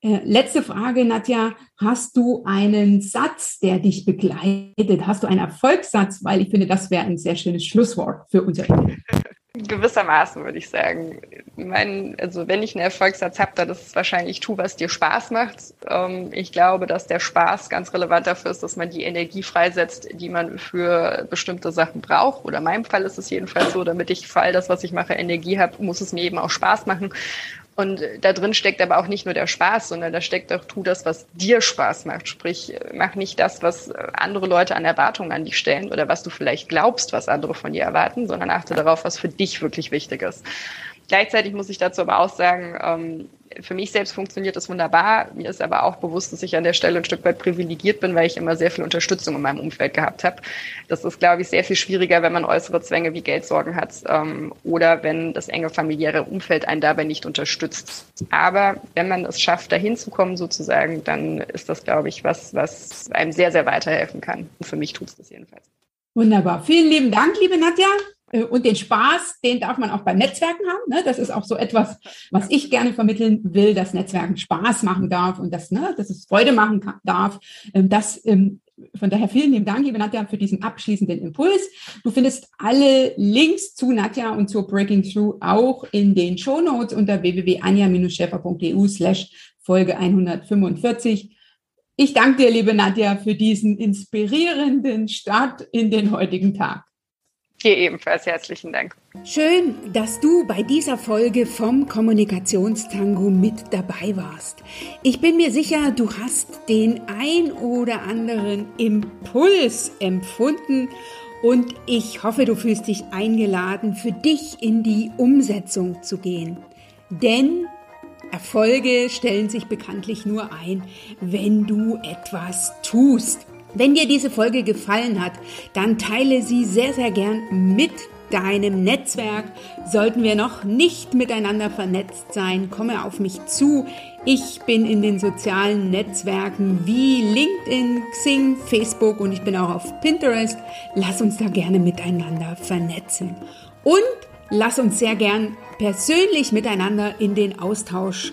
Äh, 0.00 0.20
letzte 0.24 0.62
Frage, 0.62 1.04
Nadja. 1.04 1.56
Hast 1.76 2.16
du 2.16 2.44
einen 2.44 3.00
Satz, 3.00 3.58
der 3.58 3.78
dich 3.78 4.04
begleitet? 4.04 5.06
Hast 5.06 5.22
du 5.22 5.26
einen 5.26 5.40
Erfolgssatz? 5.40 6.22
Weil 6.22 6.40
ich 6.40 6.50
finde, 6.50 6.66
das 6.66 6.90
wäre 6.90 7.04
ein 7.04 7.18
sehr 7.18 7.36
schönes 7.36 7.64
Schlusswort 7.64 8.30
für 8.30 8.42
unser 8.42 8.68
Interview. 8.68 8.96
Gewissermaßen 9.66 10.44
würde 10.44 10.58
ich 10.58 10.68
sagen. 10.68 11.20
Mein, 11.56 12.16
also 12.20 12.46
wenn 12.46 12.62
ich 12.62 12.74
einen 12.74 12.84
Erfolgssatz 12.84 13.38
habe, 13.38 13.52
dann 13.54 13.68
ist 13.70 13.88
es 13.88 13.96
wahrscheinlich, 13.96 14.40
tu, 14.40 14.56
was 14.56 14.76
dir 14.76 14.88
Spaß 14.88 15.30
macht. 15.30 15.56
Ähm, 15.88 16.30
ich 16.32 16.52
glaube, 16.52 16.86
dass 16.86 17.06
der 17.06 17.18
Spaß 17.18 17.68
ganz 17.68 17.92
relevant 17.92 18.26
dafür 18.26 18.50
ist, 18.50 18.62
dass 18.62 18.76
man 18.76 18.90
die 18.90 19.02
Energie 19.02 19.42
freisetzt, 19.42 20.08
die 20.12 20.28
man 20.28 20.58
für 20.58 21.26
bestimmte 21.28 21.72
Sachen 21.72 22.00
braucht. 22.00 22.44
Oder 22.44 22.58
in 22.58 22.64
meinem 22.64 22.84
Fall 22.84 23.02
ist 23.02 23.18
es 23.18 23.30
jedenfalls 23.30 23.72
so, 23.72 23.84
damit 23.84 24.10
ich 24.10 24.28
für 24.28 24.40
all 24.40 24.52
das, 24.52 24.68
was 24.68 24.84
ich 24.84 24.92
mache, 24.92 25.14
Energie 25.14 25.58
habe, 25.58 25.82
muss 25.82 26.00
es 26.00 26.12
mir 26.12 26.22
eben 26.22 26.38
auch 26.38 26.50
Spaß 26.50 26.86
machen. 26.86 27.12
Und 27.78 28.02
da 28.22 28.32
drin 28.32 28.54
steckt 28.54 28.80
aber 28.80 28.98
auch 28.98 29.06
nicht 29.06 29.24
nur 29.24 29.34
der 29.34 29.46
Spaß, 29.46 29.90
sondern 29.90 30.12
da 30.12 30.20
steckt 30.20 30.52
auch, 30.52 30.64
tu 30.64 30.82
das, 30.82 31.04
was 31.04 31.28
dir 31.34 31.60
Spaß 31.60 32.06
macht. 32.06 32.26
Sprich, 32.26 32.74
mach 32.92 33.14
nicht 33.14 33.38
das, 33.38 33.62
was 33.62 33.92
andere 33.92 34.48
Leute 34.48 34.74
an 34.74 34.84
Erwartungen 34.84 35.30
an 35.30 35.44
dich 35.44 35.56
stellen 35.56 35.92
oder 35.92 36.08
was 36.08 36.24
du 36.24 36.30
vielleicht 36.30 36.68
glaubst, 36.68 37.12
was 37.12 37.28
andere 37.28 37.54
von 37.54 37.72
dir 37.72 37.84
erwarten, 37.84 38.26
sondern 38.26 38.50
achte 38.50 38.74
darauf, 38.74 39.04
was 39.04 39.16
für 39.16 39.28
dich 39.28 39.62
wirklich 39.62 39.92
wichtig 39.92 40.22
ist. 40.22 40.44
Gleichzeitig 41.08 41.54
muss 41.54 41.70
ich 41.70 41.78
dazu 41.78 42.02
aber 42.02 42.20
auch 42.20 42.28
sagen, 42.28 42.78
ähm, 42.80 43.28
für 43.60 43.74
mich 43.74 43.92
selbst 43.92 44.12
funktioniert 44.12 44.56
das 44.56 44.68
wunderbar. 44.68 45.28
Mir 45.34 45.48
ist 45.48 45.62
aber 45.62 45.84
auch 45.84 45.96
bewusst, 45.96 46.32
dass 46.32 46.42
ich 46.42 46.56
an 46.56 46.64
der 46.64 46.74
Stelle 46.74 46.98
ein 46.98 47.04
Stück 47.04 47.24
weit 47.24 47.38
privilegiert 47.38 48.00
bin, 48.00 48.14
weil 48.14 48.26
ich 48.26 48.36
immer 48.36 48.56
sehr 48.56 48.70
viel 48.70 48.84
Unterstützung 48.84 49.34
in 49.34 49.42
meinem 49.42 49.60
Umfeld 49.60 49.94
gehabt 49.94 50.22
habe. 50.22 50.36
Das 50.88 51.04
ist, 51.04 51.18
glaube 51.18 51.42
ich, 51.42 51.48
sehr 51.48 51.64
viel 51.64 51.76
schwieriger, 51.76 52.22
wenn 52.22 52.32
man 52.32 52.44
äußere 52.44 52.80
Zwänge 52.82 53.14
wie 53.14 53.22
Geldsorgen 53.22 53.74
hat 53.74 53.94
ähm, 54.06 54.52
oder 54.64 55.02
wenn 55.02 55.32
das 55.32 55.48
enge 55.48 55.70
familiäre 55.70 56.24
Umfeld 56.24 56.68
einen 56.68 56.80
dabei 56.80 57.04
nicht 57.04 57.26
unterstützt. 57.26 58.06
Aber 58.30 58.76
wenn 58.94 59.08
man 59.08 59.24
es 59.24 59.40
schafft, 59.40 59.72
dahin 59.72 59.96
zu 59.96 60.10
kommen 60.10 60.36
sozusagen, 60.36 61.02
dann 61.04 61.38
ist 61.38 61.68
das, 61.68 61.84
glaube 61.84 62.08
ich, 62.08 62.24
was, 62.24 62.54
was 62.54 63.10
einem 63.12 63.32
sehr, 63.32 63.50
sehr 63.50 63.66
weiterhelfen 63.66 64.20
kann. 64.20 64.48
Und 64.58 64.66
für 64.66 64.76
mich 64.76 64.92
tut 64.92 65.08
es 65.08 65.16
das 65.16 65.30
jedenfalls. 65.30 65.64
Wunderbar. 66.14 66.62
Vielen 66.64 66.90
lieben 66.90 67.10
Dank, 67.10 67.34
liebe 67.40 67.58
Nadja. 67.58 67.86
Äh, 68.32 68.44
und 68.44 68.64
den 68.64 68.76
Spaß, 68.76 69.40
den 69.42 69.60
darf 69.60 69.78
man 69.78 69.90
auch 69.90 70.02
beim 70.02 70.18
Netzwerken 70.18 70.66
haben. 70.66 70.88
Ne? 70.88 71.02
Das 71.04 71.18
ist 71.18 71.30
auch 71.30 71.44
so 71.44 71.56
etwas, 71.56 71.98
was 72.30 72.50
ich 72.50 72.70
gerne 72.70 72.92
vermitteln 72.92 73.40
will, 73.42 73.74
dass 73.74 73.94
Netzwerken 73.94 74.36
Spaß 74.36 74.82
machen 74.82 75.08
darf 75.10 75.38
und 75.38 75.52
dass, 75.52 75.70
ne, 75.70 75.94
dass 75.96 76.10
es 76.10 76.26
Freude 76.26 76.52
machen 76.52 76.80
kann, 76.80 76.96
darf. 77.04 77.38
Ähm, 77.74 77.88
das, 77.88 78.24
ähm, 78.24 78.60
von 78.94 79.10
daher 79.10 79.28
vielen 79.28 79.52
lieben 79.52 79.64
Dank, 79.64 79.84
liebe 79.84 79.98
Nadja, 79.98 80.24
für 80.26 80.38
diesen 80.38 80.62
abschließenden 80.62 81.20
Impuls. 81.20 81.68
Du 82.04 82.10
findest 82.10 82.48
alle 82.58 83.12
Links 83.16 83.74
zu 83.74 83.90
Nadja 83.90 84.30
und 84.30 84.48
zur 84.48 84.68
Breaking 84.68 85.02
Through 85.02 85.38
auch 85.40 85.84
in 85.90 86.14
den 86.14 86.38
Show 86.38 86.60
Notes 86.60 86.94
unter 86.94 87.22
www.anja-schäfer.eu 87.22 88.88
slash 88.88 89.54
Folge 89.58 89.98
145. 89.98 91.36
Ich 91.96 92.14
danke 92.14 92.44
dir, 92.44 92.50
liebe 92.52 92.72
Nadja, 92.72 93.16
für 93.16 93.34
diesen 93.34 93.76
inspirierenden 93.76 95.08
Start 95.08 95.66
in 95.72 95.90
den 95.90 96.12
heutigen 96.12 96.54
Tag. 96.54 96.87
Dir 97.62 97.76
ebenfalls 97.76 98.24
herzlichen 98.24 98.72
Dank. 98.72 98.94
Schön, 99.24 99.92
dass 99.92 100.20
du 100.20 100.46
bei 100.46 100.62
dieser 100.62 100.96
Folge 100.96 101.44
vom 101.44 101.88
Kommunikationstango 101.88 103.30
mit 103.30 103.72
dabei 103.72 104.14
warst. 104.14 104.62
Ich 105.02 105.20
bin 105.20 105.36
mir 105.36 105.50
sicher, 105.50 105.90
du 105.90 106.08
hast 106.12 106.60
den 106.68 107.00
ein 107.08 107.50
oder 107.50 108.02
anderen 108.02 108.66
Impuls 108.78 109.90
empfunden 109.98 110.88
und 111.42 111.74
ich 111.86 112.22
hoffe, 112.22 112.44
du 112.44 112.54
fühlst 112.54 112.86
dich 112.86 113.02
eingeladen, 113.10 113.94
für 113.94 114.12
dich 114.12 114.62
in 114.62 114.84
die 114.84 115.10
Umsetzung 115.16 116.00
zu 116.04 116.18
gehen. 116.18 116.58
Denn 117.10 117.66
Erfolge 118.30 119.08
stellen 119.10 119.48
sich 119.48 119.66
bekanntlich 119.66 120.26
nur 120.26 120.52
ein, 120.52 120.84
wenn 121.20 121.66
du 121.66 121.96
etwas 122.04 122.72
tust. 122.82 123.47
Wenn 123.78 123.94
dir 123.94 124.08
diese 124.08 124.28
Folge 124.28 124.64
gefallen 124.64 125.24
hat, 125.24 125.34
dann 125.72 125.98
teile 125.98 126.42
sie 126.42 126.64
sehr, 126.64 126.92
sehr 126.94 127.12
gern 127.12 127.76
mit 127.76 127.92
deinem 128.28 128.82
Netzwerk. 128.82 129.44
Sollten 129.88 130.24
wir 130.24 130.34
noch 130.34 130.64
nicht 130.64 131.14
miteinander 131.14 131.70
vernetzt 131.70 132.34
sein, 132.34 132.70
komme 132.70 133.04
auf 133.04 133.20
mich 133.20 133.46
zu. 133.46 133.86
Ich 134.24 134.62
bin 134.66 134.84
in 134.84 135.00
den 135.00 135.20
sozialen 135.20 135.92
Netzwerken 135.92 136.80
wie 136.86 137.22
LinkedIn, 137.22 138.02
Xing, 138.10 138.56
Facebook 138.56 139.20
und 139.20 139.30
ich 139.30 139.42
bin 139.42 139.56
auch 139.56 139.72
auf 139.72 140.00
Pinterest. 140.00 140.58
Lass 140.96 141.22
uns 141.22 141.36
da 141.36 141.46
gerne 141.46 141.78
miteinander 141.78 142.56
vernetzen. 142.56 143.36
Und 143.84 144.02
lass 144.50 144.80
uns 144.80 144.98
sehr 144.98 145.14
gern 145.14 145.56
persönlich 145.78 146.50
miteinander 146.50 147.20
in 147.20 147.36
den 147.36 147.60
Austausch 147.60 148.32